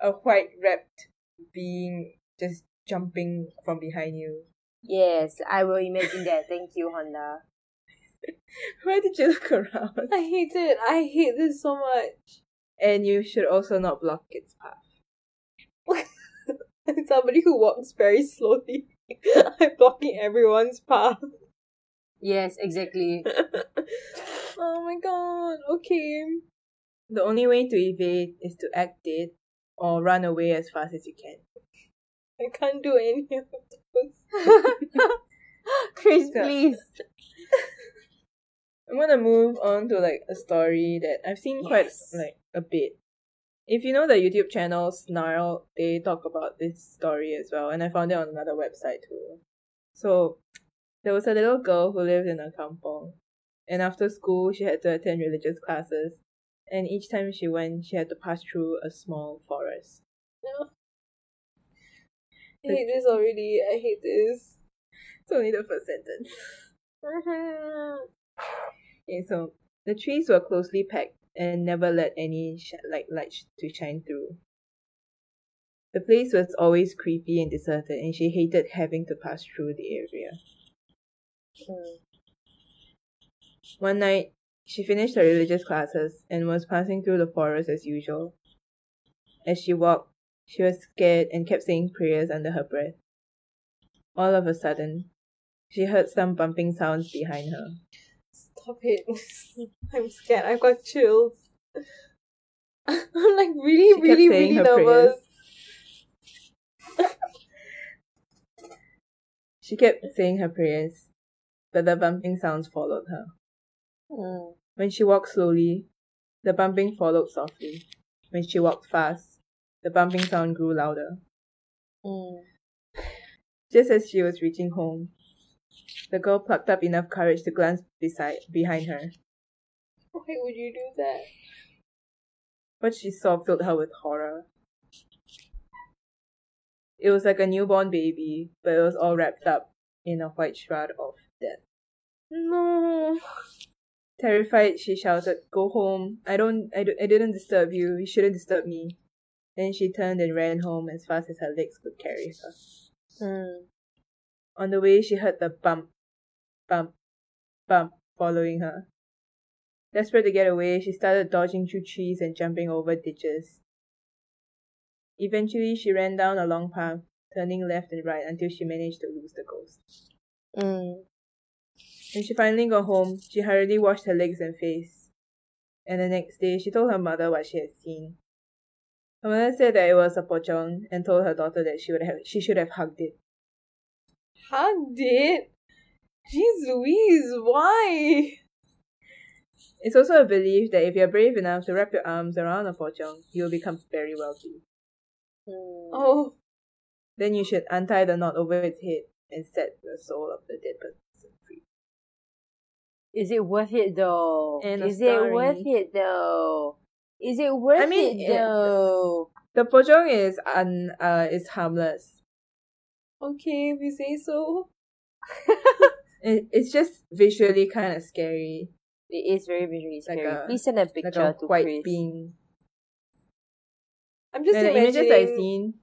a 0.00 0.12
white 0.12 0.50
wrapped 0.62 1.08
being 1.52 2.14
just 2.38 2.64
jumping 2.86 3.50
from 3.64 3.78
behind 3.80 4.16
you. 4.18 4.44
Yes, 4.88 5.40
I 5.50 5.64
will 5.64 5.76
imagine 5.76 6.24
that. 6.24 6.48
Thank 6.48 6.72
you, 6.74 6.90
Honda. 6.94 7.38
Why 8.84 9.00
did 9.00 9.18
you 9.18 9.28
look 9.28 9.50
around? 9.50 10.08
I 10.12 10.20
hate 10.20 10.52
it. 10.54 10.78
I 10.88 11.08
hate 11.12 11.34
this 11.36 11.62
so 11.62 11.76
much. 11.76 12.42
And 12.80 13.06
you 13.06 13.22
should 13.24 13.46
also 13.46 13.78
not 13.78 14.00
block 14.00 14.24
its 14.30 14.54
path. 14.54 16.06
Somebody 17.08 17.42
who 17.44 17.58
walks 17.58 17.92
very 17.92 18.24
slowly. 18.24 18.86
I'm 19.60 19.70
blocking 19.78 20.18
everyone's 20.20 20.80
path. 20.80 21.18
Yes, 22.20 22.56
exactly. 22.58 23.24
oh 24.58 24.84
my 24.84 24.96
god. 25.02 25.58
Okay. 25.76 26.24
The 27.10 27.22
only 27.22 27.46
way 27.46 27.68
to 27.68 27.76
evade 27.76 28.34
is 28.40 28.56
to 28.56 28.68
act 28.74 29.04
dead 29.04 29.30
or 29.76 30.02
run 30.02 30.24
away 30.24 30.52
as 30.52 30.70
fast 30.70 30.94
as 30.94 31.06
you 31.06 31.14
can. 31.14 31.36
I 32.40 32.50
can't 32.56 32.82
do 32.82 32.96
any 32.96 33.22
of 33.38 33.46
those. 33.50 33.80
Chris, 35.94 36.30
So- 36.32 36.42
please. 36.42 36.78
I'm 38.88 39.00
gonna 39.00 39.18
move 39.18 39.56
on 39.62 39.88
to 39.88 39.98
like 39.98 40.22
a 40.28 40.34
story 40.36 41.00
that 41.02 41.28
I've 41.28 41.38
seen 41.38 41.64
quite 41.64 41.90
like 42.12 42.36
a 42.54 42.60
bit. 42.60 42.92
If 43.66 43.82
you 43.82 43.92
know 43.92 44.06
the 44.06 44.14
YouTube 44.14 44.48
channel 44.48 44.92
Snarl, 44.92 45.66
they 45.76 45.98
talk 45.98 46.24
about 46.24 46.60
this 46.60 46.80
story 46.84 47.34
as 47.34 47.50
well, 47.52 47.70
and 47.70 47.82
I 47.82 47.88
found 47.88 48.12
it 48.12 48.18
on 48.18 48.28
another 48.28 48.52
website 48.54 49.02
too. 49.08 49.40
So 49.92 50.38
there 51.02 51.12
was 51.12 51.26
a 51.26 51.34
little 51.34 51.58
girl 51.58 51.90
who 51.90 52.00
lived 52.02 52.28
in 52.28 52.38
a 52.38 52.52
kampong, 52.56 53.14
and 53.66 53.82
after 53.82 54.08
school 54.08 54.52
she 54.52 54.62
had 54.64 54.82
to 54.82 54.92
attend 54.92 55.20
religious 55.20 55.58
classes. 55.58 56.12
and 56.70 56.88
each 56.88 57.08
time 57.10 57.30
she 57.32 57.46
went, 57.48 57.84
she 57.84 57.96
had 57.96 58.08
to 58.08 58.16
pass 58.16 58.42
through 58.42 58.78
a 58.84 58.90
small 58.90 59.40
forest. 59.48 60.02
No. 60.44 60.70
I 62.68 62.72
hate 62.72 62.86
this 62.86 63.06
already. 63.06 63.60
I 63.68 63.78
hate 63.78 64.02
this. 64.02 64.56
It's 65.22 65.32
only 65.32 65.50
the 65.50 65.64
first 65.68 65.86
sentence. 65.86 66.30
Okay, 69.08 69.22
so 69.22 69.52
the 69.84 69.94
trees 69.94 70.28
were 70.28 70.40
closely 70.40 70.84
packed 70.84 71.16
and 71.36 71.64
never 71.64 71.90
let 71.90 72.12
any 72.16 72.58
sh- 72.58 72.74
like 72.90 73.06
light 73.10 73.32
sh- 73.32 73.44
to 73.60 73.72
shine 73.72 74.02
through. 74.04 74.36
The 75.94 76.00
place 76.00 76.32
was 76.32 76.54
always 76.58 76.94
creepy 76.94 77.40
and 77.40 77.50
deserted, 77.50 77.98
and 77.98 78.14
she 78.14 78.30
hated 78.30 78.66
having 78.72 79.06
to 79.06 79.14
pass 79.14 79.44
through 79.44 79.74
the 79.74 79.96
area. 79.96 80.32
Mm. 81.70 81.98
One 83.78 83.98
night, 84.00 84.32
she 84.64 84.82
finished 84.82 85.14
her 85.14 85.22
religious 85.22 85.64
classes 85.64 86.24
and 86.28 86.46
was 86.46 86.66
passing 86.66 87.02
through 87.02 87.18
the 87.18 87.32
forest 87.32 87.68
as 87.68 87.86
usual. 87.86 88.34
As 89.46 89.60
she 89.60 89.72
walked, 89.72 90.10
she 90.46 90.62
was 90.62 90.80
scared 90.80 91.28
and 91.32 91.46
kept 91.46 91.64
saying 91.64 91.90
prayers 91.94 92.30
under 92.30 92.52
her 92.52 92.64
breath. 92.64 92.94
All 94.16 94.34
of 94.34 94.46
a 94.46 94.54
sudden, 94.54 95.10
she 95.68 95.84
heard 95.84 96.08
some 96.08 96.34
bumping 96.34 96.72
sounds 96.72 97.12
behind 97.12 97.50
her. 97.52 97.66
Stop 98.32 98.78
it. 98.82 99.04
I'm 99.94 100.08
scared. 100.08 100.46
I've 100.46 100.60
got 100.60 100.82
chills. 100.84 101.34
I'm 102.86 103.36
like 103.36 103.50
really, 103.62 103.94
She 103.94 104.00
really, 104.00 104.28
really 104.28 104.54
nervous. 104.54 105.16
She 109.60 109.76
kept 109.76 110.04
saying 110.14 110.38
her 110.38 110.48
prayers, 110.48 111.08
but 111.72 111.86
the 111.86 111.96
bumping 111.96 112.36
sounds 112.36 112.68
followed 112.68 113.06
her. 113.08 113.26
Mm. 114.08 114.54
When 114.76 114.90
she 114.90 115.02
walked 115.02 115.30
slowly, 115.30 115.86
the 116.44 116.52
bumping 116.52 116.94
followed 116.94 117.30
softly. 117.30 117.82
When 118.30 118.46
she 118.46 118.60
walked 118.60 118.86
fast, 118.86 119.35
the 119.82 119.90
bumping 119.90 120.24
sound 120.24 120.56
grew 120.56 120.74
louder. 120.74 121.18
Mm. 122.04 122.40
Just 123.72 123.90
as 123.90 124.08
she 124.08 124.22
was 124.22 124.42
reaching 124.42 124.70
home, 124.70 125.10
the 126.10 126.18
girl 126.18 126.38
plucked 126.38 126.70
up 126.70 126.82
enough 126.82 127.08
courage 127.08 127.42
to 127.42 127.50
glance 127.50 127.82
beside 128.00 128.38
behind 128.50 128.86
her. 128.86 129.10
Why 130.12 130.22
would 130.28 130.54
you 130.54 130.72
do 130.72 131.02
that? 131.02 131.20
What 132.78 132.94
she 132.94 133.10
saw 133.10 133.42
filled 133.42 133.62
her 133.62 133.76
with 133.76 133.90
horror. 134.02 134.46
It 136.98 137.10
was 137.10 137.24
like 137.24 137.40
a 137.40 137.46
newborn 137.46 137.90
baby, 137.90 138.50
but 138.64 138.74
it 138.74 138.80
was 138.80 138.96
all 138.96 139.16
wrapped 139.16 139.46
up 139.46 139.72
in 140.04 140.20
a 140.20 140.28
white 140.28 140.56
shroud 140.56 140.90
of 140.98 141.14
death. 141.40 141.60
No. 142.30 143.18
Terrified, 144.18 144.80
she 144.80 144.96
shouted, 144.96 145.38
Go 145.50 145.68
home. 145.68 146.18
I 146.26 146.36
don't, 146.36 146.70
I, 146.74 146.84
don't, 146.84 147.00
I 147.02 147.06
didn't 147.06 147.32
disturb 147.32 147.72
you. 147.72 147.96
You 147.98 148.06
shouldn't 148.06 148.32
disturb 148.32 148.64
me. 148.66 148.96
Then 149.56 149.72
she 149.72 149.90
turned 149.90 150.20
and 150.20 150.34
ran 150.34 150.60
home 150.60 150.88
as 150.90 151.06
fast 151.06 151.30
as 151.30 151.38
her 151.38 151.54
legs 151.56 151.78
could 151.78 151.98
carry 151.98 152.32
her. 152.42 152.52
Mm. 153.24 153.64
On 154.58 154.70
the 154.70 154.80
way, 154.80 155.00
she 155.02 155.16
heard 155.16 155.38
the 155.40 155.48
bump, 155.48 155.90
bump, 156.68 156.92
bump 157.66 157.92
following 158.18 158.60
her. 158.60 158.86
Desperate 159.94 160.24
to 160.24 160.30
get 160.30 160.46
away, 160.46 160.80
she 160.80 160.92
started 160.92 161.30
dodging 161.30 161.66
through 161.66 161.84
trees 161.84 162.20
and 162.20 162.36
jumping 162.36 162.68
over 162.68 162.94
ditches. 162.94 163.60
Eventually, 165.18 165.74
she 165.74 165.92
ran 165.92 166.16
down 166.16 166.38
a 166.38 166.46
long 166.46 166.70
path, 166.70 167.00
turning 167.34 167.66
left 167.66 167.92
and 167.92 168.04
right 168.04 168.24
until 168.26 168.50
she 168.50 168.64
managed 168.64 169.00
to 169.00 169.08
lose 169.08 169.32
the 169.32 169.44
ghost. 169.48 169.80
Mm. 170.56 171.04
When 172.14 172.24
she 172.24 172.34
finally 172.34 172.66
got 172.66 172.84
home, 172.84 173.18
she 173.26 173.40
hurriedly 173.40 173.78
washed 173.78 174.04
her 174.04 174.14
legs 174.14 174.40
and 174.40 174.54
face. 174.56 175.10
And 175.86 176.00
the 176.00 176.08
next 176.08 176.38
day, 176.38 176.58
she 176.58 176.70
told 176.70 176.90
her 176.90 176.98
mother 176.98 177.30
what 177.30 177.46
she 177.46 177.58
had 177.58 177.74
seen. 177.74 178.16
Her 179.22 179.30
mother 179.30 179.54
said 179.56 179.74
that 179.74 179.88
it 179.88 179.94
was 179.94 180.16
a 180.16 180.22
pocong 180.22 180.84
and 180.90 181.04
told 181.04 181.24
her 181.24 181.34
daughter 181.34 181.64
that 181.64 181.80
she 181.80 181.92
would 181.92 182.02
have 182.02 182.16
she 182.24 182.40
should 182.40 182.56
have 182.56 182.70
hugged 182.70 183.00
it. 183.00 183.18
Hugged 184.50 184.98
it? 184.98 185.52
Jeez 186.32 186.66
Louise, 186.66 187.32
why? 187.42 188.32
It's 189.80 189.96
also 189.96 190.22
a 190.22 190.24
belief 190.24 190.70
that 190.72 190.84
if 190.84 190.94
you're 190.94 191.08
brave 191.08 191.36
enough 191.36 191.66
to 191.66 191.72
wrap 191.72 191.92
your 191.92 192.06
arms 192.06 192.36
around 192.36 192.66
a 192.66 192.72
pocong, 192.72 193.22
you'll 193.32 193.50
become 193.50 193.78
very 193.90 194.14
wealthy. 194.16 194.62
Mm. 195.48 195.90
Oh, 195.92 196.34
Then 197.16 197.34
you 197.34 197.44
should 197.44 197.64
untie 197.70 198.04
the 198.04 198.16
knot 198.16 198.36
over 198.36 198.54
its 198.54 198.82
head 198.82 199.02
and 199.30 199.46
set 199.46 199.78
the 199.82 199.98
soul 200.02 200.30
of 200.32 200.46
the 200.48 200.58
dead 200.62 200.80
person 200.80 201.30
free. 201.46 201.62
Is 203.14 203.30
it 203.30 203.44
worth 203.44 203.72
it 203.72 203.96
though? 203.96 204.60
End 204.62 204.82
of 204.82 204.88
Is 204.88 205.00
it 205.00 205.32
worth 205.32 205.64
it 205.64 205.92
though? 205.94 206.76
Is 207.20 207.38
it 207.38 207.54
worth 207.56 207.88
mean, 207.88 208.20
it 208.20 208.24
it- 208.24 208.36
though? 208.36 209.30
The 209.54 209.64
pocong 209.64 210.10
is 210.10 210.38
un 210.54 210.90
uh 211.00 211.26
is 211.30 211.48
harmless. 211.48 212.20
okay, 213.22 213.70
if 213.74 213.80
you 213.80 213.90
say 213.90 214.16
so. 214.16 214.68
It, 216.22 216.48
it's 216.50 216.72
just 216.72 217.04
visually 217.12 217.68
kind 217.72 217.94
of 217.96 218.02
scary, 218.02 218.68
It 219.08 219.24
is 219.38 219.46
very 219.46 219.66
visually 219.66 220.00
scary. 220.00 220.24
Like 220.24 220.26
scary. 220.32 220.44
a- 220.44 220.46
Please 220.48 220.64
send 220.64 220.78
a 220.78 220.80
like 220.82 221.14
a 221.14 221.34
to 221.38 221.46
white 221.46 221.64
Chris. 221.64 221.82
being. 221.84 222.32
I'm 224.34 224.44
just 224.44 224.56
And 224.56 224.66
the 224.66 224.70
imagining. 224.70 225.04
images 225.06 225.12
I've 225.30 225.36
seen, 225.36 225.74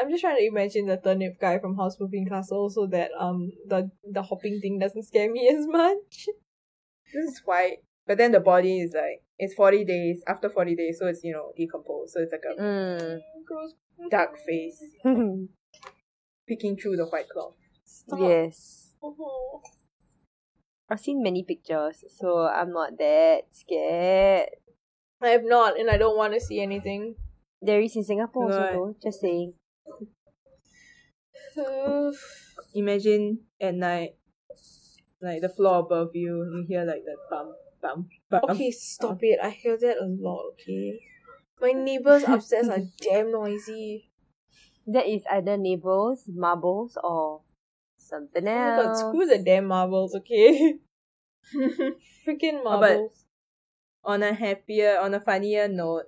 I'm 0.00 0.10
just 0.10 0.22
trying 0.22 0.36
to 0.38 0.46
imagine 0.46 0.86
the 0.86 0.96
turnip 0.96 1.38
guy 1.40 1.58
from 1.60 1.76
Howl's 1.76 2.00
Moving 2.00 2.26
Castle 2.26 2.70
so 2.70 2.86
that 2.88 3.10
um 3.18 3.52
the 3.68 3.90
the 4.10 4.22
hopping 4.22 4.58
thing 4.60 4.78
doesn't 4.80 5.04
scare 5.04 5.30
me 5.30 5.48
as 5.56 5.66
much. 5.66 6.26
this 7.14 7.24
is 7.30 7.42
white, 7.44 7.84
but 8.06 8.18
then 8.18 8.32
the 8.32 8.40
body 8.40 8.80
is 8.80 8.92
like 8.94 9.22
it's 9.38 9.54
forty 9.54 9.84
days 9.84 10.22
after 10.26 10.48
forty 10.48 10.74
days, 10.76 10.98
so 10.98 11.06
it's 11.06 11.22
you 11.24 11.32
know 11.32 11.52
decomposed, 11.56 12.12
so 12.12 12.20
it's 12.20 12.32
like 12.32 12.44
a 12.44 12.60
Mm. 12.60 13.20
Gross. 13.46 13.74
dark 14.10 14.36
face 14.38 14.82
peeking 16.46 16.76
through 16.76 16.96
the 16.96 17.06
white 17.06 17.28
cloth. 17.28 17.54
Stop. 17.84 18.18
yes. 18.20 18.94
Oh. 19.02 19.60
I've 20.88 21.00
seen 21.00 21.22
many 21.22 21.44
pictures, 21.44 22.02
so 22.18 22.40
I'm 22.48 22.72
not 22.72 22.98
that 22.98 23.42
scared. 23.52 24.48
I 25.22 25.28
have 25.28 25.44
not, 25.44 25.78
and 25.78 25.88
I 25.90 25.96
don't 25.98 26.16
want 26.16 26.32
to 26.34 26.40
see 26.40 26.60
anything. 26.60 27.14
There 27.62 27.80
is 27.80 27.94
in 27.94 28.02
Singapore 28.04 28.44
also 28.46 28.58
Right. 28.60 28.72
though. 28.72 28.96
Just 29.02 29.20
saying. 29.20 29.54
Uh, 31.56 32.10
Imagine 32.74 33.40
at 33.60 33.74
night, 33.74 34.14
like 35.20 35.40
the 35.42 35.48
floor 35.48 35.80
above 35.80 36.10
you, 36.14 36.42
you 36.44 36.64
hear 36.68 36.84
like 36.84 37.02
that 37.04 37.18
bump, 37.30 37.50
bump, 37.82 38.08
bump. 38.30 38.44
okay, 38.50 38.70
stop 38.70 39.18
it. 39.22 39.38
I 39.42 39.50
hear 39.50 39.76
that 39.78 39.96
a 39.98 40.06
lot. 40.06 40.52
Okay, 40.54 41.00
my 41.60 41.72
neighbors 41.72 42.24
upstairs 42.26 42.68
are 42.68 42.80
damn 43.00 43.32
noisy. 43.32 44.10
That 44.86 45.06
is 45.06 45.22
either 45.30 45.56
neighbors, 45.56 46.24
marbles, 46.28 46.96
or 47.02 47.42
something 47.96 48.46
else. 48.48 48.58
Oh 48.58 48.76
my 48.76 48.82
god, 48.82 48.88
else. 48.88 49.00
screw 49.00 49.26
the 49.26 49.38
damn 49.44 49.66
marbles. 49.66 50.14
Okay, 50.14 50.74
freaking 52.26 52.60
Oh, 52.64 52.80
but- 52.80 52.80
marbles. 52.80 53.24
on 54.04 54.22
a 54.22 54.32
happier, 54.32 54.98
on 54.98 55.14
a 55.14 55.20
funnier 55.20 55.68
note, 55.68 56.04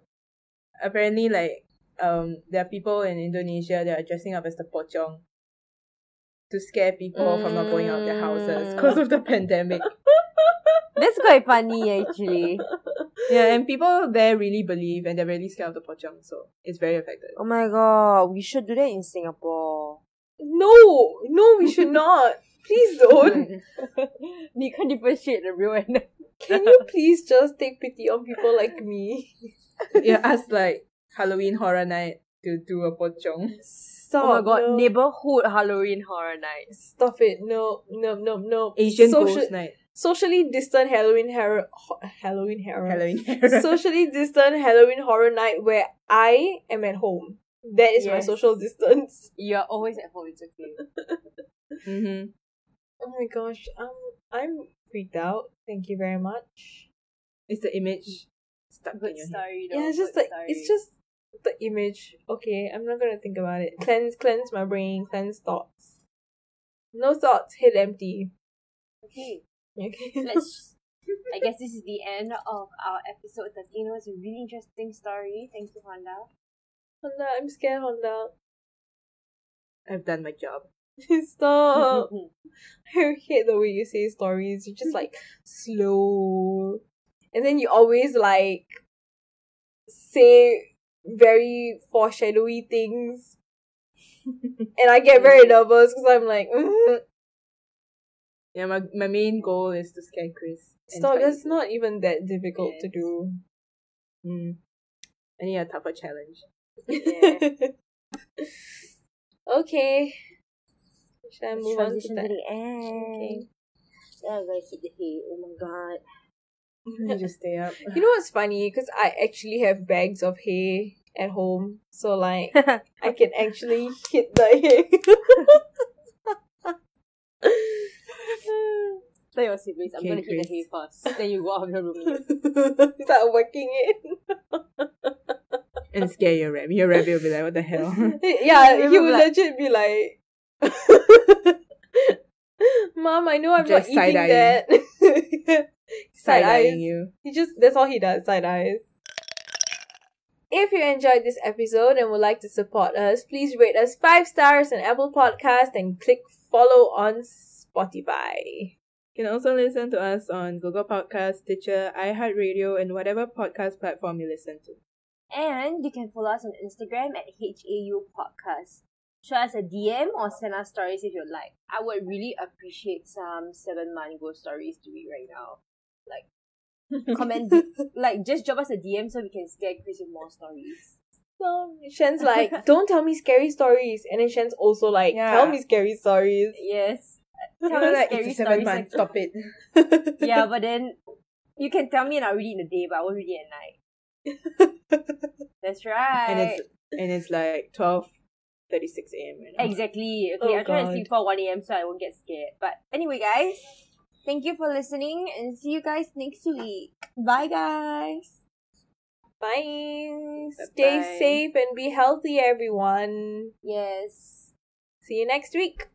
apparently 0.82 1.28
like 1.28 1.64
um 2.02 2.38
there 2.50 2.62
are 2.62 2.68
people 2.68 3.02
in 3.02 3.18
Indonesia 3.18 3.82
that 3.84 3.98
are 4.00 4.02
dressing 4.06 4.34
up 4.34 4.46
as 4.46 4.56
the 4.56 4.64
pocong 4.64 5.20
to 6.50 6.58
scare 6.60 6.92
people 6.92 7.40
from 7.40 7.54
not 7.54 7.70
going 7.70 7.88
out 7.88 8.04
their 8.04 8.20
houses 8.20 8.72
Mm. 8.72 8.76
because 8.76 8.96
of 8.98 9.08
the 9.08 9.20
pandemic. 9.30 9.80
That's 11.02 11.18
quite 11.18 11.44
funny 11.44 11.82
actually. 12.00 12.60
Yeah, 13.30 13.54
and 13.54 13.66
people 13.66 14.10
there 14.12 14.36
really 14.36 14.62
believe 14.64 15.06
and 15.06 15.16
they're 15.16 15.24
really 15.34 15.48
scared 15.48 15.68
of 15.68 15.74
the 15.74 15.80
pocong, 15.80 16.18
so 16.22 16.48
it's 16.64 16.78
very 16.78 16.96
effective. 16.96 17.30
Oh 17.38 17.44
my 17.44 17.68
god, 17.68 18.24
we 18.34 18.42
should 18.42 18.66
do 18.66 18.74
that 18.74 18.88
in 18.90 19.02
Singapore. 19.02 20.00
No, 20.40 21.20
no, 21.30 21.56
we 21.58 21.70
should 21.70 21.92
not. 22.02 22.34
Please 22.66 22.98
don't. 22.98 23.62
you 24.56 24.72
can't 24.74 24.90
differentiate 24.90 25.42
the 25.44 25.52
real 25.52 25.72
and 25.72 26.02
Can 26.46 26.64
you 26.66 26.80
please 26.90 27.24
just 27.28 27.58
take 27.58 27.80
pity 27.80 28.10
on 28.10 28.24
people 28.24 28.56
like 28.56 28.82
me? 28.82 29.32
yeah, 29.94 30.18
us 30.24 30.40
like 30.50 30.84
Halloween 31.16 31.54
horror 31.54 31.84
night 31.86 32.20
to 32.44 32.58
do 32.66 32.82
a 32.82 32.90
pocong. 32.96 33.54
Stop. 33.62 34.24
Oh 34.24 34.28
my 34.34 34.42
god, 34.42 34.62
no. 34.68 34.76
neighborhood 34.76 35.44
Halloween 35.46 36.02
horror 36.06 36.36
night. 36.36 36.74
Stop 36.74 37.16
it. 37.20 37.38
No, 37.40 37.84
no, 37.88 38.16
no, 38.16 38.36
no. 38.36 38.74
Asian 38.76 39.10
Social- 39.10 39.36
ghost 39.36 39.50
night. 39.52 39.74
Socially 39.94 40.48
distant 40.50 40.88
Halloween 40.90 41.32
horror. 41.32 41.68
Halloween 42.22 42.64
horror. 42.64 42.88
Halloween 42.88 43.24
horror. 43.24 43.60
Socially 43.62 44.10
distant 44.10 44.56
Halloween 44.56 45.02
horror 45.02 45.30
night 45.30 45.62
where 45.62 45.86
I 46.08 46.60
am 46.70 46.84
at 46.84 46.96
home. 46.96 47.38
That 47.76 47.92
is 47.92 48.06
my 48.06 48.20
social 48.20 48.56
distance. 48.56 49.30
You're 49.36 49.62
always 49.62 49.98
at 49.98 50.10
home, 50.12 50.26
it's 50.28 50.42
okay. 50.42 51.10
mm-hmm. 51.86 52.30
Oh 53.04 53.12
my 53.18 53.26
gosh. 53.32 53.66
Um, 53.78 53.90
I'm 54.32 54.58
freaked 54.90 55.16
out. 55.16 55.50
Thank 55.66 55.88
you 55.88 55.96
very 55.96 56.18
much. 56.18 56.88
It's 57.48 57.60
the 57.60 57.76
image 57.76 58.26
stuck 58.70 58.98
Good 58.98 59.10
in 59.10 59.16
your 59.16 59.26
head. 59.26 59.34
story 59.34 59.68
yeah, 59.70 59.88
it's 59.88 59.98
just 59.98 60.14
the 60.14 60.26
it's 60.48 60.66
just 60.66 60.90
the 61.44 61.54
image. 61.64 62.16
Okay, 62.28 62.70
I'm 62.74 62.84
not 62.86 62.98
gonna 62.98 63.18
think 63.18 63.36
about 63.38 63.60
it. 63.60 63.74
Cleanse, 63.80 64.16
cleanse 64.16 64.52
my 64.52 64.64
brain. 64.64 65.06
Cleanse 65.08 65.38
thoughts. 65.38 65.98
No 66.94 67.14
thoughts. 67.14 67.54
Hit 67.58 67.74
empty. 67.76 68.30
Okay, 69.04 69.42
Okay. 69.78 70.12
let's 70.26 70.76
I 71.34 71.38
guess 71.40 71.58
this 71.58 71.72
is 71.72 71.82
the 71.84 72.00
end 72.06 72.32
of 72.32 72.68
our 72.86 73.00
episode 73.08 73.50
13. 73.54 73.86
It 73.86 73.90
was 73.90 74.06
a 74.06 74.12
really 74.12 74.42
interesting 74.42 74.92
story. 74.92 75.50
Thank 75.52 75.70
you, 75.74 75.80
Honda. 75.84 76.28
Honda, 77.02 77.26
I'm 77.38 77.48
scared, 77.48 77.82
Honda. 77.82 78.28
I've 79.88 80.04
done 80.04 80.22
my 80.22 80.32
job. 80.32 80.62
Stop. 81.26 82.10
I 82.96 83.14
hate 83.26 83.46
the 83.46 83.58
way 83.58 83.68
you 83.68 83.84
say 83.84 84.08
stories. 84.08 84.66
You're 84.66 84.76
just 84.76 84.94
like 84.94 85.14
slow. 85.44 86.78
And 87.34 87.44
then 87.44 87.58
you 87.58 87.68
always 87.68 88.14
like 88.14 88.66
say 89.88 90.76
very 91.04 91.80
foreshadowy 91.90 92.66
things. 92.68 93.36
and 94.24 94.90
I 94.90 95.00
get 95.00 95.22
very 95.22 95.46
nervous 95.46 95.94
because 95.94 96.06
I'm 96.08 96.26
like, 96.26 96.48
"Mm, 96.54 96.98
Yeah, 98.54 98.66
my, 98.66 98.80
my 98.94 99.06
main 99.06 99.40
goal 99.40 99.70
is 99.70 99.92
to 99.92 100.02
scare 100.02 100.28
Chris. 100.36 100.74
stop. 100.88 101.16
Spidey. 101.16 101.20
That's 101.20 101.44
not 101.46 101.70
even 101.70 102.00
that 102.00 102.26
difficult 102.26 102.74
to 102.80 102.88
do. 102.88 103.32
Mm. 104.26 104.56
I 105.40 105.44
need 105.44 105.56
a 105.56 105.64
tougher 105.64 105.92
challenge. 105.92 106.38
Yeah. 106.86 107.48
okay. 109.58 110.14
Should 111.32 111.46
I 111.46 111.54
Let's 111.54 111.64
move 111.64 111.78
on 111.78 111.84
to 111.84 111.90
transition 111.92 112.16
to 112.16 112.22
that? 112.22 112.28
the 112.28 112.42
end. 112.50 112.84
Okay. 112.84 113.48
Yeah, 114.22 114.30
I'm 114.30 114.46
gonna 114.46 114.60
hit 114.70 114.82
the 114.82 114.90
hay. 114.98 115.20
Oh 115.30 115.38
my 115.40 115.54
god. 115.58 115.98
You 116.84 117.18
just 117.18 117.36
stay 117.36 117.56
up. 117.58 117.72
You 117.94 118.02
know 118.02 118.08
what's 118.08 118.30
funny? 118.30 118.68
Because 118.68 118.90
I 118.94 119.14
actually 119.22 119.60
have 119.60 119.86
bags 119.86 120.22
of 120.22 120.36
hay 120.44 120.96
at 121.16 121.30
home, 121.30 121.78
so 121.90 122.16
like 122.16 122.50
I 123.02 123.12
can 123.12 123.30
actually 123.38 123.88
hit 124.10 124.34
the 124.34 124.44
hay. 124.44 124.90
Tell 129.34 129.44
your 129.44 129.56
siblings, 129.58 129.92
I'm 129.94 130.00
Okay, 130.00 130.08
gonna 130.08 130.20
hit 130.20 130.28
the 130.28 130.36
Chris. 130.36 130.48
hay 130.50 130.64
first. 130.70 131.18
Then 131.18 131.30
you 131.30 131.42
go 131.42 131.56
out 131.56 131.62
of 131.64 131.70
your 131.70 131.82
room. 131.82 132.92
Start 133.04 133.32
working 133.32 133.68
it. 133.72 134.20
and 135.94 136.10
scare 136.10 136.34
your 136.34 136.52
rabbit. 136.52 136.72
Your 136.72 136.88
rabbit 136.88 137.08
will 137.08 137.20
be 137.20 137.30
like, 137.30 137.42
what 137.42 137.54
the 137.54 137.62
hell? 137.62 137.94
yeah, 138.22 138.76
he 138.90 138.98
would 138.98 139.12
like- 139.12 139.28
legit 139.28 139.56
be 139.58 139.68
like, 139.70 140.20
"Mom, 142.96 143.26
I 143.28 143.38
know 143.38 143.54
I'm 143.54 143.66
Just 143.66 143.90
not 143.90 144.08
eating 144.08 144.14
that." 144.28 144.66
side 144.70 144.78
eyes. 145.50 145.64
Side-eyeing 146.14 146.80
you. 146.80 147.12
He 147.22 147.32
just 147.32 147.52
that's 147.58 147.76
all 147.76 147.86
he 147.86 147.98
does, 147.98 148.24
side 148.24 148.44
eyes. 148.44 148.80
If 150.50 150.70
you 150.72 150.82
enjoyed 150.84 151.22
this 151.24 151.38
episode 151.42 151.96
and 151.96 152.10
would 152.10 152.20
like 152.20 152.40
to 152.40 152.48
support 152.48 152.94
us, 152.96 153.24
please 153.24 153.56
rate 153.58 153.76
us 153.76 153.96
five 153.96 154.26
stars 154.26 154.70
on 154.72 154.80
Apple 154.80 155.10
Podcast 155.10 155.74
and 155.74 155.98
click 155.98 156.20
follow 156.50 156.90
on 156.94 157.22
Spotify. 157.22 158.76
You 159.14 159.24
can 159.24 159.32
also 159.32 159.54
listen 159.54 159.90
to 159.90 160.00
us 160.00 160.30
on 160.30 160.58
Google 160.58 160.84
Podcasts, 160.84 161.38
Stitcher, 161.44 161.92
iHeartRadio, 161.98 162.80
and 162.80 162.94
whatever 162.94 163.26
podcast 163.26 163.78
platform 163.78 164.20
you 164.20 164.28
listen 164.28 164.58
to. 164.64 164.72
And 165.38 165.84
you 165.84 165.90
can 165.90 166.08
follow 166.10 166.30
us 166.30 166.44
on 166.44 166.52
Instagram 166.64 167.10
at 167.16 167.28
HAU 167.38 168.04
Podcast. 168.16 168.82
Show 169.22 169.36
us 169.36 169.54
a 169.54 169.62
DM 169.62 170.08
or 170.14 170.30
send 170.30 170.54
us 170.54 170.70
stories 170.70 171.04
if 171.04 171.12
you'd 171.14 171.30
like. 171.30 171.52
I 171.70 171.82
would 171.82 172.06
really 172.06 172.34
appreciate 172.42 173.06
some 173.06 173.50
seven 173.52 173.94
mango 173.94 174.32
stories 174.32 174.78
to 174.84 174.90
read 174.90 175.08
right 175.10 175.28
now. 175.30 175.58
Like, 176.08 177.16
comment, 177.16 177.52
like, 177.94 178.24
just 178.26 178.46
drop 178.46 178.58
us 178.58 178.70
a 178.70 178.76
DM 178.76 179.10
so 179.10 179.20
we 179.20 179.28
can 179.28 179.46
scare 179.48 179.74
Chris 179.84 179.98
with 180.00 180.08
more 180.12 180.30
stories. 180.30 180.96
So 181.38 181.76
Shen's 181.90 182.22
like, 182.22 182.64
don't 182.64 182.86
tell 182.86 183.02
me 183.02 183.14
scary 183.14 183.50
stories, 183.50 184.04
and 184.10 184.20
then 184.20 184.28
Shen's 184.28 184.54
also 184.54 184.88
like, 184.88 185.14
Yeah. 185.14 185.32
tell 185.32 185.48
me 185.48 185.60
scary 185.60 185.94
stories. 185.96 186.54
Yes. 186.60 187.18
Tell 187.68 187.84
us 187.84 187.94
like, 187.94 188.06
scary 188.08 188.24
it's 188.26 188.34
a 188.34 188.42
seven 188.44 188.52
stories. 188.52 188.64
month. 188.64 188.78
Like, 188.78 188.90
Stop 188.92 189.10
it. 189.14 190.16
yeah, 190.20 190.46
but 190.50 190.62
then 190.62 190.96
you 191.58 191.70
can 191.70 191.90
tell 191.90 192.06
me 192.06 192.16
and 192.16 192.24
I'll 192.24 192.34
read 192.34 192.48
it 192.56 192.60
in 192.60 192.68
the 192.68 192.76
day, 192.76 192.86
but 192.88 192.98
I 192.98 193.02
won't 193.02 193.16
read 193.16 193.28
it 193.28 193.40
at 193.44 193.50
night. 193.50 193.76
That's 195.62 195.84
right. 195.84 196.26
And 196.28 196.40
it's 196.40 196.60
and 196.92 197.10
it's 197.12 197.30
like 197.30 197.72
twelve 197.74 198.08
thirty 198.70 198.86
six 198.88 199.12
a.m. 199.14 199.36
Right. 199.58 199.70
Exactly. 199.70 200.32
Okay, 200.40 200.54
Oh, 200.54 200.58
I'm 200.58 200.64
trying 200.64 200.86
to 200.86 200.92
sleep 200.92 201.08
for 201.08 201.24
1 201.24 201.38
a.m. 201.40 201.62
so 201.62 201.74
I 201.74 201.84
won't 201.84 202.00
get 202.00 202.14
scared. 202.14 202.50
But 202.60 202.74
anyway, 202.92 203.18
guys, 203.18 203.56
thank 204.24 204.44
you 204.44 204.56
for 204.56 204.68
listening 204.72 205.30
and 205.38 205.56
see 205.56 205.70
you 205.70 205.82
guys 205.82 206.06
next 206.16 206.44
week. 206.46 206.92
Bye, 207.16 207.46
guys. 207.48 208.42
Bye. 209.40 210.48
Stay 210.72 210.98
Bye-bye. 211.00 211.16
safe 211.18 211.50
and 211.54 211.74
be 211.76 211.90
healthy, 211.90 212.38
everyone. 212.38 213.50
Yes. 213.62 214.52
See 215.02 215.16
you 215.18 215.26
next 215.26 215.54
week. 215.54 215.88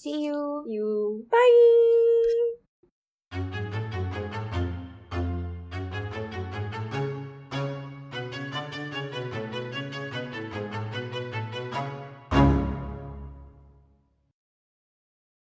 See 0.00 0.24
you. 0.24 0.64
You. 0.66 1.26
Bye. 3.30 3.60